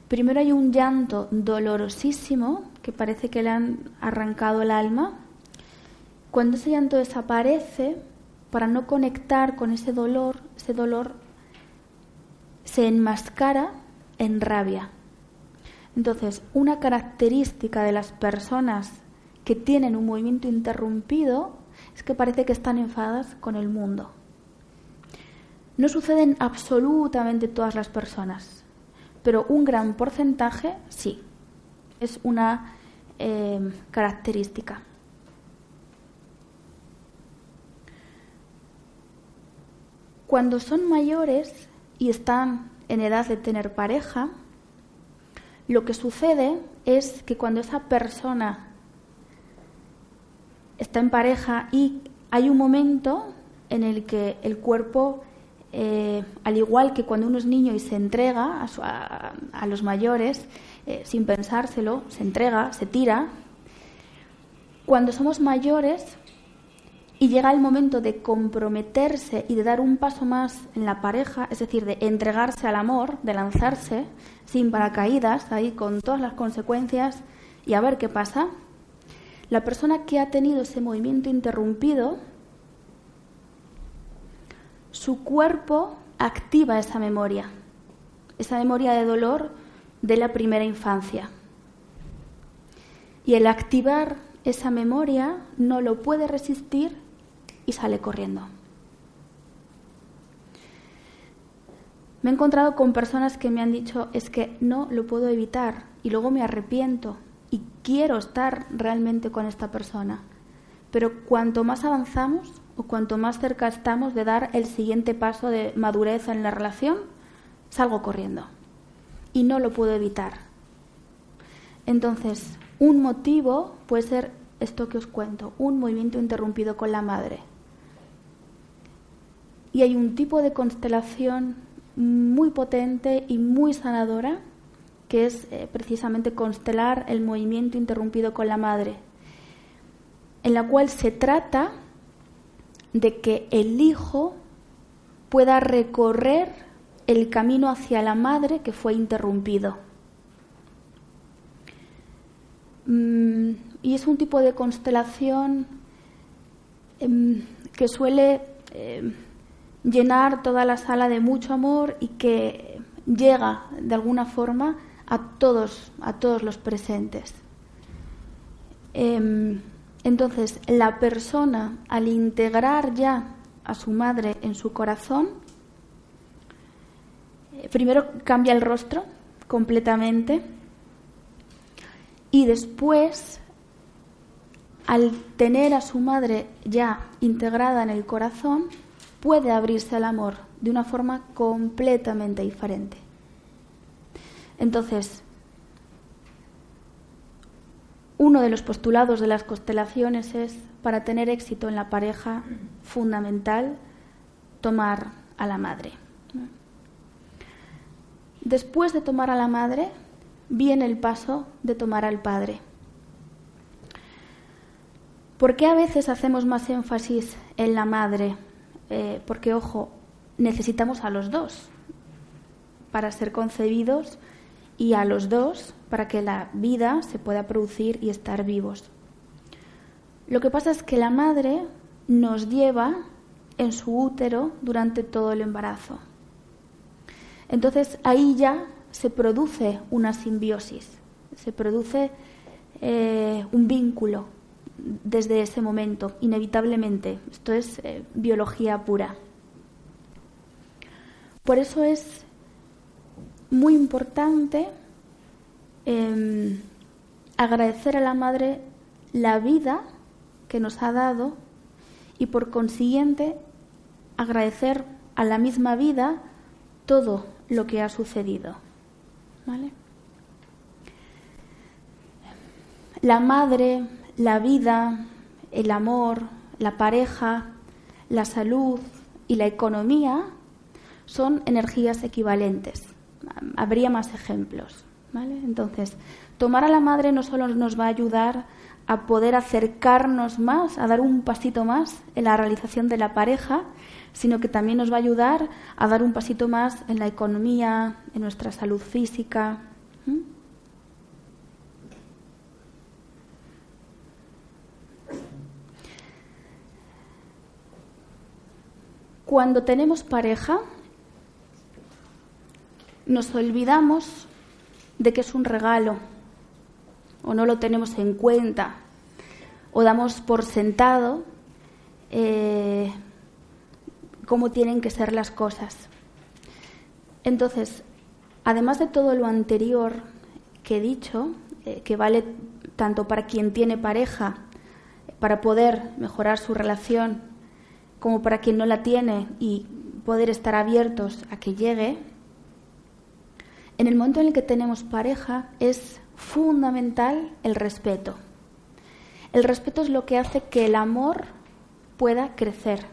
Primero 0.09 0.41
hay 0.41 0.53
un 0.53 0.73
llanto 0.73 1.29
dolorosísimo 1.31 2.63
que 2.81 2.93
parece 2.93 3.29
que 3.29 3.43
le 3.43 3.51
han 3.51 3.91
arrancado 4.01 4.63
el 4.63 4.71
alma. 4.71 5.19
Cuando 6.31 6.57
ese 6.57 6.71
llanto 6.71 6.97
desaparece, 6.97 7.97
para 8.51 8.67
no 8.67 8.87
conectar 8.87 9.55
con 9.55 9.71
ese 9.71 9.93
dolor, 9.93 10.37
ese 10.57 10.73
dolor 10.73 11.13
se 12.65 12.89
enmascara 12.89 13.73
en 14.17 14.41
rabia. 14.41 14.89
Entonces, 15.95 16.43
una 16.55 16.79
característica 16.79 17.83
de 17.83 17.93
las 17.93 18.13
personas 18.13 18.91
que 19.45 19.57
tienen 19.57 19.95
un 19.95 20.07
movimiento 20.07 20.49
interrumpido 20.49 21.59
es 21.95 22.03
que 22.03 22.15
parece 22.15 22.47
que 22.47 22.53
están 22.53 22.79
enfadadas 22.79 23.37
con 23.41 23.57
el 23.57 23.69
mundo. 23.69 24.11
No 25.77 25.89
suceden 25.91 26.37
absolutamente 26.39 27.47
todas 27.47 27.75
las 27.75 27.89
personas 27.89 28.58
pero 29.23 29.47
un 29.49 29.65
gran 29.65 29.95
porcentaje 29.95 30.75
sí. 30.89 31.23
Es 32.01 32.21
una 32.23 32.75
eh, 33.19 33.73
característica. 33.91 34.83
Cuando 40.27 40.61
son 40.61 40.89
mayores 40.89 41.69
y 41.99 42.11
están 42.11 42.71
en 42.89 43.01
edad 43.01 43.27
de 43.27 43.37
tener 43.37 43.75
pareja, 43.75 44.29
lo 45.69 45.85
que 45.85 45.95
sucede 45.95 46.61
es 46.85 47.23
que 47.23 47.37
cuando 47.37 47.61
esa 47.61 47.81
persona 47.85 48.69
está 50.79 51.01
en 51.01 51.11
pareja 51.11 51.69
y 51.73 52.03
hay 52.31 52.49
un 52.49 52.57
momento 52.57 53.35
en 53.69 53.83
el 53.83 54.05
que 54.05 54.37
el 54.43 54.59
cuerpo 54.59 55.23
eh, 55.73 56.25
al 56.45 56.57
igual 56.57 56.95
que 56.95 57.05
cuando 57.05 57.27
uno 57.27 57.39
es 57.39 57.45
niño 57.45 57.75
y 57.75 57.79
se 57.79 57.97
entrega 57.97 58.67
a, 58.83 59.67
los 59.67 59.83
mayores, 59.83 60.47
eh, 60.87 61.03
sin 61.05 61.27
pensárselo, 61.27 62.03
se 62.09 62.23
entrega, 62.23 62.73
se 62.73 62.87
tira, 62.87 63.29
cuando 64.87 65.13
somos 65.13 65.41
mayores 65.41 66.17
y 67.19 67.29
llega 67.29 67.53
el 67.53 67.61
momento 67.61 68.01
de 68.01 68.23
comprometerse 68.23 69.45
y 69.49 69.57
de 69.57 69.65
dar 69.65 69.81
un 69.81 69.97
paso 69.97 70.25
más 70.25 70.59
en 70.75 70.87
la 70.87 71.03
pareja, 71.03 71.49
es 71.51 71.59
decir, 71.59 71.85
de 71.85 71.99
entregarse 72.01 72.67
al 72.67 72.77
amor, 72.77 73.19
de 73.23 73.35
lanzarse 73.35 74.05
sin 74.47 74.71
paracaídas, 74.71 75.53
ahí 75.53 75.73
con 75.73 76.01
todas 76.01 76.21
las 76.21 76.33
consecuencias 76.35 77.23
y 77.67 77.75
a 77.75 77.81
ver 77.81 77.99
qué 77.99 78.09
pasa, 78.09 78.49
la 79.51 79.65
persona 79.65 80.05
que 80.05 80.21
ha 80.21 80.31
tenido 80.31 80.63
ese 80.63 80.81
movimiento 80.81 81.29
interrumpido 81.29 82.19
su 84.91 85.25
cuerpo 85.25 85.97
activa 86.19 86.79
esa 86.79 86.99
memoria, 86.99 87.51
esa 88.39 88.59
memoria 88.59 88.93
de 88.93 89.05
dolor 89.05 89.51
de 90.03 90.17
la 90.17 90.33
primera 90.33 90.65
infancia. 90.65 91.31
Y 93.25 93.35
el 93.35 93.47
activar 93.47 94.17
esa 94.45 94.71
memoria 94.71 95.37
no 95.57 95.81
lo 95.81 96.01
puede 96.03 96.27
resistir 96.27 96.97
y 97.67 97.73
sale 97.73 97.99
corriendo. 97.99 98.49
Me 102.23 102.31
he 102.31 102.33
encontrado 102.33 102.75
con 102.75 102.93
personas 102.93 103.39
que 103.39 103.51
me 103.51 103.61
han 103.61 103.73
dicho 103.73 104.09
es 104.13 104.29
que 104.31 104.57
no 104.61 104.89
lo 104.91 105.07
puedo 105.07 105.29
evitar 105.29 105.85
y 106.03 106.11
luego 106.11 106.31
me 106.31 106.43
arrepiento 106.43 107.17
y 107.51 107.63
quiero 107.83 108.17
estar 108.17 108.67
realmente 108.71 109.31
con 109.31 109.47
esta 109.47 109.71
persona. 109.71 110.23
Pero 110.91 111.25
cuanto 111.27 111.65
más 111.65 111.85
avanzamos, 111.85 112.61
o 112.79 112.85
cuanto 112.85 113.19
más 113.19 113.41
cerca 113.41 113.67
estamos 113.67 114.15
de 114.15 114.25
dar 114.25 114.51
el 114.53 114.65
siguiente 114.65 115.13
paso 115.13 115.49
de 115.49 115.73
madurez 115.75 116.29
en 116.29 116.45
la 116.45 116.53
relación, 116.53 116.99
salgo 117.71 118.03
corriendo. 118.03 118.45
Y 119.33 119.43
no 119.43 119.59
lo 119.59 119.73
puedo 119.73 119.93
evitar. 119.93 120.35
Entonces, 121.87 122.57
un 122.79 123.03
motivo 123.03 123.75
puede 123.87 124.05
ser 124.05 124.31
esto 124.61 124.89
que 124.89 124.97
os 124.97 125.09
cuento, 125.09 125.53
un 125.59 125.81
movimiento 125.81 126.21
interrumpido 126.21 126.77
con 126.77 126.93
la 126.93 127.03
madre. 127.03 127.41
Y 129.73 129.83
hay 129.83 129.97
un 129.97 130.15
tipo 130.15 130.41
de 130.41 130.53
constelación 130.53 131.57
muy 131.97 132.51
potente 132.51 133.25
y 133.27 133.39
muy 133.39 133.75
sanadora, 133.75 134.39
que 135.09 135.27
es 135.27 135.49
eh, 135.51 135.69
precisamente 135.73 136.33
constelar 136.33 137.07
el 137.09 137.23
movimiento 137.23 137.77
interrumpido 137.77 138.33
con 138.33 138.47
la 138.47 138.57
madre, 138.57 138.95
en 140.45 140.55
la 140.55 140.69
cual 140.69 140.89
se 140.91 141.11
trata 141.11 141.73
de 142.93 143.21
que 143.21 143.49
el 143.51 143.81
hijo 143.81 144.35
pueda 145.29 145.61
recorrer 145.61 146.67
el 147.07 147.31
camino 147.31 147.69
hacia 147.69 148.03
la 148.03 148.15
madre 148.15 148.61
que 148.61 148.73
fue 148.73 148.93
interrumpido. 148.93 149.79
Mm, 152.87 153.51
y 153.83 153.95
es 153.95 154.07
un 154.07 154.17
tipo 154.17 154.41
de 154.41 154.55
constelación 154.55 155.67
em, 157.01 157.43
que 157.73 157.87
suele 157.87 158.41
em, 158.73 159.15
llenar 159.85 160.43
toda 160.43 160.65
la 160.65 160.77
sala 160.77 161.09
de 161.09 161.21
mucho 161.21 161.53
amor 161.55 161.97
y 162.01 162.09
que 162.09 162.81
llega 163.07 163.67
de 163.81 163.95
alguna 163.95 164.25
forma 164.25 164.77
a 165.07 165.19
todos, 165.39 165.93
a 166.01 166.15
todos 166.15 166.43
los 166.43 166.59
presentes. 166.59 167.35
Em, 168.95 169.61
entonces, 170.05 170.61
la 170.67 170.99
persona, 170.99 171.79
al 171.89 172.09
integrar 172.09 172.95
ya 172.95 173.35
a 173.65 173.75
su 173.75 173.91
madre 173.91 174.37
en 174.43 174.55
su 174.55 174.73
corazón, 174.73 175.31
eh, 177.55 177.69
primero 177.69 178.07
cambia 178.25 178.53
el 178.53 178.61
rostro 178.61 179.05
completamente 179.47 180.43
y 182.31 182.47
después, 182.47 183.41
al 184.87 185.11
tener 185.37 185.75
a 185.75 185.81
su 185.81 185.99
madre 185.99 186.47
ya 186.65 187.09
integrada 187.21 187.83
en 187.83 187.91
el 187.91 188.07
corazón, 188.07 188.67
puede 189.21 189.51
abrirse 189.51 189.97
al 189.97 190.05
amor 190.05 190.35
de 190.61 190.71
una 190.71 190.85
forma 190.85 191.23
completamente 191.35 192.43
diferente. 192.43 192.97
Entonces, 194.59 195.23
uno 198.19 198.41
de 198.41 198.51
los 198.51 198.63
postulados 198.63 199.21
de 199.21 199.29
las 199.29 199.45
constelaciones 199.45 200.35
es, 200.35 200.59
para 200.83 201.05
tener 201.05 201.31
éxito 201.31 201.69
en 201.69 201.77
la 201.77 201.89
pareja, 201.89 202.43
fundamental 202.83 203.77
tomar 204.61 205.13
a 205.37 205.47
la 205.47 205.57
madre. 205.57 205.93
Después 208.41 208.93
de 208.93 209.01
tomar 209.01 209.31
a 209.31 209.37
la 209.37 209.47
madre, 209.47 209.89
viene 210.49 210.85
el 210.85 210.99
paso 210.99 211.47
de 211.63 211.77
tomar 211.77 212.05
al 212.05 212.21
padre. 212.21 212.61
¿Por 215.37 215.55
qué 215.55 215.67
a 215.67 215.75
veces 215.75 216.09
hacemos 216.09 216.45
más 216.45 216.69
énfasis 216.69 217.37
en 217.57 217.75
la 217.75 217.85
madre? 217.85 218.37
Eh, 218.91 219.21
porque, 219.27 219.55
ojo, 219.55 219.91
necesitamos 220.39 221.05
a 221.05 221.11
los 221.11 221.31
dos 221.31 221.69
para 222.91 223.13
ser 223.13 223.31
concebidos 223.31 224.19
y 224.79 224.95
a 224.95 225.05
los 225.05 225.29
dos 225.29 225.75
para 225.91 226.09
que 226.09 226.23
la 226.23 226.49
vida 226.55 227.03
se 227.03 227.19
pueda 227.19 227.47
producir 227.47 227.99
y 228.01 228.11
estar 228.11 228.45
vivos. 228.45 228.85
Lo 230.29 230.41
que 230.41 230.51
pasa 230.51 230.71
es 230.71 230.83
que 230.83 230.97
la 230.97 231.11
madre 231.11 231.67
nos 232.07 232.49
lleva 232.49 232.97
en 233.59 233.73
su 233.73 233.99
útero 233.99 234.53
durante 234.63 235.03
todo 235.03 235.33
el 235.33 235.43
embarazo. 235.43 235.99
Entonces 237.49 237.99
ahí 238.05 238.37
ya 238.37 238.67
se 238.93 239.11
produce 239.11 239.81
una 239.91 240.13
simbiosis, 240.13 240.89
se 241.35 241.53
produce 241.53 242.11
eh, 242.81 243.45
un 243.53 243.67
vínculo 243.67 244.27
desde 244.79 245.43
ese 245.43 245.61
momento, 245.61 246.13
inevitablemente. 246.21 247.19
Esto 247.31 247.53
es 247.53 247.81
eh, 247.81 248.05
biología 248.15 248.85
pura. 248.85 249.17
Por 251.43 251.59
eso 251.59 251.83
es 251.83 252.25
muy 253.51 253.75
importante 253.75 254.69
em, 255.87 256.61
agradecer 257.37 257.97
a 257.97 258.01
la 258.01 258.15
Madre 258.15 258.61
la 259.13 259.39
vida 259.39 259.83
que 260.49 260.61
nos 260.61 260.83
ha 260.83 260.93
dado 260.93 261.35
y 262.19 262.27
por 262.27 262.51
consiguiente 262.51 263.37
agradecer 264.17 264.85
a 265.15 265.25
la 265.25 265.39
misma 265.39 265.77
vida 265.77 266.23
todo 266.87 267.27
lo 267.49 267.67
que 267.67 267.83
ha 267.83 267.89
sucedido. 267.89 268.57
La 273.01 273.21
madre, 273.21 273.85
la 274.17 274.39
vida, 274.41 275.07
el 275.53 275.71
amor, 275.71 276.23
la 276.59 276.77
pareja, 276.77 277.47
la 278.09 278.25
salud 278.25 278.81
y 279.29 279.37
la 279.37 279.47
economía 279.47 280.25
son 281.07 281.43
energías 281.47 282.03
equivalentes. 282.03 282.98
Habría 283.57 283.91
más 283.91 284.15
ejemplos. 284.15 284.85
Entonces, 285.15 285.97
tomar 286.37 286.65
a 286.65 286.69
la 286.69 286.81
madre 286.81 287.13
no 287.13 287.23
solo 287.23 287.49
nos 287.49 287.79
va 287.79 287.85
a 287.85 287.89
ayudar 287.89 288.47
a 288.87 289.07
poder 289.07 289.35
acercarnos 289.35 290.39
más, 290.39 290.79
a 290.79 290.87
dar 290.87 291.01
un 291.01 291.23
pasito 291.23 291.65
más 291.65 292.03
en 292.15 292.25
la 292.25 292.37
realización 292.37 292.89
de 292.89 292.97
la 292.97 293.15
pareja, 293.15 293.63
sino 294.13 294.41
que 294.41 294.49
también 294.49 294.79
nos 294.79 294.91
va 294.91 294.97
a 294.97 295.01
ayudar 295.01 295.49
a 295.77 295.89
dar 295.89 296.03
un 296.03 296.13
pasito 296.13 296.49
más 296.49 296.85
en 296.89 296.99
la 296.99 297.07
economía, 297.07 297.97
en 298.15 298.23
nuestra 298.23 298.53
salud 298.53 298.81
física. 298.81 299.59
Cuando 309.27 309.63
tenemos 309.65 310.03
pareja, 310.03 310.61
nos 313.09 313.35
olvidamos 313.35 314.27
de 314.99 315.13
que 315.13 315.23
es 315.23 315.35
un 315.35 315.45
regalo 315.45 315.97
o 317.25 317.35
no 317.35 317.47
lo 317.47 317.59
tenemos 317.59 317.99
en 317.99 318.15
cuenta 318.15 318.77
o 319.73 319.83
damos 319.83 320.21
por 320.21 320.45
sentado 320.45 321.25
eh, 322.11 322.93
cómo 324.27 324.51
tienen 324.51 324.81
que 324.81 324.91
ser 324.91 325.13
las 325.13 325.31
cosas. 325.31 325.89
Entonces, 327.25 327.83
además 328.45 328.79
de 328.79 328.87
todo 328.87 329.15
lo 329.15 329.27
anterior 329.27 329.95
que 330.63 330.77
he 330.77 330.81
dicho, 330.81 331.31
eh, 331.65 331.81
que 331.83 331.97
vale 331.97 332.25
tanto 332.77 333.09
para 333.09 333.27
quien 333.27 333.53
tiene 333.53 333.79
pareja, 333.79 334.37
para 335.19 335.41
poder 335.41 335.91
mejorar 335.99 336.39
su 336.39 336.55
relación, 336.55 337.23
como 338.01 338.23
para 338.23 338.39
quien 338.39 338.59
no 338.59 338.67
la 338.67 338.83
tiene 338.83 339.27
y 339.41 339.67
poder 340.05 340.31
estar 340.31 340.55
abiertos 340.55 341.25
a 341.31 341.39
que 341.39 341.55
llegue, 341.55 341.99
en 343.79 343.87
el 343.87 343.95
momento 343.95 344.21
en 344.21 344.27
el 344.27 344.33
que 344.33 344.43
tenemos 344.43 344.83
pareja 344.83 345.49
es 345.61 346.01
fundamental 346.17 347.33
el 347.45 347.55
respeto. 347.55 348.17
El 349.33 349.45
respeto 349.45 349.83
es 349.83 349.89
lo 349.89 350.05
que 350.05 350.19
hace 350.19 350.43
que 350.43 350.67
el 350.67 350.75
amor 350.75 351.27
pueda 351.97 352.35
crecer. 352.35 352.87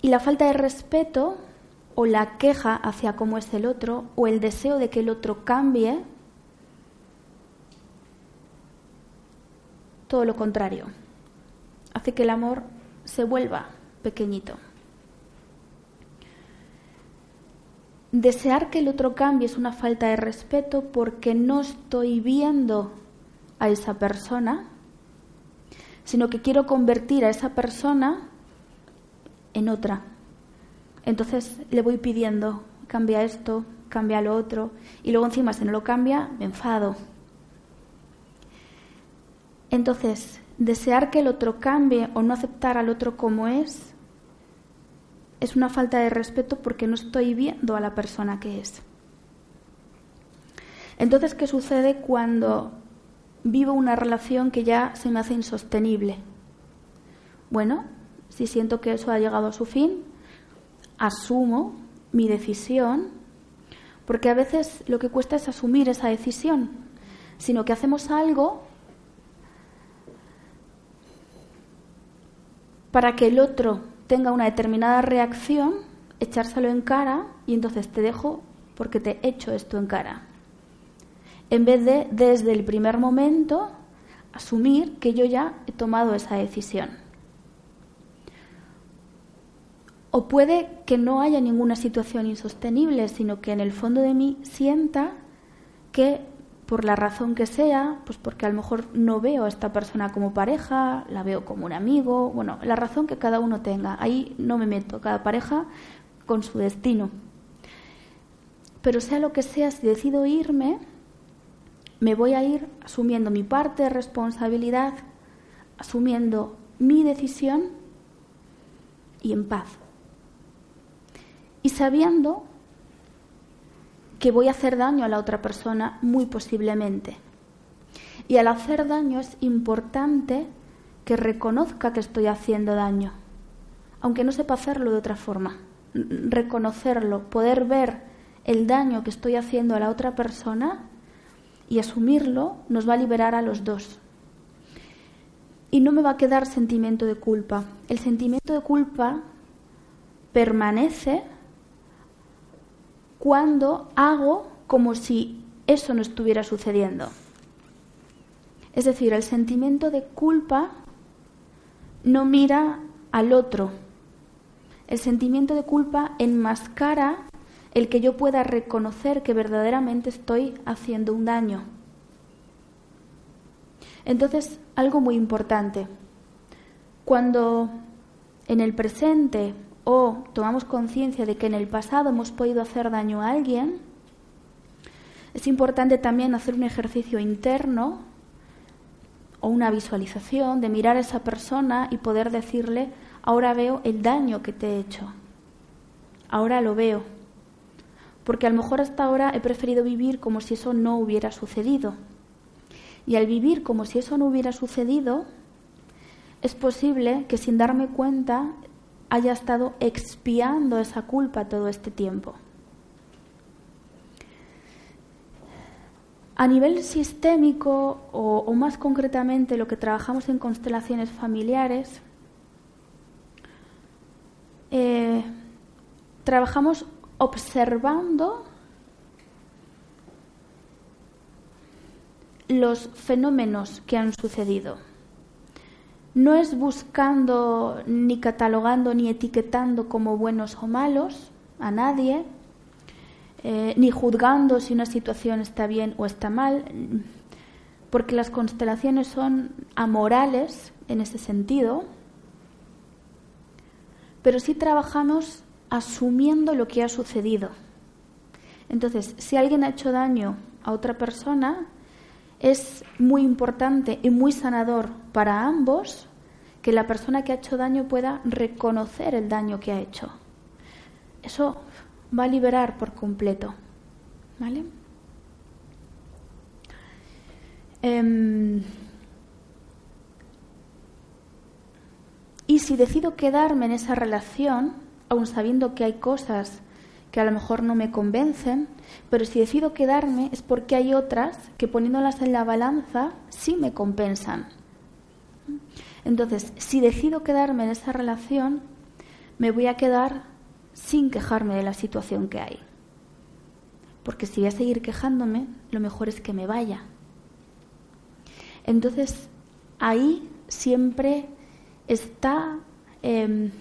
Y 0.00 0.08
la 0.08 0.20
falta 0.20 0.46
de 0.46 0.52
respeto 0.52 1.36
o 1.96 2.06
la 2.06 2.38
queja 2.38 2.76
hacia 2.76 3.16
cómo 3.16 3.36
es 3.36 3.52
el 3.52 3.66
otro 3.66 4.04
o 4.14 4.28
el 4.28 4.38
deseo 4.38 4.78
de 4.78 4.90
que 4.90 5.00
el 5.00 5.08
otro 5.08 5.44
cambie, 5.44 6.04
todo 10.06 10.24
lo 10.24 10.36
contrario, 10.36 10.86
hace 11.94 12.14
que 12.14 12.22
el 12.22 12.30
amor 12.30 12.62
se 13.04 13.24
vuelva 13.24 13.70
pequeñito. 14.02 14.56
Desear 18.14 18.70
que 18.70 18.78
el 18.78 18.86
otro 18.86 19.16
cambie 19.16 19.46
es 19.46 19.56
una 19.56 19.72
falta 19.72 20.06
de 20.06 20.14
respeto 20.14 20.84
porque 20.92 21.34
no 21.34 21.62
estoy 21.62 22.20
viendo 22.20 22.92
a 23.58 23.68
esa 23.68 23.94
persona, 23.94 24.68
sino 26.04 26.30
que 26.30 26.40
quiero 26.40 26.64
convertir 26.64 27.24
a 27.24 27.28
esa 27.28 27.56
persona 27.56 28.28
en 29.52 29.68
otra. 29.68 30.02
Entonces 31.04 31.60
le 31.72 31.82
voy 31.82 31.96
pidiendo, 31.96 32.62
cambia 32.86 33.24
esto, 33.24 33.64
cambia 33.88 34.20
lo 34.20 34.36
otro, 34.36 34.70
y 35.02 35.10
luego 35.10 35.26
encima 35.26 35.52
si 35.52 35.64
no 35.64 35.72
lo 35.72 35.82
cambia, 35.82 36.30
me 36.38 36.44
enfado. 36.44 36.94
Entonces, 39.70 40.40
desear 40.56 41.10
que 41.10 41.18
el 41.18 41.26
otro 41.26 41.58
cambie 41.58 42.08
o 42.14 42.22
no 42.22 42.32
aceptar 42.32 42.78
al 42.78 42.90
otro 42.90 43.16
como 43.16 43.48
es, 43.48 43.92
es 45.40 45.56
una 45.56 45.68
falta 45.68 45.98
de 45.98 46.10
respeto 46.10 46.56
porque 46.56 46.86
no 46.86 46.94
estoy 46.94 47.34
viendo 47.34 47.76
a 47.76 47.80
la 47.80 47.94
persona 47.94 48.40
que 48.40 48.60
es. 48.60 48.82
Entonces, 50.98 51.34
¿qué 51.34 51.46
sucede 51.46 51.96
cuando 51.96 52.72
vivo 53.42 53.72
una 53.72 53.96
relación 53.96 54.50
que 54.50 54.64
ya 54.64 54.94
se 54.94 55.10
me 55.10 55.20
hace 55.20 55.34
insostenible? 55.34 56.18
Bueno, 57.50 57.84
si 58.28 58.46
siento 58.46 58.80
que 58.80 58.92
eso 58.92 59.10
ha 59.10 59.18
llegado 59.18 59.48
a 59.48 59.52
su 59.52 59.64
fin, 59.64 60.02
asumo 60.98 61.74
mi 62.12 62.28
decisión, 62.28 63.08
porque 64.06 64.28
a 64.28 64.34
veces 64.34 64.84
lo 64.86 64.98
que 64.98 65.08
cuesta 65.08 65.36
es 65.36 65.48
asumir 65.48 65.88
esa 65.88 66.08
decisión, 66.08 66.70
sino 67.38 67.64
que 67.64 67.72
hacemos 67.72 68.10
algo 68.10 68.62
para 72.92 73.16
que 73.16 73.26
el 73.26 73.40
otro 73.40 73.80
tenga 74.06 74.32
una 74.32 74.44
determinada 74.44 75.02
reacción, 75.02 75.74
echárselo 76.20 76.68
en 76.68 76.82
cara 76.82 77.26
y 77.46 77.54
entonces 77.54 77.88
te 77.88 78.00
dejo 78.02 78.42
porque 78.74 79.00
te 79.00 79.18
he 79.22 79.28
hecho 79.28 79.52
esto 79.52 79.78
en 79.78 79.86
cara. 79.86 80.22
En 81.50 81.64
vez 81.64 81.84
de 81.84 82.08
desde 82.10 82.52
el 82.52 82.64
primer 82.64 82.98
momento 82.98 83.70
asumir 84.32 84.98
que 84.98 85.14
yo 85.14 85.24
ya 85.24 85.54
he 85.66 85.72
tomado 85.72 86.14
esa 86.14 86.36
decisión. 86.36 86.90
O 90.10 90.28
puede 90.28 90.68
que 90.86 90.98
no 90.98 91.20
haya 91.20 91.40
ninguna 91.40 91.76
situación 91.76 92.26
insostenible, 92.26 93.08
sino 93.08 93.40
que 93.40 93.52
en 93.52 93.60
el 93.60 93.72
fondo 93.72 94.00
de 94.00 94.14
mí 94.14 94.38
sienta 94.42 95.12
que 95.92 96.20
por 96.66 96.84
la 96.84 96.96
razón 96.96 97.34
que 97.34 97.46
sea, 97.46 98.00
pues 98.06 98.18
porque 98.18 98.46
a 98.46 98.48
lo 98.48 98.54
mejor 98.56 98.86
no 98.94 99.20
veo 99.20 99.44
a 99.44 99.48
esta 99.48 99.72
persona 99.72 100.12
como 100.12 100.32
pareja, 100.32 101.04
la 101.10 101.22
veo 101.22 101.44
como 101.44 101.66
un 101.66 101.72
amigo, 101.72 102.30
bueno, 102.30 102.58
la 102.62 102.76
razón 102.76 103.06
que 103.06 103.18
cada 103.18 103.40
uno 103.40 103.60
tenga, 103.60 103.96
ahí 104.00 104.34
no 104.38 104.56
me 104.58 104.66
meto, 104.66 105.00
cada 105.00 105.22
pareja 105.22 105.66
con 106.26 106.42
su 106.42 106.58
destino. 106.58 107.10
Pero 108.82 109.00
sea 109.00 109.18
lo 109.18 109.32
que 109.32 109.42
sea, 109.42 109.70
si 109.70 109.86
decido 109.86 110.26
irme, 110.26 110.78
me 112.00 112.14
voy 112.14 112.34
a 112.34 112.42
ir 112.42 112.66
asumiendo 112.84 113.30
mi 113.30 113.42
parte 113.42 113.82
de 113.82 113.90
responsabilidad, 113.90 114.94
asumiendo 115.78 116.56
mi 116.78 117.02
decisión 117.02 117.70
y 119.22 119.32
en 119.32 119.48
paz 119.48 119.78
y 121.64 121.70
sabiendo 121.70 122.44
que 124.24 124.30
voy 124.30 124.48
a 124.48 124.52
hacer 124.52 124.78
daño 124.78 125.04
a 125.04 125.08
la 125.08 125.18
otra 125.18 125.42
persona 125.42 125.98
muy 126.00 126.24
posiblemente. 126.24 127.18
Y 128.26 128.38
al 128.38 128.48
hacer 128.48 128.88
daño 128.88 129.20
es 129.20 129.36
importante 129.42 130.46
que 131.04 131.18
reconozca 131.18 131.92
que 131.92 132.00
estoy 132.00 132.26
haciendo 132.26 132.74
daño, 132.74 133.12
aunque 134.00 134.24
no 134.24 134.32
sepa 134.32 134.54
hacerlo 134.54 134.92
de 134.92 134.96
otra 134.96 135.16
forma. 135.16 135.58
Reconocerlo, 135.92 137.28
poder 137.28 137.66
ver 137.66 137.98
el 138.44 138.66
daño 138.66 139.04
que 139.04 139.10
estoy 139.10 139.36
haciendo 139.36 139.74
a 139.74 139.80
la 139.80 139.90
otra 139.90 140.16
persona 140.16 140.84
y 141.68 141.78
asumirlo 141.78 142.56
nos 142.70 142.88
va 142.88 142.94
a 142.94 142.96
liberar 142.96 143.34
a 143.34 143.42
los 143.42 143.62
dos. 143.62 143.98
Y 145.70 145.80
no 145.80 145.92
me 145.92 146.00
va 146.00 146.12
a 146.12 146.16
quedar 146.16 146.46
sentimiento 146.46 147.04
de 147.04 147.16
culpa. 147.16 147.64
El 147.90 147.98
sentimiento 147.98 148.54
de 148.54 148.60
culpa 148.62 149.20
permanece 150.32 151.24
cuando 153.24 153.88
hago 153.96 154.46
como 154.66 154.94
si 154.94 155.42
eso 155.66 155.94
no 155.94 156.02
estuviera 156.02 156.44
sucediendo. 156.44 157.08
Es 158.74 158.84
decir, 158.84 159.14
el 159.14 159.22
sentimiento 159.22 159.90
de 159.90 160.02
culpa 160.02 160.72
no 162.02 162.26
mira 162.26 162.80
al 163.12 163.32
otro, 163.32 163.70
El 164.86 164.98
sentimiento 164.98 165.54
de 165.54 165.62
culpa 165.62 166.12
enmascara 166.18 167.16
el 167.72 167.88
que 167.88 168.02
yo 168.02 168.18
pueda 168.18 168.42
reconocer 168.42 169.22
que 169.22 169.32
verdaderamente 169.32 170.10
estoy 170.10 170.52
haciendo 170.66 171.14
un 171.14 171.24
daño. 171.24 171.62
Entonces, 174.04 174.60
algo 174.76 175.00
muy 175.00 175.14
importante. 175.14 175.88
Cuando 177.06 177.70
en 178.46 178.60
el 178.60 178.74
presente 178.74 179.54
o 179.84 180.24
tomamos 180.32 180.64
conciencia 180.64 181.26
de 181.26 181.36
que 181.36 181.46
en 181.46 181.54
el 181.54 181.68
pasado 181.68 182.08
hemos 182.08 182.32
podido 182.32 182.62
hacer 182.62 182.90
daño 182.90 183.20
a 183.20 183.30
alguien, 183.30 183.78
es 185.34 185.46
importante 185.46 185.98
también 185.98 186.34
hacer 186.34 186.54
un 186.54 186.62
ejercicio 186.62 187.18
interno 187.18 187.98
o 189.40 189.48
una 189.48 189.70
visualización 189.70 190.60
de 190.60 190.68
mirar 190.70 190.96
a 190.96 191.00
esa 191.00 191.20
persona 191.20 191.88
y 191.90 191.98
poder 191.98 192.30
decirle, 192.30 192.90
ahora 193.22 193.52
veo 193.52 193.80
el 193.84 194.00
daño 194.00 194.42
que 194.42 194.52
te 194.52 194.68
he 194.68 194.80
hecho, 194.80 195.12
ahora 196.30 196.60
lo 196.60 196.74
veo, 196.74 197.02
porque 198.24 198.46
a 198.46 198.50
lo 198.50 198.62
mejor 198.62 198.80
hasta 198.80 199.04
ahora 199.04 199.32
he 199.34 199.40
preferido 199.40 199.84
vivir 199.84 200.18
como 200.18 200.40
si 200.40 200.54
eso 200.54 200.72
no 200.72 200.96
hubiera 200.96 201.30
sucedido. 201.30 201.94
Y 203.06 203.16
al 203.16 203.26
vivir 203.26 203.62
como 203.62 203.84
si 203.84 203.98
eso 203.98 204.16
no 204.16 204.24
hubiera 204.26 204.52
sucedido, 204.52 205.26
es 206.40 206.54
posible 206.54 207.26
que 207.28 207.36
sin 207.36 207.58
darme 207.58 207.88
cuenta 207.88 208.50
haya 209.14 209.32
estado 209.32 209.74
expiando 209.78 210.80
esa 210.80 211.02
culpa 211.02 211.44
todo 211.44 211.68
este 211.68 211.92
tiempo. 211.92 212.34
A 216.34 216.48
nivel 216.48 216.82
sistémico, 216.82 218.08
o, 218.10 218.52
más 218.54 218.76
concretamente 218.76 219.56
lo 219.56 219.68
que 219.68 219.76
trabajamos 219.76 220.28
en 220.28 220.40
constelaciones 220.40 221.10
familiares, 221.10 222.00
eh, 224.72 225.22
trabajamos 226.24 226.84
observando 227.18 228.44
los 232.48 232.88
fenómenos 232.94 233.80
que 233.86 233.96
han 233.96 234.12
sucedido. 234.12 234.93
No 236.14 236.34
es 236.34 236.56
buscando, 236.56 237.82
ni 237.86 238.20
catalogando, 238.20 238.94
ni 238.94 239.08
etiquetando 239.08 239.88
como 239.88 240.16
buenos 240.16 240.56
o 240.62 240.68
malos 240.68 241.30
a 241.58 241.70
nadie, 241.70 242.24
eh, 243.42 243.74
ni 243.76 243.90
juzgando 243.90 244.60
si 244.60 244.72
una 244.72 244.86
situación 244.86 245.40
está 245.40 245.66
bien 245.66 245.94
o 245.98 246.06
está 246.06 246.30
mal, 246.30 246.64
porque 247.90 248.14
las 248.14 248.30
constelaciones 248.30 249.08
son 249.08 249.50
amorales 249.74 250.72
en 250.88 251.00
ese 251.00 251.18
sentido, 251.18 251.84
pero 254.22 254.40
sí 254.40 254.54
trabajamos 254.54 255.42
asumiendo 255.68 256.54
lo 256.54 256.68
que 256.68 256.82
ha 256.82 256.88
sucedido. 256.88 257.50
Entonces, 258.68 259.14
si 259.18 259.36
alguien 259.36 259.64
ha 259.64 259.68
hecho 259.68 259.92
daño 259.92 260.36
a 260.62 260.72
otra 260.72 260.96
persona, 260.96 261.66
es 262.44 262.84
muy 262.98 263.22
importante 263.22 263.98
y 264.02 264.10
muy 264.10 264.30
sanador 264.30 264.90
para 265.12 265.46
ambos 265.46 266.06
que 266.60 266.72
la 266.72 266.86
persona 266.86 267.24
que 267.24 267.32
ha 267.32 267.36
hecho 267.36 267.56
daño 267.56 267.88
pueda 267.88 268.20
reconocer 268.26 269.14
el 269.14 269.30
daño 269.30 269.60
que 269.60 269.72
ha 269.72 269.80
hecho. 269.80 270.10
Eso 271.22 271.56
va 272.16 272.24
a 272.24 272.28
liberar 272.28 272.76
por 272.76 272.92
completo. 272.92 273.54
¿Vale? 274.38 274.62
Em, 277.80 278.62
y 282.46 282.58
si 282.58 282.76
decido 282.76 283.16
quedarme 283.16 283.64
en 283.66 283.72
esa 283.72 283.94
relación, 283.94 284.74
aun 285.08 285.26
sabiendo 285.26 285.74
que 285.74 285.84
hay 285.84 285.94
cosas 285.94 286.60
que 287.14 287.20
a 287.20 287.24
lo 287.24 287.30
mejor 287.30 287.62
no 287.62 287.76
me 287.76 287.92
convencen, 287.92 288.66
pero 289.08 289.24
si 289.24 289.38
decido 289.38 289.72
quedarme 289.72 290.30
es 290.32 290.42
porque 290.42 290.74
hay 290.74 290.94
otras 290.94 291.38
que 291.56 291.68
poniéndolas 291.68 292.20
en 292.22 292.32
la 292.32 292.42
balanza 292.42 293.12
sí 293.28 293.54
me 293.54 293.72
compensan. 293.72 294.48
Entonces, 296.04 296.52
si 296.56 296.80
decido 296.80 297.22
quedarme 297.22 297.66
en 297.66 297.70
esa 297.70 297.92
relación, 297.92 298.62
me 299.38 299.52
voy 299.52 299.68
a 299.68 299.76
quedar 299.76 300.24
sin 300.72 301.08
quejarme 301.12 301.54
de 301.54 301.62
la 301.62 301.72
situación 301.72 302.26
que 302.26 302.40
hay. 302.40 302.58
Porque 304.02 304.26
si 304.26 304.40
voy 304.40 304.48
a 304.48 304.50
seguir 304.50 304.82
quejándome, 304.82 305.46
lo 305.70 305.78
mejor 305.78 306.08
es 306.08 306.20
que 306.20 306.32
me 306.32 306.48
vaya. 306.48 306.82
Entonces, 308.64 309.28
ahí 309.78 310.28
siempre 310.48 311.26
está 311.86 312.58
em, 313.02 313.52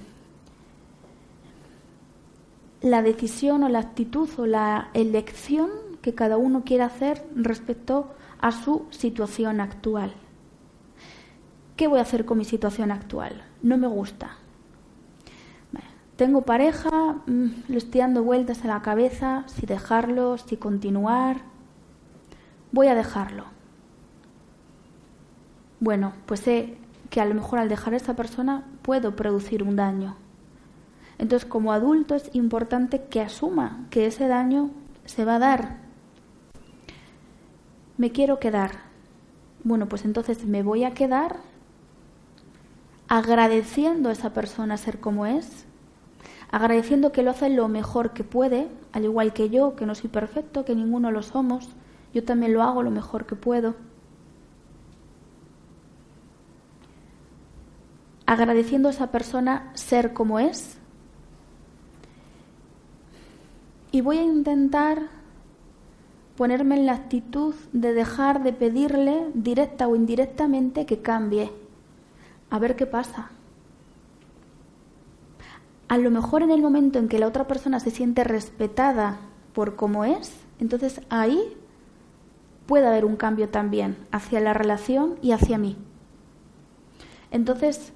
la 2.84 3.02
decisión 3.02 3.64
o 3.64 3.70
la 3.70 3.80
actitud 3.80 4.30
o 4.38 4.46
la 4.46 4.90
elección 4.94 5.70
que 6.02 6.14
cada 6.14 6.38
uno 6.38 6.64
quiere 6.64 6.84
hacer 6.84 7.26
respecto 7.34 8.14
a 8.40 8.52
su 8.52 8.86
situación 8.92 9.62
actual. 9.62 10.14
¿Qué 11.78 11.88
voy 11.88 12.00
a 12.00 12.04
hacer 12.04 12.26
con 12.26 12.38
mi 12.38 12.46
situación 12.46 12.92
actual? 12.92 13.42
No 13.64 13.78
me 13.78 13.88
gusta. 13.88 14.38
Tengo 16.18 16.42
pareja, 16.42 17.24
mm, 17.26 17.48
le 17.70 17.78
estoy 17.78 18.02
dando 18.02 18.22
vueltas 18.22 18.64
a 18.64 18.68
la 18.68 18.82
cabeza, 18.84 19.46
si 19.48 19.66
dejarlo, 19.66 20.38
si 20.38 20.58
continuar. 20.58 21.42
Voy 22.72 22.88
a 22.88 22.96
dejarlo. 22.96 23.46
Bueno, 25.80 26.14
pues 26.28 26.42
sé 26.42 26.78
que 27.10 27.20
a 27.20 27.26
lo 27.26 27.34
mejor 27.34 27.60
al 27.60 27.70
dejar 27.70 27.94
a 27.94 27.98
esa 27.98 28.16
persona 28.16 28.64
puedo 28.84 29.16
producir 29.16 29.64
un 29.64 29.76
daño. 29.76 30.16
Entonces, 31.18 31.48
como 31.48 31.72
adulto 31.72 32.16
es 32.16 32.30
importante 32.34 33.04
que 33.06 33.22
asuma 33.22 33.86
que 33.90 34.06
ese 34.08 34.28
daño 34.28 34.72
se 35.06 35.26
va 35.26 35.36
a 35.36 35.40
dar. 35.40 35.78
Me 37.98 38.12
quiero 38.12 38.40
quedar. 38.40 38.72
Bueno, 39.64 39.88
pues 39.88 40.06
entonces 40.06 40.46
me 40.46 40.64
voy 40.64 40.84
a 40.84 40.94
quedar 40.94 41.38
agradeciendo 43.08 44.10
a 44.10 44.12
esa 44.12 44.34
persona 44.34 44.76
ser 44.78 45.00
como 45.00 45.26
es, 45.28 45.66
agradeciendo 46.52 47.12
que 47.12 47.22
lo 47.22 47.32
hace 47.32 47.50
lo 47.50 47.68
mejor 47.68 48.12
que 48.12 48.24
puede, 48.24 48.70
al 48.92 49.04
igual 49.04 49.34
que 49.34 49.50
yo, 49.50 49.76
que 49.76 49.86
no 49.86 49.94
soy 49.94 50.10
perfecto, 50.10 50.66
que 50.66 50.76
ninguno 50.76 51.12
lo 51.12 51.22
somos, 51.22 51.70
yo 52.14 52.24
también 52.24 52.54
lo 52.54 52.64
hago 52.64 52.82
lo 52.82 52.92
mejor 52.92 53.26
que 53.26 53.36
puedo. 53.36 53.76
Agradeciendo 58.26 58.88
a 58.88 58.92
esa 58.92 59.12
persona 59.12 59.72
ser 59.76 60.14
como 60.14 60.40
es, 60.40 60.78
Y 63.94 64.02
voy 64.02 64.18
a 64.18 64.24
intentar 64.24 65.04
ponerme 66.36 66.74
en 66.76 66.88
la 66.88 66.94
actitud 66.94 67.54
de 67.74 67.94
dejar 67.94 68.42
de 68.42 68.52
pedirle 68.52 69.28
directa 69.36 69.88
o 69.88 69.96
indirectamente 69.96 70.88
que 70.88 71.04
cambie. 71.04 71.52
A 72.50 72.58
ver 72.58 72.76
qué 72.76 72.88
pasa. 72.88 73.30
A 75.88 76.00
lo 76.00 76.10
mejor 76.10 76.42
en 76.42 76.50
el 76.50 76.60
momento 76.60 76.98
en 76.98 77.08
que 77.08 77.20
la 77.20 77.28
otra 77.28 77.46
persona 77.46 77.80
se 77.80 77.92
siente 77.92 78.24
respetada 78.24 79.20
por 79.54 79.76
cómo 79.76 80.06
es, 80.06 80.34
entonces 80.60 81.02
ahí 81.10 81.56
puede 82.66 82.88
haber 82.88 83.06
un 83.06 83.16
cambio 83.16 83.50
también 83.50 83.96
hacia 84.12 84.40
la 84.40 84.56
relación 84.56 85.20
y 85.22 85.34
hacia 85.34 85.60
mí. 85.60 85.78
Entonces, 87.30 87.94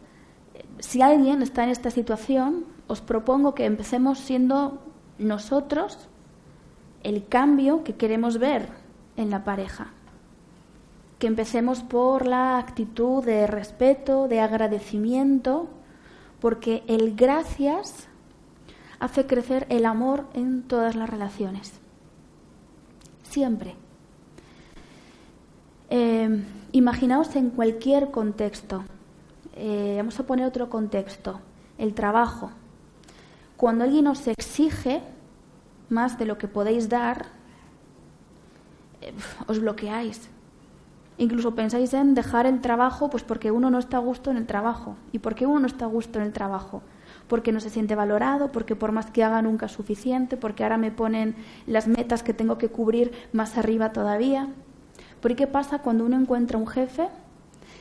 si 0.78 1.02
alguien 1.02 1.42
está 1.42 1.64
en 1.64 1.72
esta 1.72 1.90
situación, 1.90 2.66
os 2.86 3.02
propongo 3.02 3.56
que 3.56 3.66
empecemos 3.66 4.20
siendo 4.20 4.84
nosotros 5.20 6.10
el 7.04 7.28
cambio 7.28 7.84
que 7.84 7.96
queremos 7.96 8.38
ver 8.38 8.70
en 9.16 9.30
la 9.30 9.44
pareja. 9.44 9.88
Que 11.20 11.28
empecemos 11.28 11.82
por 11.82 12.28
la 12.28 12.58
actitud 12.58 13.24
de 13.24 13.48
respeto, 13.48 14.28
de 14.28 14.40
agradecimiento, 14.40 15.68
porque 16.40 16.84
el 16.88 17.16
gracias 17.16 18.08
hace 19.00 19.26
crecer 19.26 19.66
el 19.70 19.86
amor 19.86 20.26
en 20.34 20.64
todas 20.64 20.96
las 20.96 21.10
relaciones. 21.10 21.80
Siempre. 23.24 23.76
Eh, 25.90 26.44
imaginaos 26.72 27.36
en 27.36 27.50
cualquier 27.50 28.12
contexto. 28.12 28.84
Eh, 29.56 29.96
vamos 29.98 30.20
a 30.20 30.26
poner 30.26 30.46
otro 30.46 30.70
contexto. 30.70 31.40
El 31.78 31.94
trabajo. 31.94 32.52
Cuando 33.58 33.84
alguien 33.84 34.08
os 34.08 34.28
exige 34.28 35.02
más 35.90 36.18
de 36.20 36.26
lo 36.26 36.38
que 36.38 36.48
podéis 36.48 36.90
dar, 36.90 37.26
eh, 39.02 39.14
os 39.48 39.60
bloqueáis. 39.60 40.30
Incluso 41.18 41.56
pensáis 41.56 41.94
en 41.96 42.14
dejar 42.14 42.46
el 42.46 42.62
trabajo 42.62 43.10
pues 43.10 43.24
porque 43.24 43.50
uno 43.50 43.72
no 43.72 43.80
está 43.80 43.98
a 43.98 44.02
gusto 44.02 44.30
en 44.30 44.38
el 44.38 44.46
trabajo. 44.46 44.96
¿Y 45.12 45.20
por 45.20 45.34
qué 45.34 45.48
uno 45.48 45.60
no 45.62 45.68
está 45.68 45.86
a 45.86 45.88
gusto 45.88 46.20
en 46.20 46.26
el 46.26 46.34
trabajo? 46.34 46.84
Porque 47.28 47.52
no 47.52 47.60
se 47.60 47.72
siente 47.72 47.96
valorado, 47.96 48.52
porque 48.52 48.76
por 48.76 48.92
más 48.92 49.10
que 49.10 49.24
haga 49.24 49.42
nunca 49.42 49.66
es 49.66 49.72
suficiente, 49.72 50.38
porque 50.38 50.62
ahora 50.62 50.78
me 50.78 50.92
ponen 50.92 51.36
las 51.66 51.88
metas 51.88 52.22
que 52.22 52.36
tengo 52.36 52.60
que 52.60 52.70
cubrir 52.70 53.12
más 53.34 53.58
arriba 53.58 53.92
todavía. 53.92 54.50
¿Por 55.20 55.36
qué 55.36 55.48
pasa 55.48 55.80
cuando 55.80 56.06
uno 56.06 56.16
encuentra 56.16 56.60
un 56.60 56.68
jefe 56.68 57.10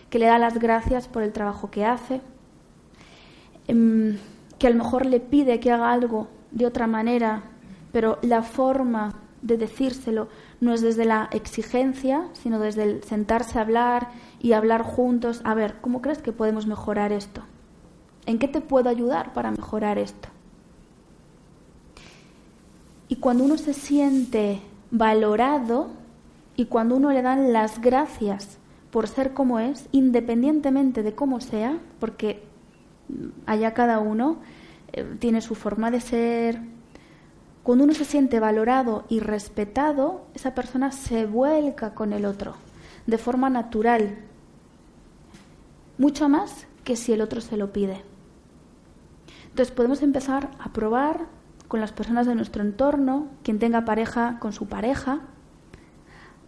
que 0.08 0.18
le 0.18 0.26
da 0.26 0.38
las 0.38 0.58
gracias 0.58 1.06
por 1.06 1.22
el 1.22 1.32
trabajo 1.32 1.70
que 1.70 1.84
hace? 1.84 2.22
Em, 3.68 4.16
que 4.58 4.66
a 4.66 4.70
lo 4.70 4.76
mejor 4.76 5.06
le 5.06 5.20
pide 5.20 5.60
que 5.60 5.70
haga 5.70 5.92
algo 5.92 6.28
de 6.50 6.66
otra 6.66 6.86
manera, 6.86 7.42
pero 7.92 8.18
la 8.22 8.42
forma 8.42 9.14
de 9.42 9.56
decírselo 9.56 10.28
no 10.60 10.72
es 10.72 10.80
desde 10.80 11.04
la 11.04 11.28
exigencia, 11.32 12.28
sino 12.32 12.58
desde 12.58 12.84
el 12.84 13.02
sentarse 13.04 13.58
a 13.58 13.62
hablar 13.62 14.08
y 14.40 14.52
hablar 14.52 14.82
juntos. 14.82 15.40
A 15.44 15.54
ver, 15.54 15.76
¿cómo 15.80 16.00
crees 16.02 16.18
que 16.18 16.32
podemos 16.32 16.66
mejorar 16.66 17.12
esto? 17.12 17.42
¿En 18.24 18.38
qué 18.38 18.48
te 18.48 18.60
puedo 18.60 18.88
ayudar 18.88 19.32
para 19.32 19.50
mejorar 19.50 19.98
esto? 19.98 20.28
Y 23.08 23.16
cuando 23.16 23.44
uno 23.44 23.56
se 23.56 23.72
siente 23.72 24.62
valorado 24.90 25.90
y 26.56 26.66
cuando 26.66 26.96
uno 26.96 27.12
le 27.12 27.22
dan 27.22 27.52
las 27.52 27.80
gracias 27.80 28.58
por 28.90 29.06
ser 29.06 29.32
como 29.32 29.60
es, 29.60 29.88
independientemente 29.92 31.02
de 31.02 31.14
cómo 31.14 31.40
sea, 31.40 31.78
porque 32.00 32.42
allá 33.46 33.74
cada 33.74 33.98
uno 33.98 34.38
eh, 34.92 35.16
tiene 35.18 35.40
su 35.40 35.54
forma 35.54 35.90
de 35.90 36.00
ser, 36.00 36.60
cuando 37.62 37.84
uno 37.84 37.94
se 37.94 38.04
siente 38.04 38.38
valorado 38.40 39.04
y 39.08 39.20
respetado, 39.20 40.26
esa 40.34 40.54
persona 40.54 40.92
se 40.92 41.26
vuelca 41.26 41.94
con 41.94 42.12
el 42.12 42.24
otro 42.24 42.54
de 43.06 43.18
forma 43.18 43.48
natural, 43.50 44.18
mucho 45.98 46.28
más 46.28 46.66
que 46.84 46.96
si 46.96 47.12
el 47.12 47.20
otro 47.20 47.40
se 47.40 47.56
lo 47.56 47.72
pide. 47.72 48.02
Entonces 49.50 49.74
podemos 49.74 50.02
empezar 50.02 50.50
a 50.58 50.72
probar 50.72 51.26
con 51.68 51.80
las 51.80 51.92
personas 51.92 52.26
de 52.26 52.34
nuestro 52.34 52.62
entorno, 52.62 53.28
quien 53.42 53.58
tenga 53.58 53.84
pareja 53.84 54.38
con 54.38 54.52
su 54.52 54.66
pareja, 54.66 55.20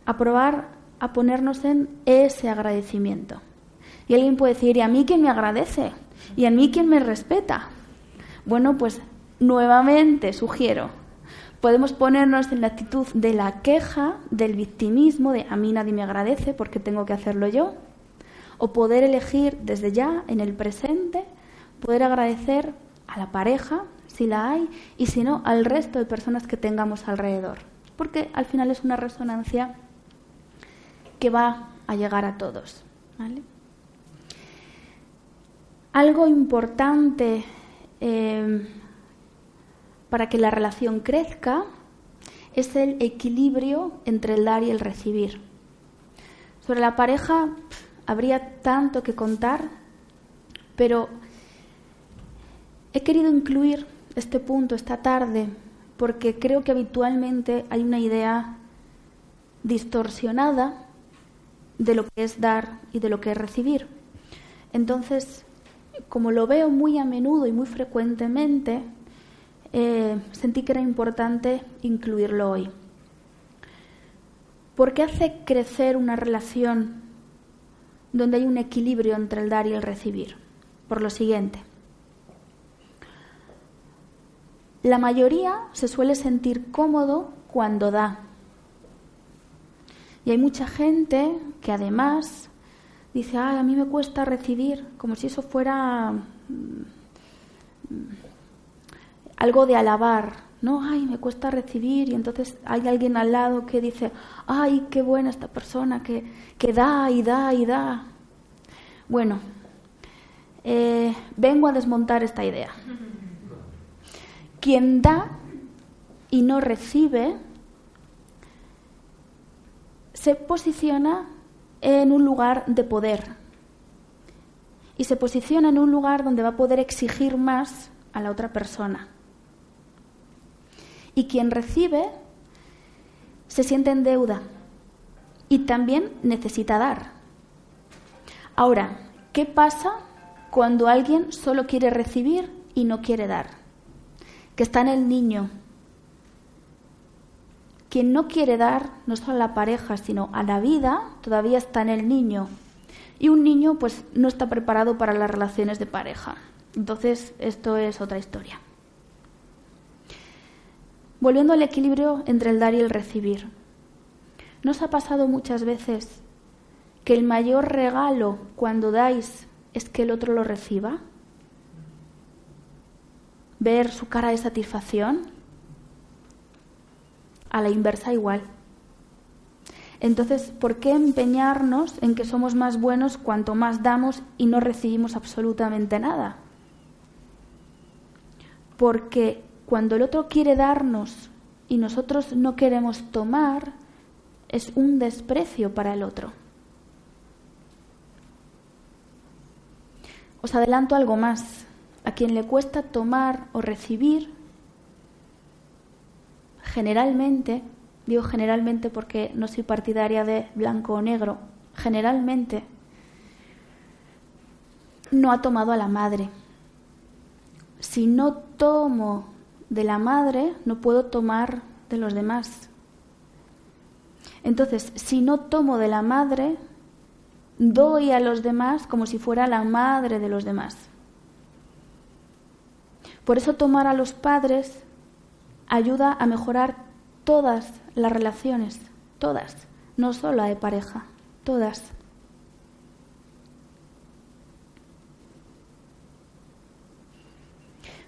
a 0.05 0.17
probar 0.17 0.69
a 1.01 1.13
ponernos 1.13 1.65
en 1.65 1.89
ese 2.07 2.49
agradecimiento. 2.49 3.41
Y 4.09 4.15
alguien 4.15 4.37
puede 4.37 4.55
decir, 4.55 4.77
¿y 4.77 4.81
a 4.81 4.89
mí 4.89 5.05
quién 5.07 5.23
me 5.23 5.31
agradece? 5.31 5.93
¿Y 6.37 6.47
a 6.47 6.51
mí 6.51 6.71
quién 6.71 6.89
me 6.89 7.01
respeta? 7.01 7.69
Bueno, 8.45 8.79
pues 8.79 9.01
nuevamente 9.41 10.33
sugiero, 10.33 10.91
podemos 11.61 11.93
ponernos 11.93 12.53
en 12.53 12.61
la 12.61 12.69
actitud 12.69 13.07
de 13.15 13.35
la 13.35 13.63
queja, 13.63 14.17
del 14.31 14.55
victimismo, 14.55 15.33
de 15.33 15.47
a 15.49 15.57
mí 15.57 15.73
nadie 15.73 15.93
me 15.93 16.03
agradece 16.03 16.55
porque 16.55 16.81
tengo 16.81 17.05
que 17.07 17.13
hacerlo 17.13 17.49
yo, 17.49 17.75
o 18.59 18.73
poder 18.73 19.05
elegir 19.05 19.59
desde 19.63 19.93
ya, 19.93 20.25
en 20.29 20.41
el 20.41 20.53
presente, 20.53 21.25
poder 21.81 22.03
agradecer 22.03 22.75
a 23.07 23.19
la 23.19 23.31
pareja, 23.31 23.85
si 24.07 24.27
la 24.27 24.51
hay, 24.51 24.69
y 24.97 25.07
si 25.07 25.23
no, 25.23 25.43
al 25.45 25.65
resto 25.65 25.99
de 25.99 26.05
personas 26.05 26.47
que 26.47 26.57
tengamos 26.57 27.09
alrededor. 27.09 27.59
Porque 27.97 28.31
al 28.33 28.45
final 28.45 28.71
es 28.71 28.85
una 28.85 28.97
resonancia 28.97 29.75
que 31.19 31.31
va 31.31 31.69
a 31.87 31.97
llegar 31.97 32.25
a 32.25 32.39
todos. 32.39 32.85
Algo 35.93 36.27
importante 36.27 37.45
eh, 38.01 38.67
para 40.11 40.29
que 40.29 40.39
la 40.39 40.51
relación 40.51 41.01
crezca 41.01 41.65
es 42.55 42.77
el 42.77 42.97
equilibrio 43.01 43.93
entre 44.05 44.35
el 44.35 44.45
dar 44.45 44.63
y 44.63 44.71
el 44.71 44.81
recibir. 44.81 45.41
Sobre 46.61 46.81
la 46.81 46.97
pareja 46.97 47.51
habría 48.07 48.61
tanto 48.61 49.03
que 49.03 49.15
contar, 49.15 49.71
pero 50.77 51.09
he 52.93 53.03
querido 53.03 53.31
incluir 53.31 53.87
este 54.15 54.41
punto 54.41 54.75
esta 54.75 54.99
tarde 54.99 55.49
porque 55.97 56.39
creo 56.39 56.63
que 56.63 56.71
habitualmente 56.71 57.65
hay 57.71 57.83
una 57.83 57.99
idea 57.99 58.57
distorsionada 59.63 60.87
de 61.79 61.95
lo 61.95 62.05
que 62.05 62.25
es 62.25 62.41
dar 62.41 62.81
y 62.93 63.01
de 63.01 63.09
lo 63.09 63.21
que 63.21 63.33
es 63.33 63.37
recibir. 63.37 63.89
Entonces, 64.73 65.45
como 66.09 66.31
lo 66.31 66.47
veo 66.47 66.71
muy 66.71 66.99
a 66.99 67.05
menudo 67.05 67.47
y 67.47 67.53
muy 67.53 67.67
frecuentemente, 67.67 68.83
eh, 69.73 70.19
sentí 70.33 70.63
que 70.63 70.73
era 70.73 70.81
importante 70.81 71.63
incluirlo 71.83 72.51
hoy. 72.51 72.71
¿Por 74.77 74.95
qué 74.95 75.03
hace 75.03 75.41
crecer 75.45 75.97
una 75.97 76.17
relación 76.17 77.03
donde 78.13 78.39
hay 78.39 78.47
un 78.47 78.59
equilibrio 78.59 79.17
entre 79.17 79.43
el 79.43 79.49
dar 79.49 79.67
y 79.67 79.73
el 79.73 79.83
recibir? 79.83 80.37
Por 80.89 81.03
lo 81.03 81.11
siguiente. 81.11 81.59
La 84.83 84.99
mayoría 84.99 85.65
se 85.73 85.89
suele 85.89 86.15
sentir 86.15 86.71
cómodo 86.71 87.31
cuando 87.53 87.91
da. 87.91 88.21
Y 90.25 90.31
hay 90.31 90.39
mucha 90.39 90.67
gente 90.69 91.37
que 91.61 91.73
además 91.73 92.49
dice, 93.19 93.39
Ay, 93.39 93.57
a 93.59 93.63
mí 93.63 93.77
me 93.77 93.87
cuesta 93.87 94.25
recibir, 94.25 94.85
como 94.97 95.15
si 95.15 95.27
eso 95.29 95.43
fuera 95.43 96.13
mm, 96.13 96.83
algo 99.37 99.67
de 99.67 99.77
alabar, 99.77 100.33
¿no? 100.61 100.83
Ay, 100.83 101.07
me 101.07 101.19
cuesta 101.19 101.51
recibir 101.51 102.09
y 102.09 102.15
entonces 102.15 102.59
hay 102.65 102.89
alguien 102.89 103.17
al 103.17 103.33
lado 103.33 103.67
que 103.67 103.81
dice, 103.81 104.11
ay, 104.47 104.87
qué 104.91 105.03
buena 105.03 105.31
esta 105.31 105.49
persona 105.49 106.03
que, 106.03 106.25
que 106.59 106.73
da 106.73 107.11
y 107.11 107.23
da 107.23 107.55
y 107.55 107.65
da. 107.65 108.07
Bueno, 109.09 109.39
eh, 110.65 111.15
vengo 111.37 111.69
a 111.69 111.73
desmontar 111.73 112.23
esta 112.23 112.45
idea. 112.45 112.71
Quien 114.61 115.01
da 115.01 115.39
y 116.31 116.43
no 116.43 116.61
recibe 116.61 117.37
se 120.13 120.35
posiciona 120.35 121.27
en 121.81 122.13
un 122.13 122.25
lugar 122.25 122.65
de 122.67 122.85
poder 122.85 123.37
y 124.97 125.05
se 125.05 125.17
posiciona 125.17 125.69
en 125.69 125.79
un 125.79 125.91
lugar 125.91 126.25
donde 126.25 126.43
va 126.43 126.51
a 126.51 126.57
poder 126.57 126.81
exigir 126.81 127.37
más 127.37 127.91
a 128.13 128.21
la 128.21 128.31
otra 128.31 128.53
persona 128.53 129.09
y 131.19 131.27
quien 131.27 131.51
recibe 131.51 132.11
se 133.49 133.65
siente 133.65 133.91
en 133.91 134.05
deuda 134.05 134.41
y 135.49 135.61
también 135.61 136.13
necesita 136.23 136.79
dar. 136.79 137.11
Ahora, 138.55 138.99
¿qué 139.33 139.45
pasa 139.45 139.95
cuando 140.51 140.87
alguien 140.87 141.33
solo 141.33 141.67
quiere 141.67 141.91
recibir 141.91 142.53
y 142.75 142.85
no 142.85 143.03
quiere 143.03 143.27
dar? 143.27 143.51
Que 144.55 144.63
está 144.63 144.81
en 144.81 144.89
el 144.89 145.09
niño. 145.09 145.51
Quien 147.89 148.13
no 148.13 148.29
quiere 148.29 148.57
dar, 148.57 148.91
no 149.07 149.17
solo 149.17 149.33
a 149.33 149.39
la 149.39 149.55
pareja, 149.55 149.97
sino 149.97 150.29
a 150.33 150.43
la 150.43 150.61
vida, 150.61 151.03
todavía 151.23 151.59
está 151.59 151.81
en 151.83 151.89
el 151.89 152.09
niño. 152.09 152.49
Y 153.19 153.31
un 153.31 153.43
niño 153.43 153.79
pues 153.79 154.05
no 154.15 154.29
está 154.29 154.49
preparado 154.49 154.99
para 154.99 155.15
las 155.15 155.31
relaciones 155.31 155.79
de 155.79 155.87
pareja. 155.87 156.37
Entonces, 156.77 157.35
esto 157.39 157.77
es 157.77 158.01
otra 158.01 158.19
historia. 158.19 158.61
Volviendo 161.21 161.53
al 161.53 161.63
equilibrio 161.63 162.23
entre 162.27 162.51
el 162.51 162.61
dar 162.61 162.75
y 162.75 162.81
el 162.81 162.91
recibir. 162.91 163.49
¿No 164.63 164.73
os 164.73 164.83
ha 164.83 164.91
pasado 164.91 165.27
muchas 165.27 165.65
veces 165.65 166.21
que 167.05 167.15
el 167.15 167.25
mayor 167.25 167.73
regalo 167.73 168.39
cuando 168.55 168.91
dais 168.93 169.47
es 169.73 169.89
que 169.89 170.03
el 170.03 170.11
otro 170.11 170.35
lo 170.35 170.45
reciba? 170.45 170.99
Ver 173.59 173.91
su 173.91 174.09
cara 174.09 174.29
de 174.29 174.39
satisfacción. 174.39 175.38
A 177.51 177.63
la 177.63 177.71
inversa 177.71 178.13
igual. 178.13 178.43
Entonces, 180.01 180.53
¿por 180.59 180.77
qué 180.77 180.93
empeñarnos 180.93 181.95
en 182.03 182.15
que 182.15 182.25
somos 182.25 182.55
más 182.55 182.81
buenos 182.81 183.19
cuanto 183.19 183.55
más 183.55 183.83
damos 183.83 184.23
y 184.37 184.47
no 184.47 184.61
recibimos 184.61 185.17
absolutamente 185.17 185.99
nada? 185.99 186.37
Porque 188.77 189.43
cuando 189.67 189.97
el 189.97 190.03
otro 190.03 190.29
quiere 190.29 190.55
darnos 190.55 191.31
y 191.69 191.79
nosotros 191.79 192.35
no 192.35 192.55
queremos 192.55 193.11
tomar, 193.11 193.73
es 194.49 194.73
un 194.77 194.99
desprecio 194.99 195.75
para 195.75 195.95
el 195.95 196.03
otro. 196.03 196.33
Os 200.41 200.55
adelanto 200.55 200.95
algo 200.95 201.17
más. 201.17 201.65
A 202.05 202.13
quien 202.13 202.35
le 202.35 202.45
cuesta 202.45 202.83
tomar 202.83 203.49
o 203.53 203.61
recibir, 203.61 204.33
generalmente, 206.69 207.63
digo 208.07 208.23
generalmente 208.23 208.91
porque 208.91 209.33
no 209.35 209.49
soy 209.49 209.63
partidaria 209.63 210.25
de 210.25 210.49
blanco 210.55 210.95
o 210.95 211.03
negro, 211.03 211.39
generalmente 211.75 212.65
no 215.11 215.33
ha 215.33 215.41
tomado 215.41 215.73
a 215.73 215.77
la 215.77 215.89
madre. 215.89 216.29
Si 217.81 218.07
no 218.07 218.35
tomo 218.35 219.29
de 219.71 219.85
la 219.85 219.99
madre 219.99 220.55
no 220.65 220.81
puedo 220.81 221.07
tomar 221.07 221.63
de 221.89 221.97
los 221.97 222.15
demás. 222.15 222.69
Entonces, 224.45 224.93
si 224.95 225.21
no 225.21 225.41
tomo 225.41 225.79
de 225.79 225.89
la 225.89 226.03
madre, 226.03 226.57
doy 227.59 228.13
a 228.13 228.21
los 228.21 228.43
demás 228.43 228.87
como 228.87 229.07
si 229.07 229.19
fuera 229.19 229.47
la 229.47 229.65
madre 229.65 230.19
de 230.19 230.29
los 230.29 230.45
demás. 230.45 230.77
Por 233.25 233.37
eso 233.37 233.55
tomar 233.55 233.87
a 233.87 233.95
los 233.95 234.13
padres 234.13 234.83
ayuda 235.69 236.17
a 236.19 236.27
mejorar 236.27 236.77
todas 237.25 237.73
las 237.95 238.13
relaciones, 238.13 238.81
todas, 239.19 239.67
no 239.97 240.13
solo 240.13 240.39
la 240.39 240.45
de 240.47 240.57
pareja, 240.57 241.05
todas. 241.45 241.93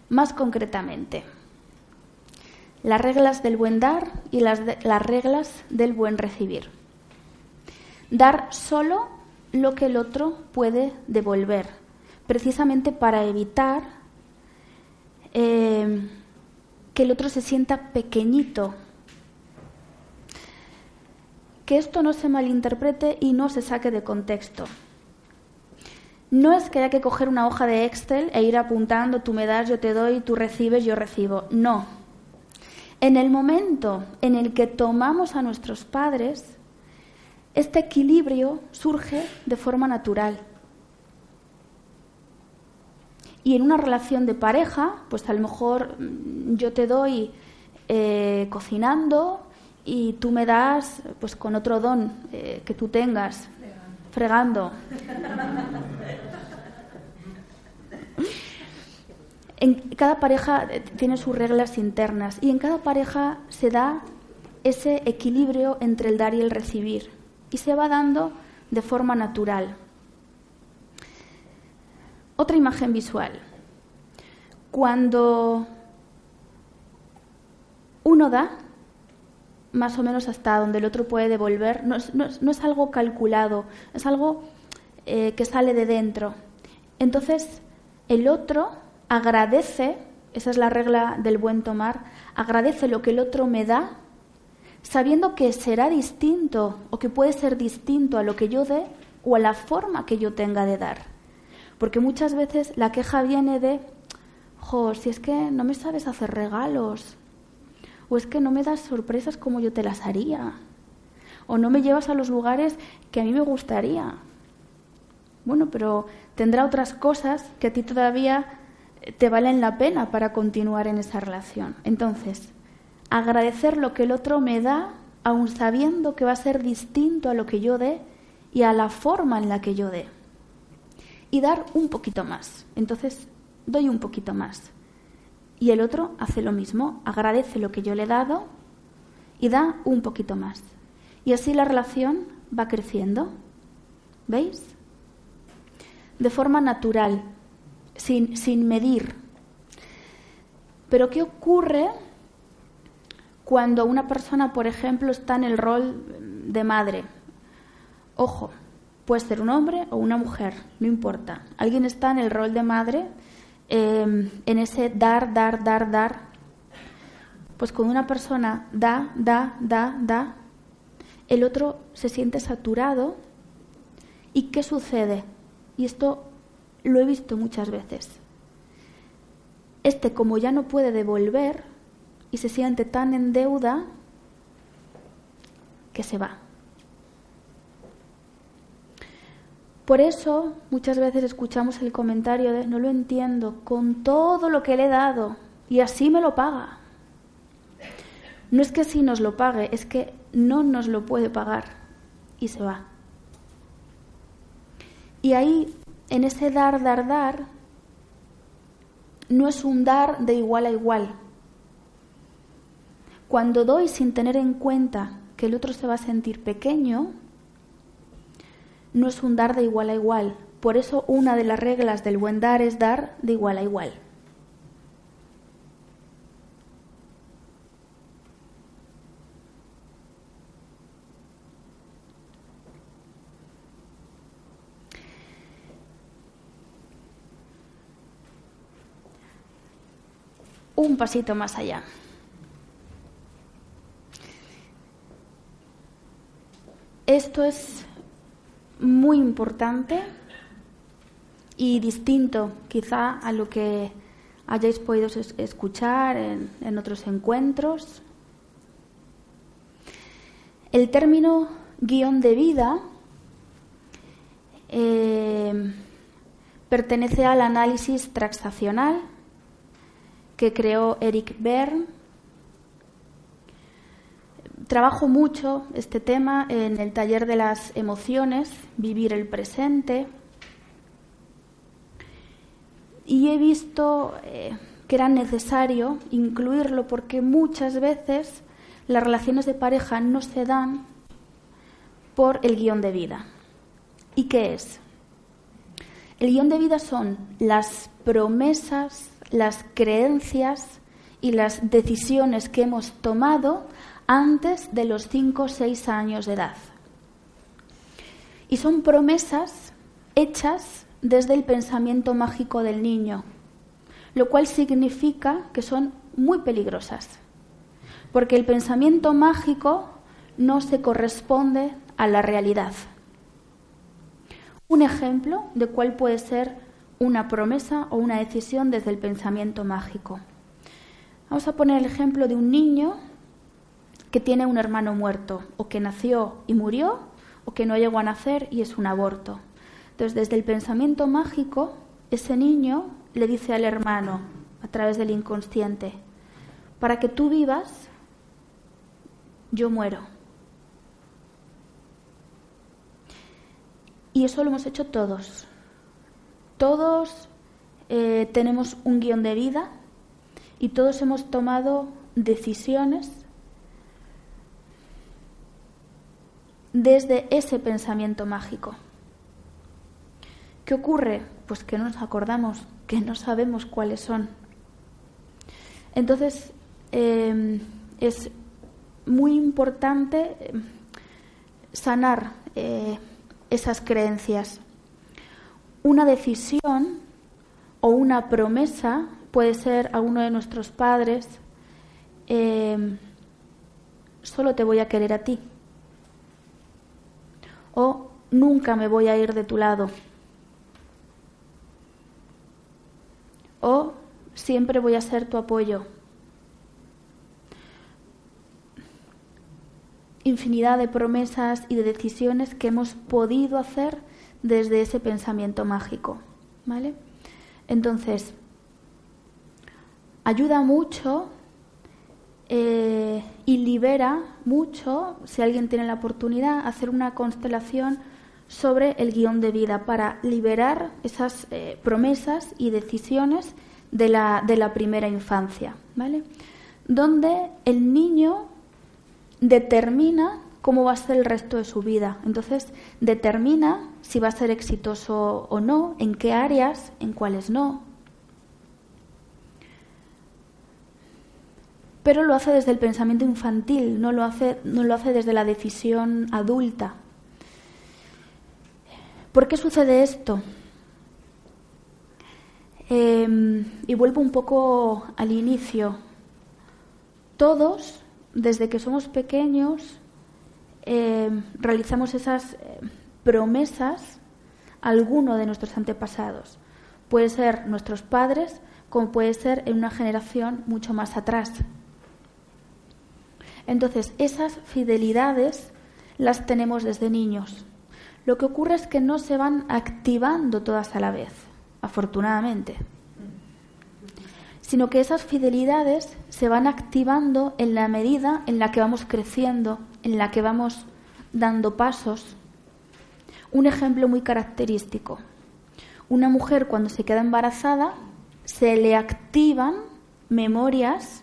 Más 0.09 0.33
concretamente, 0.33 1.23
las 2.83 3.01
reglas 3.01 3.43
del 3.43 3.57
buen 3.57 3.79
dar 3.79 4.11
y 4.31 4.41
las, 4.41 4.61
las 4.83 5.03
reglas 5.03 5.65
del 5.69 5.93
buen 5.93 6.19
recibir. 6.19 6.69
Dar 8.11 8.49
solo 8.51 9.09
lo 9.53 9.75
que 9.75 9.87
el 9.87 9.97
otro 9.97 10.39
puede 10.53 10.93
devolver, 11.07 11.69
precisamente 12.27 12.91
para 12.91 13.25
evitar 13.25 13.83
eh, 15.33 16.09
que 17.01 17.05
el 17.05 17.13
otro 17.13 17.31
se 17.31 17.41
sienta 17.41 17.95
pequeñito. 17.95 18.75
Que 21.65 21.79
esto 21.79 22.03
no 22.03 22.13
se 22.13 22.29
malinterprete 22.29 23.17
y 23.21 23.33
no 23.33 23.49
se 23.49 23.63
saque 23.63 23.91
de 23.91 24.05
contexto. 24.05 24.67
No 26.31 26.53
es 26.53 26.69
que 26.69 26.79
haya 26.79 26.91
que 26.91 27.01
coger 27.01 27.31
una 27.31 27.47
hoja 27.47 27.67
de 27.67 27.87
Excel 27.87 28.31
e 28.35 28.43
ir 28.43 28.59
apuntando, 28.59 29.23
tú 29.23 29.33
me 29.33 29.47
das, 29.47 29.67
yo 29.67 29.81
te 29.81 29.95
doy, 29.95 30.21
tú 30.21 30.35
recibes, 30.35 30.85
yo 30.85 30.95
recibo. 30.95 31.45
No. 31.51 31.87
En 33.01 33.17
el 33.17 33.31
momento 33.31 34.05
en 34.21 34.35
el 34.35 34.53
que 34.53 34.67
tomamos 34.67 35.37
a 35.37 35.41
nuestros 35.41 35.87
padres, 35.87 36.59
este 37.55 37.79
equilibrio 37.79 38.61
surge 38.73 39.25
de 39.47 39.57
forma 39.57 39.89
natural. 39.89 40.39
Y 43.43 43.57
en 43.57 43.63
una 43.63 43.77
relación 43.77 44.27
de 44.27 44.35
pareja, 44.35 44.97
pues 45.09 45.29
a 45.29 45.33
lo 45.33 45.41
mejor 45.41 45.97
mm, 45.99 46.57
yo 46.57 46.73
te 46.73 46.87
doy 46.87 47.31
eh, 47.89 48.47
cocinando 48.51 49.41
y 49.85 50.13
tú 50.15 50.31
me 50.31 50.47
das 50.47 51.03
pues 51.19 51.37
con 51.37 51.55
otro 51.55 51.81
don 51.81 52.13
eh, 52.33 52.63
que 52.65 52.75
tú 52.75 52.89
tengas, 52.89 53.49
fregando. 54.13 54.71
En 59.57 59.75
cada 59.97 60.21
pareja 60.21 60.67
eh, 60.71 60.81
tiene 60.97 61.17
sus 61.17 61.37
reglas 61.37 61.79
internas 61.79 62.39
y 62.41 62.51
en 62.51 62.59
cada 62.59 62.79
pareja 62.79 63.39
se 63.49 63.71
da 63.71 64.03
ese 64.65 65.03
equilibrio 65.07 65.77
entre 65.81 66.11
el 66.11 66.19
dar 66.19 66.35
y 66.35 66.41
el 66.41 66.51
recibir 66.51 67.11
y 67.51 67.57
se 67.57 67.75
va 67.75 67.89
dando 67.89 68.33
de 68.71 68.83
forma 68.83 69.15
natural. 69.15 69.77
Otra 72.41 72.57
imagen 72.57 72.95
visual. 72.95 73.33
Cuando 74.71 75.67
uno 78.03 78.31
da, 78.31 78.53
más 79.73 79.99
o 79.99 80.03
menos 80.03 80.27
hasta 80.27 80.57
donde 80.57 80.79
el 80.79 80.87
otro 80.87 81.07
puede 81.07 81.29
devolver, 81.29 81.85
no 81.85 81.97
es, 81.97 82.65
algo 82.65 82.91
calculado, 82.91 83.67
es 83.93 84.07
algo 84.07 84.45
eh, 85.05 85.35
que 85.35 85.45
sale 85.45 85.75
de 85.75 85.85
dentro. 85.85 86.33
Entonces, 86.99 87.61
el 88.09 88.27
otro 88.27 88.71
agradece, 89.11 89.99
esa 90.33 90.49
es 90.49 90.57
la 90.57 90.71
regla 90.71 91.19
del 91.23 91.37
buen 91.37 91.61
tomar, 91.61 92.05
agradece 92.35 92.89
lo 92.89 93.03
que 93.03 93.11
el 93.11 93.19
otro 93.19 93.49
me 93.49 93.67
da, 93.67 93.99
sabiendo 94.81 95.35
que 95.35 95.53
será 95.53 95.91
distinto 95.91 96.79
o 96.89 96.99
que 96.99 97.11
puede 97.11 97.35
ser 97.35 97.59
distinto 97.59 98.17
a 98.17 98.23
lo 98.23 98.35
que 98.35 98.49
yo 98.49 98.65
dé 98.65 98.87
o 99.25 99.37
a 99.37 99.39
la 99.39 99.53
forma 99.53 100.07
que 100.07 100.17
yo 100.17 100.33
tenga 100.33 100.65
de 100.65 100.79
dar. 100.79 101.20
Porque 101.81 101.99
muchas 101.99 102.35
veces 102.35 102.75
la 102.77 102.93
queja 102.93 103.23
viene 103.23 103.59
de, 103.59 103.81
jo, 104.59 104.95
si 104.95 105.09
es 105.09 105.19
que 105.19 105.51
no 105.51 105.65
me 105.65 105.73
sabes 105.73 106.07
hacer 106.07 106.31
regalos, 106.31 107.17
o 108.11 108.19
es 108.19 108.27
que 108.27 108.39
no 108.39 108.51
me 108.51 108.63
das 108.63 108.81
sorpresas 108.81 109.39
como 109.39 109.61
yo 109.61 109.73
te 109.73 109.83
las 109.83 110.05
haría, 110.05 110.53
o 111.47 111.57
no 111.57 111.71
me 111.71 111.81
llevas 111.81 112.11
a 112.11 112.15
los 112.15 112.29
lugares 112.29 112.77
que 113.11 113.23
a 113.23 113.25
mí 113.25 113.33
me 113.33 113.41
gustaría. 113.41 114.17
Bueno, 115.47 115.71
pero 115.71 116.05
tendrá 116.35 116.67
otras 116.67 116.93
cosas 116.93 117.51
que 117.59 117.69
a 117.69 117.73
ti 117.73 117.83
todavía 117.83 118.59
te 119.17 119.31
valen 119.31 119.63
la 119.63 119.79
pena 119.79 120.11
para 120.11 120.35
continuar 120.35 120.87
en 120.87 120.99
esa 120.99 121.19
relación. 121.19 121.77
Entonces, 121.85 122.51
agradecer 123.09 123.79
lo 123.79 123.95
que 123.95 124.03
el 124.03 124.13
otro 124.13 124.39
me 124.43 124.61
da, 124.61 124.93
aun 125.25 125.49
sabiendo 125.49 126.15
que 126.15 126.27
va 126.27 126.33
a 126.33 126.37
ser 126.37 126.63
distinto 126.63 127.31
a 127.31 127.35
lo 127.35 127.47
que 127.47 127.61
yo 127.61 127.79
dé 127.79 128.03
y 128.53 128.65
a 128.65 128.75
la 128.75 128.91
forma 128.91 129.39
en 129.39 129.49
la 129.49 129.63
que 129.63 129.75
yo 129.75 129.91
dé. 129.91 130.20
Y 131.31 131.41
dar 131.41 131.67
un 131.75 131.89
poquito 131.89 132.25
más. 132.25 132.67
Entonces, 132.75 133.29
doy 133.67 133.89
un 133.89 133.99
poquito 133.99 134.35
más. 134.35 134.73
Y 135.59 135.71
el 135.71 135.81
otro 135.81 136.15
hace 136.19 136.43
lo 136.43 136.53
mismo, 136.53 137.03
agradece 137.05 137.59
lo 137.59 137.71
que 137.71 137.83
yo 137.83 137.95
le 137.95 138.05
he 138.05 138.07
dado 138.07 138.47
y 139.39 139.49
da 139.49 139.77
un 139.85 140.03
poquito 140.03 140.37
más. 140.37 140.63
Y 141.25 141.33
así 141.33 141.55
la 141.55 141.65
relación 141.65 142.27
va 142.57 142.69
creciendo. 142.69 143.31
¿Veis? 144.27 144.75
De 146.19 146.31
forma 146.31 146.61
natural, 146.61 147.23
sin, 147.95 148.37
sin 148.37 148.67
medir. 148.67 149.15
Pero 150.89 151.11
¿qué 151.11 151.23
ocurre 151.23 151.89
cuando 153.45 153.85
una 153.85 154.07
persona, 154.07 154.53
por 154.53 154.67
ejemplo, 154.67 155.11
está 155.11 155.37
en 155.37 155.45
el 155.45 155.59
rol 155.59 156.53
de 156.53 156.65
madre? 156.65 157.05
Ojo, 158.17 158.51
puede 159.05 159.21
ser 159.21 159.41
un 159.41 159.51
hombre 159.51 159.87
o 159.91 159.97
una 159.97 160.17
mujer, 160.17 160.55
no 160.79 160.87
importa. 160.87 161.43
Alguien 161.57 161.85
está 161.85 162.11
en 162.11 162.19
el 162.19 162.31
rol 162.31 162.55
de 162.55 162.63
madre, 162.63 163.07
em, 163.69 164.31
en 164.47 164.59
ese 164.59 164.91
dar, 164.91 165.33
dar, 165.35 165.65
dar, 165.65 165.91
dar. 165.91 166.21
Pues 167.57 167.73
cuando 167.73 167.93
una 167.93 168.07
persona 168.07 168.67
da, 168.73 169.13
da, 169.15 169.57
da, 169.61 169.97
da, 170.01 170.37
el 171.29 171.45
otro 171.45 171.79
se 171.93 172.09
siente 172.09 172.41
saturado. 172.41 173.17
¿Y 174.33 174.45
qué 174.45 174.63
sucede? 174.63 175.25
Y 175.77 175.85
esto 175.85 176.25
lo 176.85 177.01
he 177.01 177.05
visto 177.05 177.37
muchas 177.37 177.71
veces. 177.71 178.09
Este, 179.83 180.13
como 180.13 180.39
ya 180.39 180.53
no 180.53 180.69
puede 180.69 180.93
devolver 180.93 181.65
y 182.31 182.37
se 182.37 182.49
siente 182.49 182.85
tan 182.85 183.15
en 183.15 183.33
deuda, 183.33 183.87
que 185.93 186.03
se 186.03 186.19
va. 186.19 186.39
Por 189.91 190.01
eso 190.01 190.55
muchas 190.71 191.01
veces 191.01 191.25
escuchamos 191.25 191.83
el 191.83 191.91
comentario 191.91 192.53
de 192.53 192.65
no 192.65 192.79
lo 192.79 192.89
entiendo, 192.89 193.57
con 193.65 194.05
todo 194.05 194.49
lo 194.49 194.63
que 194.63 194.77
le 194.77 194.85
he 194.85 194.89
dado 194.89 195.37
y 195.69 195.81
así 195.81 196.11
me 196.11 196.21
lo 196.21 196.37
paga. 196.37 196.79
No 198.53 198.63
es 198.63 198.71
que 198.71 198.85
sí 198.85 199.03
nos 199.03 199.19
lo 199.19 199.37
pague, 199.37 199.69
es 199.73 199.87
que 199.87 200.15
no 200.33 200.63
nos 200.63 200.87
lo 200.87 201.07
puede 201.07 201.29
pagar 201.29 201.65
y 202.39 202.47
se 202.47 202.63
va. 202.63 202.85
Y 205.23 205.33
ahí 205.33 205.75
en 206.09 206.23
ese 206.23 206.53
dar, 206.53 206.85
dar, 206.85 207.09
dar, 207.09 207.47
no 209.29 209.49
es 209.49 209.65
un 209.65 209.83
dar 209.83 210.21
de 210.21 210.35
igual 210.35 210.67
a 210.67 210.71
igual. 210.71 211.17
Cuando 213.27 213.65
doy 213.65 213.89
sin 213.89 214.15
tener 214.15 214.37
en 214.37 214.55
cuenta 214.55 215.19
que 215.37 215.47
el 215.47 215.55
otro 215.57 215.73
se 215.73 215.89
va 215.89 215.95
a 215.95 215.99
sentir 215.99 216.45
pequeño, 216.45 217.11
no 218.93 219.09
es 219.09 219.23
un 219.23 219.37
dar 219.37 219.55
de 219.57 219.63
igual 219.65 219.91
a 219.91 219.95
igual. 219.95 220.37
Por 220.61 220.77
eso 220.77 221.05
una 221.07 221.37
de 221.37 221.45
las 221.45 221.59
reglas 221.59 222.05
del 222.05 222.19
buen 222.19 222.41
dar 222.41 222.63
es 222.63 222.79
dar 222.79 223.17
de 223.23 223.33
igual 223.33 223.59
a 223.59 223.63
igual. 223.63 223.93
un 240.81 240.97
pasito 240.97 241.35
más 241.35 241.57
allá. 241.59 241.83
Esto 247.07 247.45
es 247.45 247.85
muy 248.81 249.19
importante 249.19 250.03
y 251.57 251.81
distinto 251.81 252.53
quizá 252.69 253.19
a 253.19 253.33
lo 253.33 253.49
que 253.49 253.93
hayáis 254.47 254.79
podido 254.79 255.09
escuchar 255.39 256.17
en, 256.17 256.79
otros 256.79 257.07
encuentros. 257.07 258.03
El 260.73 260.91
término 260.91 261.49
guion 261.81 262.21
de 262.21 262.35
vida 262.35 262.81
eh, 264.69 265.73
pertenece 266.69 267.25
al 267.25 267.41
análisis 267.41 268.13
transaccional 268.13 269.01
que 270.37 270.53
creó 270.55 270.97
Eric 271.01 271.37
Bern. 271.39 271.87
Trabajo 274.71 275.09
mucho 275.09 275.65
este 275.75 275.99
tema 275.99 276.47
en 276.49 276.79
el 276.79 276.93
taller 276.93 277.27
de 277.27 277.35
las 277.35 277.77
emociones, 277.77 278.53
vivir 278.77 279.13
el 279.13 279.27
presente, 279.27 280.07
y 283.05 283.31
he 283.31 283.37
visto 283.37 284.15
eh, 284.23 284.57
que 284.87 284.95
era 284.95 285.09
necesario 285.09 285.99
incluirlo 286.13 286.87
porque 286.87 287.21
muchas 287.21 287.81
veces 287.81 288.45
las 288.87 289.03
relaciones 289.03 289.45
de 289.45 289.55
pareja 289.55 289.99
no 289.99 290.23
se 290.23 290.45
dan 290.45 290.87
por 292.15 292.39
el 292.45 292.55
guion 292.55 292.81
de 292.81 292.93
vida. 292.93 293.25
¿Y 294.15 294.29
qué 294.29 294.55
es? 294.55 294.79
El 296.21 296.31
guion 296.31 296.49
de 296.49 296.59
vida 296.59 296.79
son 296.79 297.19
las 297.41 297.91
promesas 298.05 299.11
las 299.33 299.65
creencias 299.75 300.79
y 301.21 301.33
las 301.33 301.71
decisiones 301.71 302.49
que 302.49 302.63
hemos 302.63 302.93
tomado 302.93 303.67
antes 304.13 304.75
de 304.75 304.87
los 304.87 305.07
5 305.07 305.45
o 305.45 305.49
6 305.49 305.89
años 305.89 306.27
de 306.27 306.33
edad. 306.33 306.57
Y 308.49 308.57
son 308.57 308.83
promesas 308.83 309.73
hechas 310.17 310.85
desde 311.01 311.35
el 311.35 311.45
pensamiento 311.45 312.13
mágico 312.13 312.65
del 312.65 312.83
niño, 312.83 313.23
lo 314.17 314.29
cual 314.29 314.49
significa 314.49 315.43
que 315.53 315.63
son 315.63 315.93
muy 316.17 316.41
peligrosas, 316.41 317.21
porque 318.11 318.35
el 318.35 318.45
pensamiento 318.45 319.15
mágico 319.15 319.91
no 320.37 320.61
se 320.61 320.81
corresponde 320.81 321.71
a 321.97 322.09
la 322.09 322.21
realidad. 322.21 322.73
Un 324.67 324.83
ejemplo 324.83 325.45
de 325.55 325.69
cuál 325.69 325.95
puede 325.95 326.19
ser 326.19 326.57
una 326.99 327.29
promesa 327.29 327.87
o 327.91 327.97
una 327.97 328.19
decisión 328.19 328.73
desde 328.73 328.91
el 328.91 328.99
pensamiento 328.99 329.63
mágico. 329.63 330.19
Vamos 331.29 331.47
a 331.47 331.55
poner 331.55 331.79
el 331.79 331.85
ejemplo 331.85 332.27
de 332.27 332.35
un 332.35 332.51
niño 332.51 332.97
que 334.11 334.21
tiene 334.21 334.47
un 334.47 334.59
hermano 334.59 334.95
muerto, 334.95 335.43
o 335.57 335.69
que 335.69 335.81
nació 335.81 336.37
y 336.47 336.55
murió, 336.55 336.99
o 337.45 337.53
que 337.53 337.67
no 337.67 337.77
llegó 337.77 337.99
a 337.99 338.03
nacer 338.03 338.49
y 338.51 338.61
es 338.61 338.77
un 338.77 338.87
aborto. 338.87 339.41
Entonces, 339.93 340.15
desde 340.15 340.37
el 340.37 340.45
pensamiento 340.45 341.07
mágico, 341.07 341.75
ese 342.11 342.37
niño 342.37 342.87
le 343.15 343.27
dice 343.27 343.55
al 343.55 343.65
hermano, 343.65 344.21
a 344.63 344.69
través 344.69 344.99
del 344.99 345.11
inconsciente, 345.11 345.93
para 346.79 346.99
que 346.99 347.09
tú 347.09 347.29
vivas, 347.29 347.89
yo 349.53 349.71
muero. 349.71 350.01
Y 354.13 354.25
eso 354.25 354.43
lo 354.43 354.51
hemos 354.51 354.67
hecho 354.67 354.87
todos. 354.87 355.47
Todos 356.59 357.29
eh, 357.89 358.29
tenemos 358.33 358.77
un 358.85 359.01
guion 359.01 359.23
de 359.23 359.35
vida 359.35 359.71
y 360.59 360.71
todos 360.71 361.01
hemos 361.01 361.31
tomado 361.31 361.89
decisiones 362.17 363.20
desde 366.73 367.27
ese 367.31 367.59
pensamiento 367.59 368.27
mágico. 368.27 368.75
¿Qué 370.65 370.75
ocurre? 370.75 371.23
Pues 371.47 371.65
que 371.65 371.79
no 371.79 371.85
nos 371.85 371.97
acordamos, 371.97 372.63
que 372.87 373.01
no 373.01 373.15
sabemos 373.15 373.67
cuáles 373.67 374.01
son. 374.01 374.29
Entonces, 375.95 376.53
em, 376.93 377.61
es 377.99 378.31
muy 379.07 379.35
importante 379.35 380.37
em, 380.41 380.63
sanar 381.73 382.33
eh, 382.55 382.99
esas 383.51 383.81
creencias. 383.81 384.61
Una 385.83 386.05
decisión 386.05 387.01
o 387.81 387.89
una 387.89 388.29
promesa 388.29 389.07
puede 389.31 389.55
ser 389.55 389.91
a 389.93 390.01
uno 390.01 390.21
de 390.21 390.31
nuestros 390.31 390.71
padres, 390.71 391.27
em, 392.27 392.99
solo 394.23 394.55
te 394.55 394.65
voy 394.65 394.79
a 394.79 394.89
querer 394.89 395.13
a 395.13 395.25
ti, 395.25 395.39
o 397.75 398.11
nunca 398.31 398.77
me 398.77 398.89
voy 398.89 399.09
a 399.09 399.17
ir 399.17 399.35
de 399.35 399.45
tu 399.45 399.57
lado. 399.57 399.91
o 403.61 403.93
siempre 404.35 404.81
voy 404.81 404.95
a 404.95 405.01
ser 405.01 405.27
tu 405.27 405.37
apoyo. 405.37 405.85
Infinidad 410.25 410.79
de 410.79 410.89
promesas 410.89 411.65
y 411.69 411.77
de 411.77 411.83
decisiones 411.83 412.55
que 412.55 412.69
hemos 412.69 412.95
podido 412.95 413.59
hacer 413.59 413.99
desde 414.43 414.83
ese 414.83 415.01
pensamiento 415.01 415.65
mágico. 415.65 416.19
¿Vale? 416.67 416.95
Entonces, 417.69 418.35
ayuda 420.25 420.61
mucho 420.63 421.29
eh, 422.49 423.23
y 423.51 423.57
libera 423.57 424.23
mucho, 424.45 425.17
si 425.25 425.43
alguien 425.43 425.69
tiene 425.69 425.85
la 425.85 425.95
oportunidad, 425.95 426.69
hacer 426.69 426.89
una 426.89 427.15
constelación 427.15 427.99
sobre 428.47 428.93
el 428.93 429.13
guion 429.13 429.41
de 429.41 429.51
vida 429.51 429.87
para 429.87 430.21
liberar 430.23 430.93
esas 431.03 431.49
eh, 431.51 431.77
promesas 431.83 432.55
y 432.59 432.71
decisiones 432.71 433.57
de 433.91 434.09
la, 434.09 434.45
de 434.47 434.57
la 434.57 434.73
primera 434.73 435.09
infancia, 435.09 435.75
¿vale? 435.97 436.23
Donde 436.87 437.51
el 437.65 437.93
niño 437.93 438.47
determina 439.41 440.39
cómo 440.63 440.85
va 440.85 440.93
a 440.93 440.97
ser 440.97 441.17
el 441.17 441.25
resto 441.25 441.57
de 441.57 441.65
su 441.65 441.83
vida. 441.83 442.19
Entonces, 442.25 442.69
determina 443.01 443.91
si 444.03 444.21
va 444.21 444.29
a 444.29 444.31
ser 444.31 444.53
exitoso 444.53 445.49
o 445.51 445.59
no, 445.59 445.97
en 445.99 446.15
qué 446.15 446.33
áreas, 446.33 446.93
en 447.01 447.15
cuáles 447.15 447.51
no. 447.51 447.83
Pero 452.03 452.25
lo 452.25 452.35
hace 452.35 452.51
desde 452.51 452.71
el 452.71 452.79
pensamiento 452.79 453.25
infantil, 453.25 454.01
no 454.01 454.13
lo 454.13 454.25
hace, 454.25 454.57
desde 455.13 455.33
la 455.33 455.45
decisión 455.45 456.29
adulta. 456.33 456.95
¿Por 459.33 459.49
qué 459.49 459.57
sucede 459.57 460.03
esto? 460.03 460.41
Em, 462.89 463.65
y 463.87 463.95
vuelvo 463.95 464.21
un 464.21 464.31
poco 464.31 465.07
al 465.17 465.31
inicio. 465.31 465.99
Todos, 467.37 468.01
desde 468.35 468.69
que 468.69 468.79
somos 468.79 469.07
pequeños, 469.09 470.01
em, 470.83 471.45
realizamos 471.55 472.15
esas 472.15 472.55
em, 472.55 472.91
promesas 473.23 474.19
a 474.81 474.89
alguno 474.89 475.37
de 475.37 475.47
nuestros 475.47 475.77
antepasados. 475.77 476.59
Puede 477.09 477.29
ser 477.29 477.67
nuestros 477.69 478.03
padres, 478.03 478.61
como 478.89 479.13
puede 479.13 479.35
ser 479.35 479.63
en 479.67 479.77
una 479.77 479.91
generación 479.91 480.65
mucho 480.67 480.95
más 480.95 481.17
atrás. 481.17 481.53
Entonces, 483.71 484.13
esas 484.19 484.59
fidelidades 484.65 485.71
las 486.19 486.45
tenemos 486.45 486.83
desde 486.83 487.09
niños. 487.09 487.65
Lo 488.27 488.37
que 488.37 488.45
ocurre 488.45 488.75
es 488.75 488.89
que 488.89 489.01
no 489.01 489.21
se 489.21 489.37
van 489.37 489.65
activando 489.69 490.65
todas 490.65 490.97
a 490.97 490.99
la 490.99 491.13
vez, 491.13 491.33
afortunadamente, 491.81 492.75
sino 494.61 494.91
que 494.91 494.99
esas 494.99 495.23
fidelidades 495.23 496.17
se 496.31 496.49
van 496.49 496.67
activando 496.67 497.55
en 497.59 497.77
la 497.77 497.87
medida 497.87 498.43
en 498.49 498.59
la 498.59 498.73
que 498.73 498.81
vamos 498.81 499.05
creciendo, 499.07 499.79
en 500.03 500.19
la 500.19 500.33
que 500.33 500.43
vamos 500.43 500.85
dando 501.33 501.77
pasos. 501.77 502.35
Un 503.53 503.67
ejemplo 503.67 504.09
muy 504.09 504.23
característico. 504.23 505.21
Una 506.09 506.29
mujer 506.29 506.67
cuando 506.67 506.89
se 506.89 507.05
queda 507.05 507.21
embarazada 507.21 507.95
se 508.47 508.75
le 508.75 508.97
activan 508.97 509.77
memorias 510.29 511.23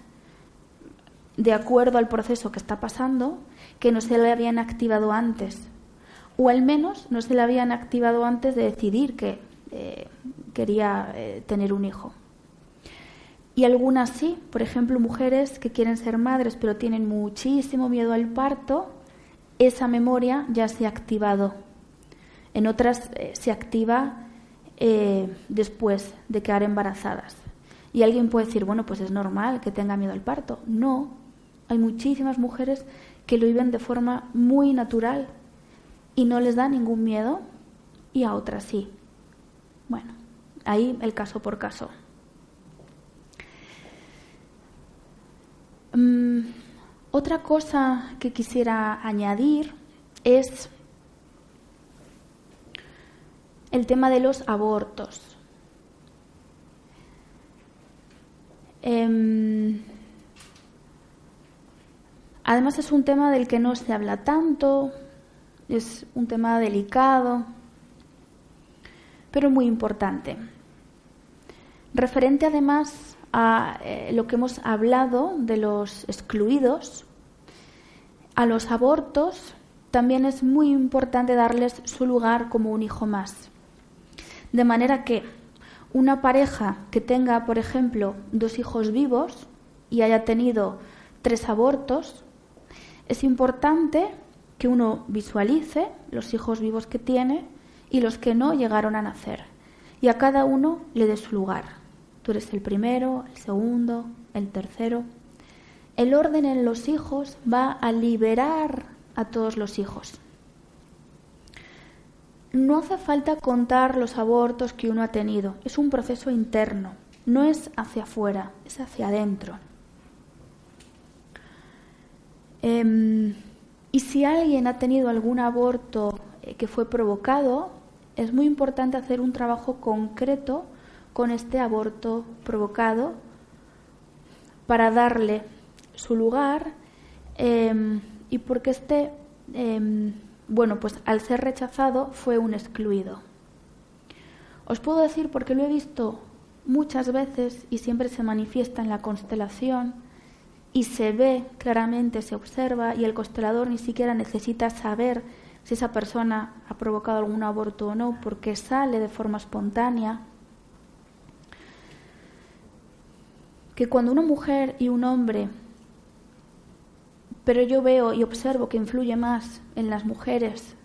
de 1.37 1.53
acuerdo 1.53 1.97
al 1.97 2.07
proceso 2.07 2.51
que 2.51 2.59
está 2.59 2.79
pasando 2.79 3.37
que 3.79 3.91
no 3.91 4.01
se 4.01 4.17
le 4.17 4.31
habían 4.31 4.59
activado 4.59 5.11
antes 5.11 5.69
o 6.37 6.49
al 6.49 6.61
menos 6.61 7.07
no 7.09 7.21
se 7.21 7.33
le 7.33 7.41
habían 7.41 7.71
activado 7.71 8.23
antes 8.23 8.55
de 8.55 8.63
decidir 8.63 9.15
que 9.15 9.39
eh, 9.71 10.07
quería 10.53 11.11
eh, 11.15 11.43
tener 11.45 11.73
un 11.73 11.83
hijo. 11.83 12.13
Y 13.55 13.65
algunas 13.65 14.11
sí, 14.11 14.37
por 14.51 14.61
ejemplo, 14.61 14.99
mujeres 14.99 15.57
que 15.57 15.71
quieren 15.71 15.97
ser 15.97 16.19
madres 16.19 16.55
pero 16.55 16.75
tienen 16.77 17.09
muchísimo 17.09 17.89
miedo 17.89 18.13
al 18.13 18.27
parto, 18.27 18.89
esa 19.57 19.87
memoria 19.87 20.45
ya 20.49 20.67
se 20.67 20.85
ha 20.85 20.89
activado. 20.89 21.55
En 22.53 22.67
otras 22.67 23.09
eh, 23.15 23.33
se 23.33 23.51
activa 23.51 24.23
después 25.49 26.13
de 26.29 26.43
quedar 26.43 26.61
embarazadas. 26.61 27.35
Y 27.93 28.03
alguien 28.03 28.29
puede 28.29 28.45
decir, 28.45 28.63
bueno, 28.63 28.85
pues 28.85 28.99
es 28.99 29.09
normal 29.09 29.59
que 29.59 29.71
tenga 29.71 29.97
miedo 29.97 30.13
al 30.13 30.21
parto. 30.21 30.59
No, 30.67 31.15
hay 31.69 31.77
muchísimas 31.77 32.37
mujeres 32.37 32.85
que 33.25 33.37
lo 33.37 33.45
viven 33.45 33.71
de 33.71 33.79
forma 33.79 34.29
muy 34.33 34.73
natural, 34.73 35.27
y 36.17 36.25
no 36.25 36.39
les 36.39 36.55
da 36.55 36.67
ningún 36.67 37.03
miedo 37.03 37.41
y 38.11 38.23
a 38.23 38.33
otras 38.33 38.63
sí. 38.63 38.89
Bueno, 39.87 40.13
ahí 40.65 40.97
el 40.99 41.13
caso 41.13 41.39
por 41.39 41.59
caso. 41.59 41.89
Mm, 45.93 46.39
otra 47.11 47.43
cosa 47.43 48.15
que 48.19 48.33
quisiera 48.33 48.99
añadir 49.07 49.75
es 50.23 50.69
el 53.69 53.85
tema 53.85 54.09
de 54.09 54.19
los 54.19 54.43
abortos. 54.49 55.37
Em, 58.81 59.83
además 62.47 62.79
es 62.79 62.91
un 62.91 63.03
tema 63.03 63.29
del 63.29 63.47
que 63.47 63.59
no 63.59 63.75
se 63.75 63.93
habla 63.93 64.23
tanto, 64.23 64.91
es 65.69 66.05
un 66.15 66.27
tema 66.27 66.59
delicado, 66.59 67.45
pero 69.31 69.51
muy 69.51 69.65
importante. 69.65 70.37
Referente 71.93 72.45
además 72.45 73.17
a 73.33 73.79
eh, 73.83 74.11
lo 74.13 74.27
que 74.27 74.35
hemos 74.35 74.59
hablado 74.63 75.35
de 75.37 75.57
los 75.57 76.05
excluidos, 76.05 77.05
a 78.33 78.45
los 78.45 78.71
abortos 78.71 79.53
también 79.91 80.25
es 80.25 80.41
muy 80.41 80.71
importante 80.71 81.35
darles 81.35 81.81
su 81.83 82.05
lugar 82.05 82.47
como 82.47 82.71
un 82.71 82.81
hijo 82.81 83.05
más. 83.05 83.49
De 84.53 84.63
manera 84.63 85.03
que 85.03 85.23
una 85.91 86.21
pareja 86.21 86.77
que 86.91 87.01
tenga, 87.01 87.45
por 87.45 87.57
ejemplo, 87.57 88.15
dos 88.31 88.57
hijos 88.57 88.93
vivos 88.93 89.47
y 89.89 90.01
haya 90.01 90.23
tenido 90.23 90.79
tres 91.21 91.49
abortos, 91.49 92.23
es 93.09 93.23
importante 93.23 94.09
que 94.57 94.67
uno 94.67 95.05
visualice 95.07 95.87
los 96.11 96.33
hijos 96.33 96.59
vivos 96.59 96.87
que 96.87 96.99
tiene 96.99 97.45
y 97.89 98.01
los 98.01 98.17
que 98.17 98.35
no 98.35 98.53
llegaron 98.53 98.95
a 98.95 99.01
nacer. 99.01 99.43
Y 100.01 100.09
a 100.09 100.17
cada 100.17 100.45
uno 100.45 100.81
le 100.93 101.07
dé 101.07 101.17
su 101.17 101.33
lugar. 101.33 101.65
Tú 102.23 102.31
eres 102.31 102.53
el 102.53 102.61
primero, 102.61 103.25
el 103.29 103.37
segundo, 103.37 104.05
el 104.33 104.49
tercero. 104.49 105.03
El 105.95 106.13
orden 106.13 106.45
en 106.45 106.65
los 106.65 106.87
hijos 106.89 107.37
va 107.51 107.71
a 107.71 107.91
liberar 107.91 108.85
a 109.15 109.25
todos 109.25 109.57
los 109.57 109.79
hijos. 109.79 110.19
No 112.51 112.79
hace 112.79 112.97
falta 112.97 113.35
contar 113.35 113.97
los 113.97 114.17
abortos 114.17 114.73
que 114.73 114.89
uno 114.89 115.03
ha 115.03 115.09
tenido. 115.09 115.55
Es 115.63 115.77
un 115.77 115.89
proceso 115.89 116.29
interno. 116.29 116.93
No 117.25 117.43
es 117.43 117.71
hacia 117.75 118.03
afuera, 118.03 118.51
es 118.65 118.79
hacia 118.79 119.07
adentro. 119.07 119.59
Em, 122.61 123.35
y 123.91 123.99
si 123.99 124.25
alguien 124.25 124.67
ha 124.67 124.79
tenido 124.79 125.09
algún 125.09 125.39
aborto 125.39 126.19
eh, 126.41 126.55
que 126.55 126.67
fue 126.67 126.89
provocado, 126.89 127.69
es 128.15 128.33
muy 128.33 128.45
importante 128.45 128.97
hacer 128.97 129.21
un 129.21 129.31
trabajo 129.31 129.75
concreto 129.75 130.65
con 131.13 131.31
este 131.31 131.59
aborto 131.59 132.25
provocado 132.43 133.13
para 134.65 134.91
darle 134.91 135.43
su 135.95 136.15
lugar 136.15 136.73
em, 137.37 138.01
y 138.29 138.39
porque 138.39 138.71
este, 138.71 139.11
em, 139.53 140.13
bueno, 140.47 140.79
pues 140.79 140.99
al 141.05 141.21
ser 141.21 141.41
rechazado 141.41 142.07
fue 142.11 142.37
un 142.37 142.53
excluido. 142.53 143.21
Os 144.65 144.79
puedo 144.79 144.99
decir 144.99 145.29
porque 145.29 145.55
lo 145.55 145.63
he 145.63 145.69
visto 145.69 146.19
muchas 146.65 147.11
veces 147.11 147.65
y 147.69 147.77
siempre 147.77 148.09
se 148.09 148.23
manifiesta 148.23 148.81
en 148.81 148.89
la 148.89 149.01
constelación 149.01 149.93
y 150.77 150.83
se 150.83 151.11
ve 151.11 151.43
claramente, 151.57 152.21
se 152.21 152.35
observa 152.35 152.93
y 152.93 153.03
el 153.03 153.15
constelador 153.15 153.67
ni 153.67 153.79
siquiera 153.79 154.13
necesita 154.13 154.69
saber 154.69 155.23
si 155.63 155.73
esa 155.73 155.91
persona 155.91 156.53
ha 156.69 156.77
provocado 156.77 157.17
algún 157.17 157.41
aborto 157.41 157.87
o 157.87 157.95
no, 157.95 158.19
porque 158.21 158.55
sale 158.55 158.99
de 158.99 159.09
forma 159.09 159.39
espontánea. 159.39 160.21
Que 163.73 163.89
cuando 163.89 164.11
una 164.11 164.21
mujer 164.21 164.75
y 164.77 164.89
un 164.89 165.03
hombre, 165.03 165.49
pero 167.43 167.63
yo 167.63 167.81
veo 167.81 168.13
y 168.13 168.21
observo 168.21 168.69
que 168.69 168.77
influye 168.77 169.15
más 169.15 169.61
en 169.75 169.89
las 169.89 170.05
mujeres, 170.05 170.75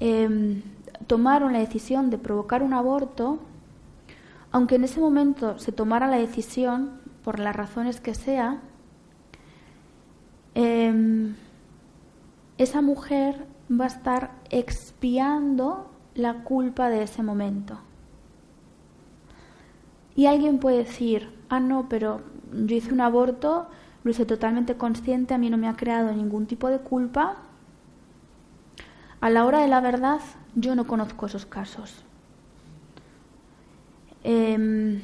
em, 0.00 0.62
tomaron 1.06 1.52
la 1.52 1.58
decisión 1.58 2.08
de 2.08 2.16
provocar 2.16 2.62
un 2.62 2.72
aborto, 2.72 3.38
aunque 4.50 4.76
en 4.76 4.84
ese 4.84 4.98
momento 4.98 5.58
se 5.58 5.72
tomara 5.72 6.06
la 6.06 6.16
decisión, 6.16 7.06
por 7.22 7.38
las 7.38 7.54
razones 7.54 8.00
que 8.00 8.14
sea, 8.14 8.62
Em, 10.54 11.34
esa 12.56 12.82
mujer 12.82 13.46
va 13.70 13.84
a 13.84 13.88
estar 13.88 14.32
expiando 14.50 15.90
la 16.14 16.42
culpa 16.44 16.88
de 16.88 17.02
ese 17.02 17.22
momento. 17.22 17.78
Y 20.16 20.26
alguien 20.26 20.58
puede 20.58 20.78
decir, 20.78 21.30
ah, 21.48 21.60
no, 21.60 21.88
pero 21.88 22.22
yo 22.52 22.74
hice 22.74 22.92
un 22.92 23.00
aborto, 23.00 23.68
lo 24.02 24.10
hice 24.10 24.26
totalmente 24.26 24.76
consciente, 24.76 25.34
a 25.34 25.38
mí 25.38 25.48
no 25.50 25.56
me 25.56 25.68
ha 25.68 25.76
creado 25.76 26.12
ningún 26.12 26.46
tipo 26.46 26.68
de 26.68 26.78
culpa. 26.78 27.36
A 29.20 29.30
la 29.30 29.44
hora 29.44 29.60
de 29.60 29.68
la 29.68 29.80
verdad, 29.80 30.20
yo 30.54 30.74
no 30.74 30.86
conozco 30.86 31.26
esos 31.26 31.46
casos. 31.46 32.04
Em, 34.24 35.00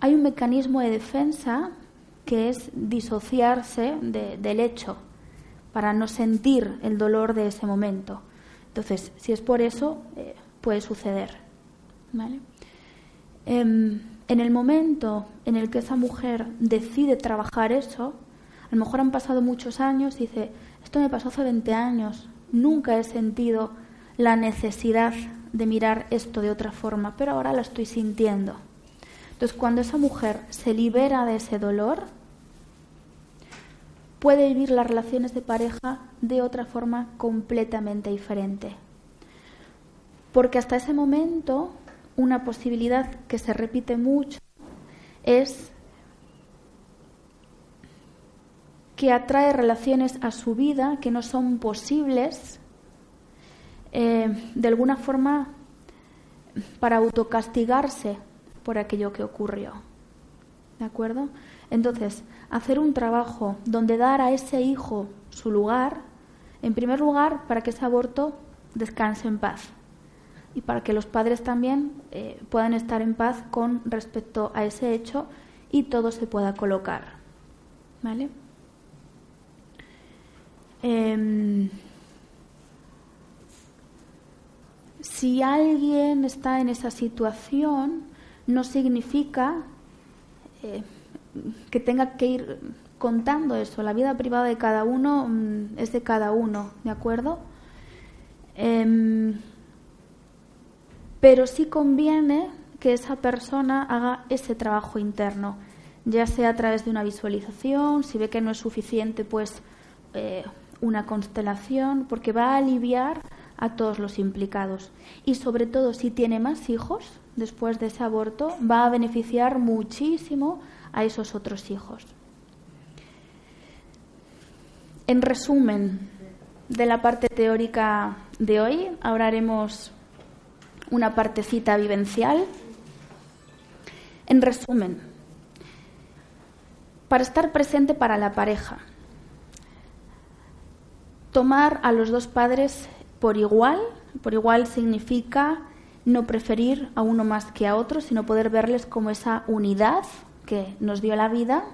hay 0.00 0.14
un 0.14 0.22
mecanismo 0.22 0.80
de 0.80 0.90
defensa 0.90 1.70
que 2.24 2.48
es 2.48 2.70
disociarse 2.74 3.96
del 4.00 4.60
hecho 4.60 4.96
para 5.72 5.92
no 5.92 6.08
sentir 6.08 6.78
el 6.82 6.98
dolor 6.98 7.34
de 7.34 7.48
ese 7.48 7.66
momento. 7.66 8.20
Entonces, 8.68 9.12
si 9.16 9.32
es 9.32 9.40
por 9.40 9.60
eso, 9.60 10.02
eh, 10.16 10.34
puede 10.60 10.80
suceder. 10.80 11.30
Em, 13.46 14.00
en 14.28 14.40
el 14.40 14.50
momento 14.50 15.26
en 15.44 15.56
el 15.56 15.70
que 15.70 15.78
esa 15.78 15.96
mujer 15.96 16.46
decide 16.60 17.16
trabajar 17.16 17.72
eso, 17.72 18.14
a 18.70 18.74
lo 18.74 18.84
mejor 18.84 19.00
han 19.00 19.10
pasado 19.10 19.42
muchos 19.42 19.80
años 19.80 20.16
y 20.16 20.26
dice, 20.26 20.50
esto 20.84 21.00
me 21.00 21.08
pasó 21.08 21.28
hace 21.28 21.42
20 21.42 21.74
años, 21.74 22.28
nunca 22.52 22.98
he 22.98 23.04
sentido 23.04 23.72
la 24.16 24.36
necesidad 24.36 25.14
de 25.52 25.66
mirar 25.66 26.06
esto 26.10 26.40
de 26.40 26.50
otra 26.50 26.72
forma, 26.72 27.14
pero 27.16 27.32
ahora 27.32 27.52
la 27.52 27.62
estoy 27.62 27.86
sintiendo. 27.86 28.56
Entonces, 29.42 29.58
cuando 29.58 29.80
esa 29.80 29.96
mujer 29.96 30.38
se 30.50 30.72
libera 30.72 31.24
de 31.24 31.34
ese 31.34 31.58
dolor, 31.58 32.04
puede 34.20 34.46
vivir 34.46 34.70
las 34.70 34.86
relaciones 34.86 35.34
de 35.34 35.42
pareja 35.42 35.98
de 36.20 36.42
otra 36.42 36.64
forma 36.64 37.08
completamente 37.16 38.10
diferente. 38.10 38.76
Porque 40.30 40.58
hasta 40.58 40.76
ese 40.76 40.94
momento, 40.94 41.72
una 42.16 42.44
posibilidad 42.44 43.10
que 43.26 43.40
se 43.40 43.52
repite 43.52 43.96
mucho 43.96 44.38
es 45.24 45.72
que 48.94 49.10
atrae 49.10 49.52
relaciones 49.52 50.20
a 50.22 50.30
su 50.30 50.54
vida 50.54 50.98
que 51.00 51.10
no 51.10 51.20
son 51.20 51.58
posibles 51.58 52.60
eh, 53.90 54.52
de 54.54 54.68
alguna 54.68 54.98
forma 54.98 55.48
para 56.78 56.98
autocastigarse 56.98 58.18
por 58.62 58.78
aquello 58.78 59.12
que 59.12 59.22
ocurrió. 59.22 59.72
¿De 60.78 60.84
acuerdo? 60.84 61.28
Entonces, 61.70 62.24
hacer 62.50 62.78
un 62.78 62.92
trabajo 62.92 63.56
donde 63.64 63.96
dar 63.96 64.20
a 64.20 64.32
ese 64.32 64.60
hijo 64.60 65.06
su 65.30 65.50
lugar, 65.50 66.00
en 66.60 66.74
primer 66.74 67.00
lugar, 67.00 67.46
para 67.46 67.62
que 67.62 67.70
ese 67.70 67.84
aborto 67.84 68.34
descanse 68.74 69.28
en 69.28 69.38
paz 69.38 69.70
y 70.54 70.60
para 70.60 70.82
que 70.82 70.92
los 70.92 71.06
padres 71.06 71.42
también 71.42 71.92
eh, 72.10 72.40
puedan 72.50 72.74
estar 72.74 73.00
en 73.00 73.14
paz 73.14 73.42
con 73.50 73.80
respecto 73.84 74.52
a 74.54 74.64
ese 74.64 74.92
hecho 74.92 75.26
y 75.70 75.84
todo 75.84 76.12
se 76.12 76.26
pueda 76.26 76.54
colocar. 76.54 77.14
¿Vale? 78.02 78.28
Em, 80.82 81.70
si 85.00 85.42
alguien 85.42 86.24
está 86.24 86.60
en 86.60 86.68
esa 86.68 86.90
situación, 86.90 88.02
no 88.46 88.64
significa 88.64 89.62
eh, 90.62 90.82
que 91.70 91.80
tenga 91.80 92.16
que 92.16 92.26
ir 92.26 92.58
contando 92.98 93.56
eso. 93.56 93.82
La 93.82 93.92
vida 93.92 94.16
privada 94.16 94.44
de 94.44 94.56
cada 94.56 94.84
uno 94.84 95.26
mm, 95.28 95.78
es 95.78 95.92
de 95.92 96.02
cada 96.02 96.32
uno, 96.32 96.70
¿de 96.84 96.90
acuerdo? 96.90 97.38
Em, 98.54 99.34
pero 101.20 101.46
sí 101.46 101.66
conviene 101.66 102.50
que 102.78 102.92
esa 102.92 103.16
persona 103.16 103.82
haga 103.84 104.24
ese 104.28 104.54
trabajo 104.54 104.98
interno, 104.98 105.56
ya 106.04 106.26
sea 106.26 106.50
a 106.50 106.56
través 106.56 106.84
de 106.84 106.90
una 106.90 107.04
visualización, 107.04 108.02
si 108.02 108.18
ve 108.18 108.28
que 108.28 108.40
no 108.40 108.50
es 108.50 108.58
suficiente, 108.58 109.24
pues 109.24 109.62
eh, 110.14 110.44
una 110.80 111.06
constelación, 111.06 112.06
porque 112.08 112.32
va 112.32 112.54
a 112.54 112.56
aliviar 112.56 113.22
a 113.56 113.76
todos 113.76 114.00
los 114.00 114.18
implicados. 114.18 114.90
Y 115.24 115.36
sobre 115.36 115.66
todo, 115.66 115.94
si 115.94 116.10
tiene 116.10 116.40
más 116.40 116.68
hijos 116.68 117.04
después 117.36 117.78
de 117.78 117.86
ese 117.86 118.02
aborto, 118.04 118.54
va 118.68 118.84
a 118.84 118.90
beneficiar 118.90 119.58
muchísimo 119.58 120.60
a 120.92 121.04
esos 121.04 121.34
otros 121.34 121.70
hijos. 121.70 122.04
En 125.06 125.22
resumen 125.22 126.08
de 126.68 126.86
la 126.86 127.02
parte 127.02 127.28
teórica 127.28 128.16
de 128.38 128.60
hoy, 128.60 128.90
ahora 129.02 129.26
haremos 129.26 129.90
una 130.90 131.14
partecita 131.14 131.76
vivencial. 131.76 132.44
En 134.26 134.42
resumen, 134.42 135.00
para 137.08 137.22
estar 137.22 137.52
presente 137.52 137.94
para 137.94 138.16
la 138.16 138.32
pareja, 138.32 138.78
tomar 141.32 141.80
a 141.82 141.92
los 141.92 142.10
dos 142.10 142.26
padres 142.26 142.88
por 143.20 143.36
igual, 143.36 143.80
por 144.22 144.34
igual 144.34 144.66
significa 144.66 145.62
no 146.04 146.26
preferir 146.26 146.90
a 146.94 147.02
uno 147.02 147.24
más 147.24 147.52
que 147.52 147.66
a 147.66 147.76
otro, 147.76 148.00
sino 148.00 148.26
poder 148.26 148.50
verles 148.50 148.86
como 148.86 149.10
esa 149.10 149.44
unidad 149.46 150.04
que 150.46 150.76
nos 150.80 151.00
dio 151.00 151.14
la 151.16 151.28
vida, 151.28 151.64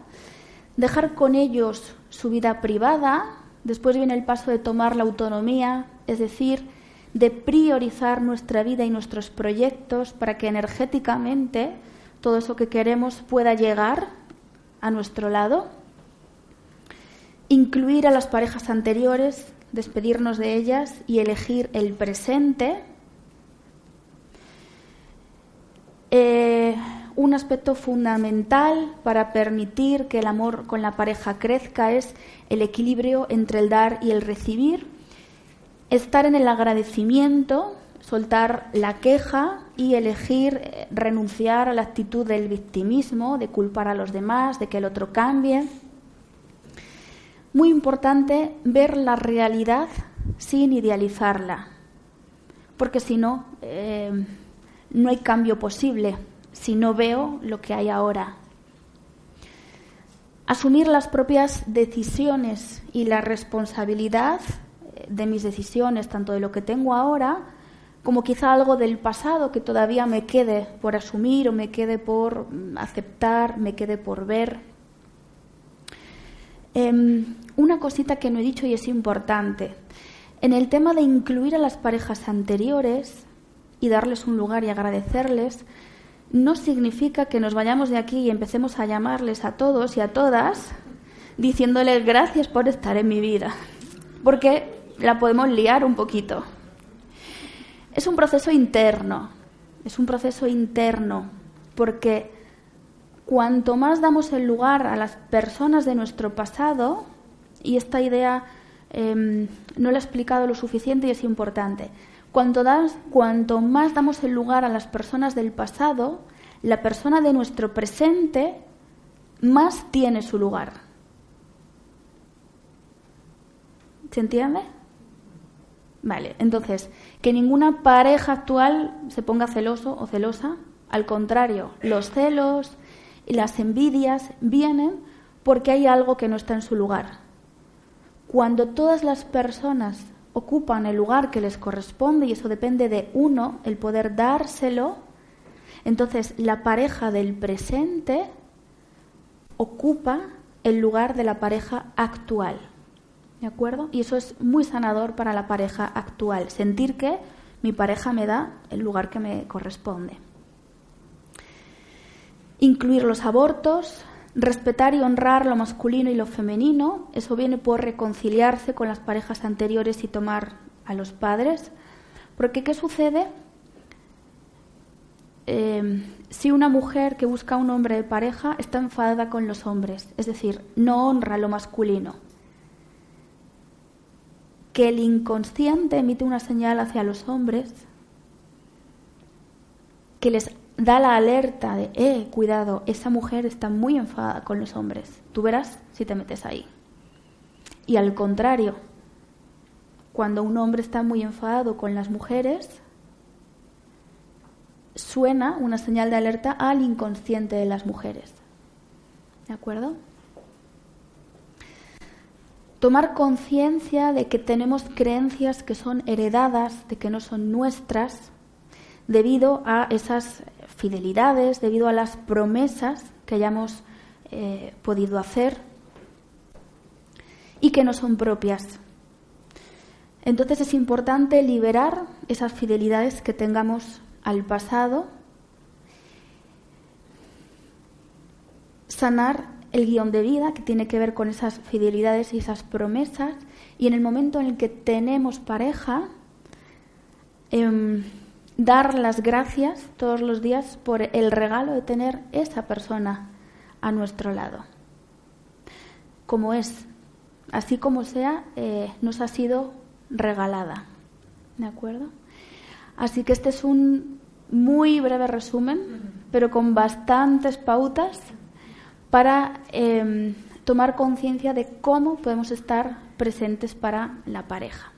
dejar 0.77 1.15
con 1.15 1.35
ellos 1.35 1.95
su 2.11 2.31
vida 2.31 2.61
privada, 2.61 3.25
después 3.65 3.97
viene 3.97 4.15
el 4.15 4.25
paso 4.25 4.51
de 4.51 4.59
tomar 4.59 4.97
la 4.97 5.03
autonomía, 5.03 5.87
es 6.07 6.19
decir, 6.19 6.67
de 7.15 7.31
priorizar 7.31 8.23
nuestra 8.23 8.63
vida 8.63 8.85
y 8.85 8.91
nuestros 8.91 9.31
proyectos 9.31 10.13
para 10.13 10.39
que 10.39 10.49
energéticamente 10.49 11.73
todo 12.21 12.39
eso 12.39 12.57
que 12.57 12.69
queremos 12.69 13.23
pueda 13.29 13.55
llegar 13.55 14.09
a 14.81 14.91
nuestro 14.91 15.31
lado, 15.31 15.69
incluir 17.49 18.07
a 18.07 18.11
las 18.11 18.27
parejas 18.27 18.71
anteriores, 18.71 19.53
despedirnos 19.73 20.39
de 20.39 20.55
ellas 20.55 20.95
y 21.07 21.19
elegir 21.21 21.71
el 21.73 21.93
presente. 21.93 22.83
Eh, 26.11 26.75
un 27.17 27.35
aspecto 27.35 27.75
fundamental 27.75 28.95
para 29.03 29.33
permitir 29.33 30.07
que 30.07 30.21
el 30.21 30.27
amor 30.27 30.67
con 30.67 30.83
la 30.83 30.93
pareja 30.93 31.39
crezca 31.39 31.93
es 31.93 32.15
el 32.49 32.63
equilibrio 32.63 33.27
entre 33.29 33.59
el 33.59 33.69
dar 33.69 33.99
y 34.01 34.13
el 34.13 34.23
recibir, 34.23 34.87
estar 35.91 36.27
en 36.27 36.37
el 36.37 36.47
agradecimiento, 36.47 37.75
soltar 38.01 38.69
la 38.73 39.01
queja 39.01 39.65
y 39.77 39.97
elegir 39.97 40.61
eh, 40.63 40.87
renunciar 40.91 41.69
a 41.69 41.75
la 41.75 41.83
actitud 41.83 42.25
del 42.25 42.49
victimismo, 42.49 43.37
de 43.37 43.49
culpar 43.49 43.89
a 43.89 43.95
los 43.95 44.13
demás, 44.13 44.59
de 44.59 44.69
que 44.69 44.79
el 44.79 44.85
otro 44.85 45.13
cambie. 45.13 45.69
Muy 47.53 47.69
importante 47.69 48.55
ver 48.65 48.97
la 48.97 49.17
realidad 49.17 49.89
sin 50.39 50.73
idealizarla, 50.73 51.67
porque 52.77 53.01
si 53.01 53.17
no, 53.17 53.45
eh, 53.61 54.25
no 54.91 55.09
hay 55.11 55.19
cambio 55.19 55.59
posible 55.59 56.17
si 56.53 56.75
no 56.75 56.95
veo 56.95 57.39
lo 57.43 57.61
que 57.61 57.75
hay 57.75 57.89
ahora. 57.89 58.37
Asumir 60.47 60.89
las 60.89 61.09
propias 61.09 61.65
decisiones 61.67 62.83
y 62.93 63.05
la 63.05 63.21
responsabilidad 63.21 64.41
eh, 64.95 65.07
de 65.09 65.27
mis 65.27 65.43
decisiones, 65.43 66.09
tanto 66.09 66.33
de 66.33 66.41
lo 66.41 66.51
que 66.51 66.63
tengo 66.63 66.95
ahora 66.95 67.45
como 68.03 68.23
quizá 68.23 68.55
algo 68.55 68.79
del 68.79 68.97
pasado 68.99 69.53
que 69.53 69.61
todavía 69.61 70.07
me 70.07 70.25
quede 70.25 70.67
por 70.81 70.97
asumir 70.97 71.49
o 71.49 71.53
me 71.53 71.71
quede 71.71 71.99
por 71.99 72.51
mm, 72.51 72.79
aceptar, 72.79 73.59
me 73.59 73.75
quede 73.75 73.99
por 73.99 74.25
ver. 74.25 74.61
Em, 76.73 77.37
una 77.57 77.79
cosita 77.79 78.17
que 78.17 78.31
no 78.31 78.39
he 78.39 78.43
dicho 78.43 78.67
y 78.67 78.73
es 78.73 78.89
importante. 78.89 79.75
En 80.41 80.55
el 80.55 80.71
tema 80.71 80.95
de 80.95 81.03
incluir 81.03 81.55
a 81.55 81.59
las 81.59 81.77
parejas 81.77 82.29
anteriores 82.29 83.27
y 83.81 83.89
darles 83.89 84.27
un 84.27 84.37
lugar 84.37 84.65
y 84.65 84.71
agradecerles, 84.71 85.65
no 86.31 86.57
significa 86.57 87.27
que 87.27 87.41
nos 87.41 87.55
vayamos 87.55 87.89
de 87.89 87.97
aquí 87.97 88.19
y 88.19 88.31
empecemos 88.31 88.79
a 88.79 88.87
llamarles 88.87 89.45
a 89.45 89.53
todos 89.53 89.97
y 89.97 90.01
a 90.01 90.13
todas 90.13 90.73
diciéndoles 91.39 92.05
gracias 92.05 92.49
por 92.49 92.69
estar 92.69 92.97
en 92.97 93.09
mi 93.09 93.21
vida, 93.21 93.55
porque 94.25 94.75
la 94.99 95.19
podemos 95.19 95.49
liar 95.49 95.85
un 95.85 95.95
poquito. 95.95 96.45
Es 97.95 98.07
un 98.07 98.17
proceso 98.17 98.51
interno, 98.51 99.31
es 99.85 99.99
un 99.99 100.07
proceso 100.07 100.47
interno, 100.47 101.31
porque 101.75 102.31
cuanto 103.25 103.77
más 103.77 104.01
damos 104.01 104.33
el 104.33 104.47
lugar 104.47 104.87
a 104.87 104.97
las 104.97 105.17
personas 105.31 105.85
de 105.85 105.95
nuestro 105.95 106.35
pasado, 106.35 107.07
y 107.63 107.77
esta 107.77 108.01
idea 108.01 108.45
em, 108.91 109.49
no 109.77 109.91
la 109.91 109.99
he 109.99 110.01
explicado 110.01 110.47
lo 110.47 110.55
suficiente 110.55 111.07
y 111.07 111.11
es 111.11 111.25
importante, 111.25 111.91
cuanto, 113.11 113.61
más 113.61 113.95
damos 113.95 114.23
el 114.23 114.33
lugar 114.33 114.65
a 114.65 114.69
las 114.69 114.87
personas 114.87 115.35
del 115.35 115.53
pasado, 115.53 116.21
la 116.63 116.83
persona 116.83 117.21
de 117.21 117.33
nuestro 117.33 117.75
presente 117.75 118.57
más 119.41 119.91
tiene 119.91 120.23
su 120.23 120.39
lugar. 120.39 120.73
¿Se 124.11 124.21
entiende? 124.21 124.61
Vale, 126.03 126.37
entonces, 126.39 126.91
que 127.21 127.33
ninguna 127.33 127.83
pareja 127.83 128.33
actual 128.33 128.95
se 129.09 129.23
ponga 129.23 129.47
celoso 129.47 129.97
o 129.99 130.07
celosa. 130.07 130.57
Al 130.89 131.07
contrario, 131.07 131.73
los 131.83 132.11
celos 132.11 132.77
y 133.27 133.35
las 133.35 133.59
envidias 133.59 134.31
vienen 134.41 135.01
porque 135.43 135.73
hay 135.73 135.87
algo 135.87 136.17
que 136.17 136.29
no 136.29 136.37
está 136.37 136.55
en 136.55 136.63
su 136.63 136.77
lugar. 136.77 137.19
Cuando 138.29 138.69
todas 138.69 139.03
las 139.03 139.25
personas 139.25 140.07
ocupan 140.39 140.87
el 140.87 140.97
lugar 140.97 141.31
que 141.31 141.41
les 141.41 141.59
corresponde 141.59 142.27
y 142.27 142.33
eso 142.33 142.49
depende 142.49 142.89
de 142.89 143.11
uno, 143.15 143.61
el 143.65 143.77
poder 143.77 144.17
dárselo, 144.17 144.97
entonces 145.85 146.35
la 146.39 146.63
pareja 146.63 147.11
del 147.11 147.35
presente 147.35 148.27
ocupa 149.57 150.21
el 150.65 150.79
lugar 150.79 151.15
de 151.15 151.25
la 151.25 151.39
pareja 151.39 151.87
actual. 151.97 152.59
¿De 153.41 153.47
acuerdo? 153.47 153.89
Y 153.93 154.01
eso 154.01 154.17
es 154.17 154.41
muy 154.41 154.65
sanador 154.65 155.15
para 155.15 155.33
la 155.33 155.47
pareja 155.47 155.85
actual, 155.85 156.51
sentir 156.51 156.97
que 156.97 157.19
mi 157.63 157.73
pareja 157.73 158.13
me 158.13 158.27
da 158.27 158.55
el 158.71 158.81
lugar 158.81 159.11
que 159.11 159.21
me 159.21 159.47
corresponde. 159.47 160.17
Incluir 162.61 163.05
los 163.05 163.25
abortos, 163.25 164.05
respetar 164.39 164.95
y 164.95 165.01
honrar 165.01 165.47
lo 165.47 165.57
masculino 165.57 166.11
y 166.11 166.15
lo 166.15 166.25
femenino, 166.25 167.09
eso 167.13 167.35
viene 167.35 167.59
por 167.59 167.83
reconciliarse 167.83 168.73
con 168.73 168.87
las 168.87 169.01
parejas 169.01 169.45
anteriores 169.45 170.05
y 170.05 170.09
tomar 170.09 170.53
a 170.87 170.95
los 170.95 171.13
padres. 171.13 171.73
Porque 172.37 172.63
¿qué 172.63 172.73
sucede? 172.73 173.27
Eh, 175.47 176.05
si 176.31 176.53
una 176.53 176.69
mujer 176.69 177.17
que 177.17 177.27
busca 177.27 177.57
un 177.57 177.69
hombre 177.71 177.97
de 177.97 178.05
pareja 178.05 178.55
está 178.59 178.79
enfadada 178.79 179.29
con 179.29 179.49
los 179.49 179.67
hombres, 179.67 180.15
es 180.17 180.27
decir, 180.27 180.61
no 180.77 181.09
honra 181.09 181.37
lo 181.37 181.49
masculino, 181.49 182.15
que 184.73 184.89
el 184.89 185.01
inconsciente 185.01 185.99
emite 185.99 186.23
una 186.23 186.39
señal 186.39 186.79
hacia 186.79 187.03
los 187.03 187.29
hombres 187.29 187.75
que 190.21 190.31
les 190.31 190.53
da 190.79 190.99
la 190.99 191.17
alerta 191.17 191.77
de, 191.77 191.91
eh, 191.95 192.29
cuidado, 192.31 192.83
esa 192.87 193.11
mujer 193.11 193.45
está 193.45 193.69
muy 193.69 193.99
enfadada 193.99 194.45
con 194.45 194.59
los 194.59 194.75
hombres. 194.77 195.21
Tú 195.33 195.43
verás 195.43 195.79
si 195.93 196.07
te 196.07 196.15
metes 196.15 196.47
ahí. 196.47 196.65
Y 197.87 197.97
al 197.97 198.15
contrario, 198.15 198.77
cuando 200.13 200.43
un 200.43 200.57
hombre 200.57 200.81
está 200.81 201.03
muy 201.03 201.23
enfadado 201.23 201.77
con 201.77 201.95
las 201.95 202.09
mujeres, 202.09 202.81
suena 204.95 205.57
una 205.59 205.77
señal 205.77 206.09
de 206.09 206.17
alerta 206.17 206.53
al 206.53 206.81
inconsciente 206.81 207.57
de 207.57 207.67
las 207.67 207.85
mujeres. 207.85 208.33
¿De 209.47 209.55
acuerdo? 209.55 209.95
tomar 212.79 213.15
conciencia 213.15 214.13
de 214.13 214.29
que 214.29 214.39
tenemos 214.39 214.85
creencias 214.95 215.63
que 215.63 215.75
son 215.75 216.03
heredadas, 216.07 216.87
de 216.89 216.97
que 216.97 217.11
no 217.11 217.21
son 217.21 217.51
nuestras, 217.51 218.31
debido 219.09 219.63
a 219.67 219.89
esas 219.91 220.43
fidelidades, 220.79 221.61
debido 221.61 221.89
a 221.89 221.93
las 221.93 222.17
promesas 222.17 223.05
que 223.27 223.35
hayamos 223.35 223.83
eh, 224.31 224.73
podido 224.83 225.19
hacer 225.19 225.59
y 227.61 227.73
que 227.73 227.83
no 227.83 227.93
son 227.93 228.17
propias. 228.17 228.79
Entonces 230.23 230.61
es 230.61 230.75
importante 230.75 231.43
liberar 231.43 232.07
esas 232.29 232.53
fidelidades 232.53 233.23
que 233.23 233.33
tengamos 233.33 234.01
al 234.23 234.45
pasado, 234.45 235.07
sanar 238.87 239.47
el 239.73 239.87
guion 239.87 240.13
de 240.13 240.23
vida 240.23 240.55
que 240.55 240.63
tiene 240.63 240.87
que 240.87 240.99
ver 240.99 241.13
con 241.13 241.29
esas 241.29 241.59
fidelidades 241.59 242.33
y 242.33 242.39
esas 242.39 242.63
promesas 242.63 243.35
y 243.79 243.89
en 243.89 243.95
el 243.95 244.01
momento 244.01 244.39
en 244.39 244.47
el 244.47 244.57
que 244.57 244.69
tenemos 244.69 245.41
pareja, 245.41 246.09
em, 247.51 248.05
dar 248.59 248.99
las 248.99 249.23
gracias 249.23 249.89
todos 249.97 250.21
los 250.21 250.43
días 250.43 250.79
por 250.83 251.01
el 251.01 251.31
regalo 251.31 251.73
de 251.73 251.81
tener 251.81 252.19
esa 252.33 252.67
persona 252.67 253.31
a 253.81 253.93
nuestro 253.93 254.33
lado. 254.33 254.65
Como 256.27 256.53
es, 256.53 256.87
así 257.53 257.79
como 257.79 258.05
sea, 258.05 258.45
eh, 258.57 258.93
nos 259.01 259.21
ha 259.21 259.29
sido 259.29 259.73
regalada. 260.11 260.85
¿De 261.57 261.67
acuerdo? 261.67 262.09
Así 262.97 263.23
que 263.23 263.33
este 263.33 263.49
es 263.49 263.63
un 263.63 264.21
muy 264.51 264.99
breve 265.01 265.29
resumen, 265.29 265.81
pero 266.33 266.51
con 266.51 266.75
bastantes 266.75 267.57
pautas 267.59 268.21
para 269.11 269.61
em, 269.71 270.35
tomar 270.65 270.97
conciencia 270.97 271.55
de 271.55 271.67
cómo 271.81 272.17
podemos 272.17 272.51
estar 272.51 272.99
presentes 273.17 273.75
para 273.75 274.19
la 274.27 274.49
pareja. 274.49 274.93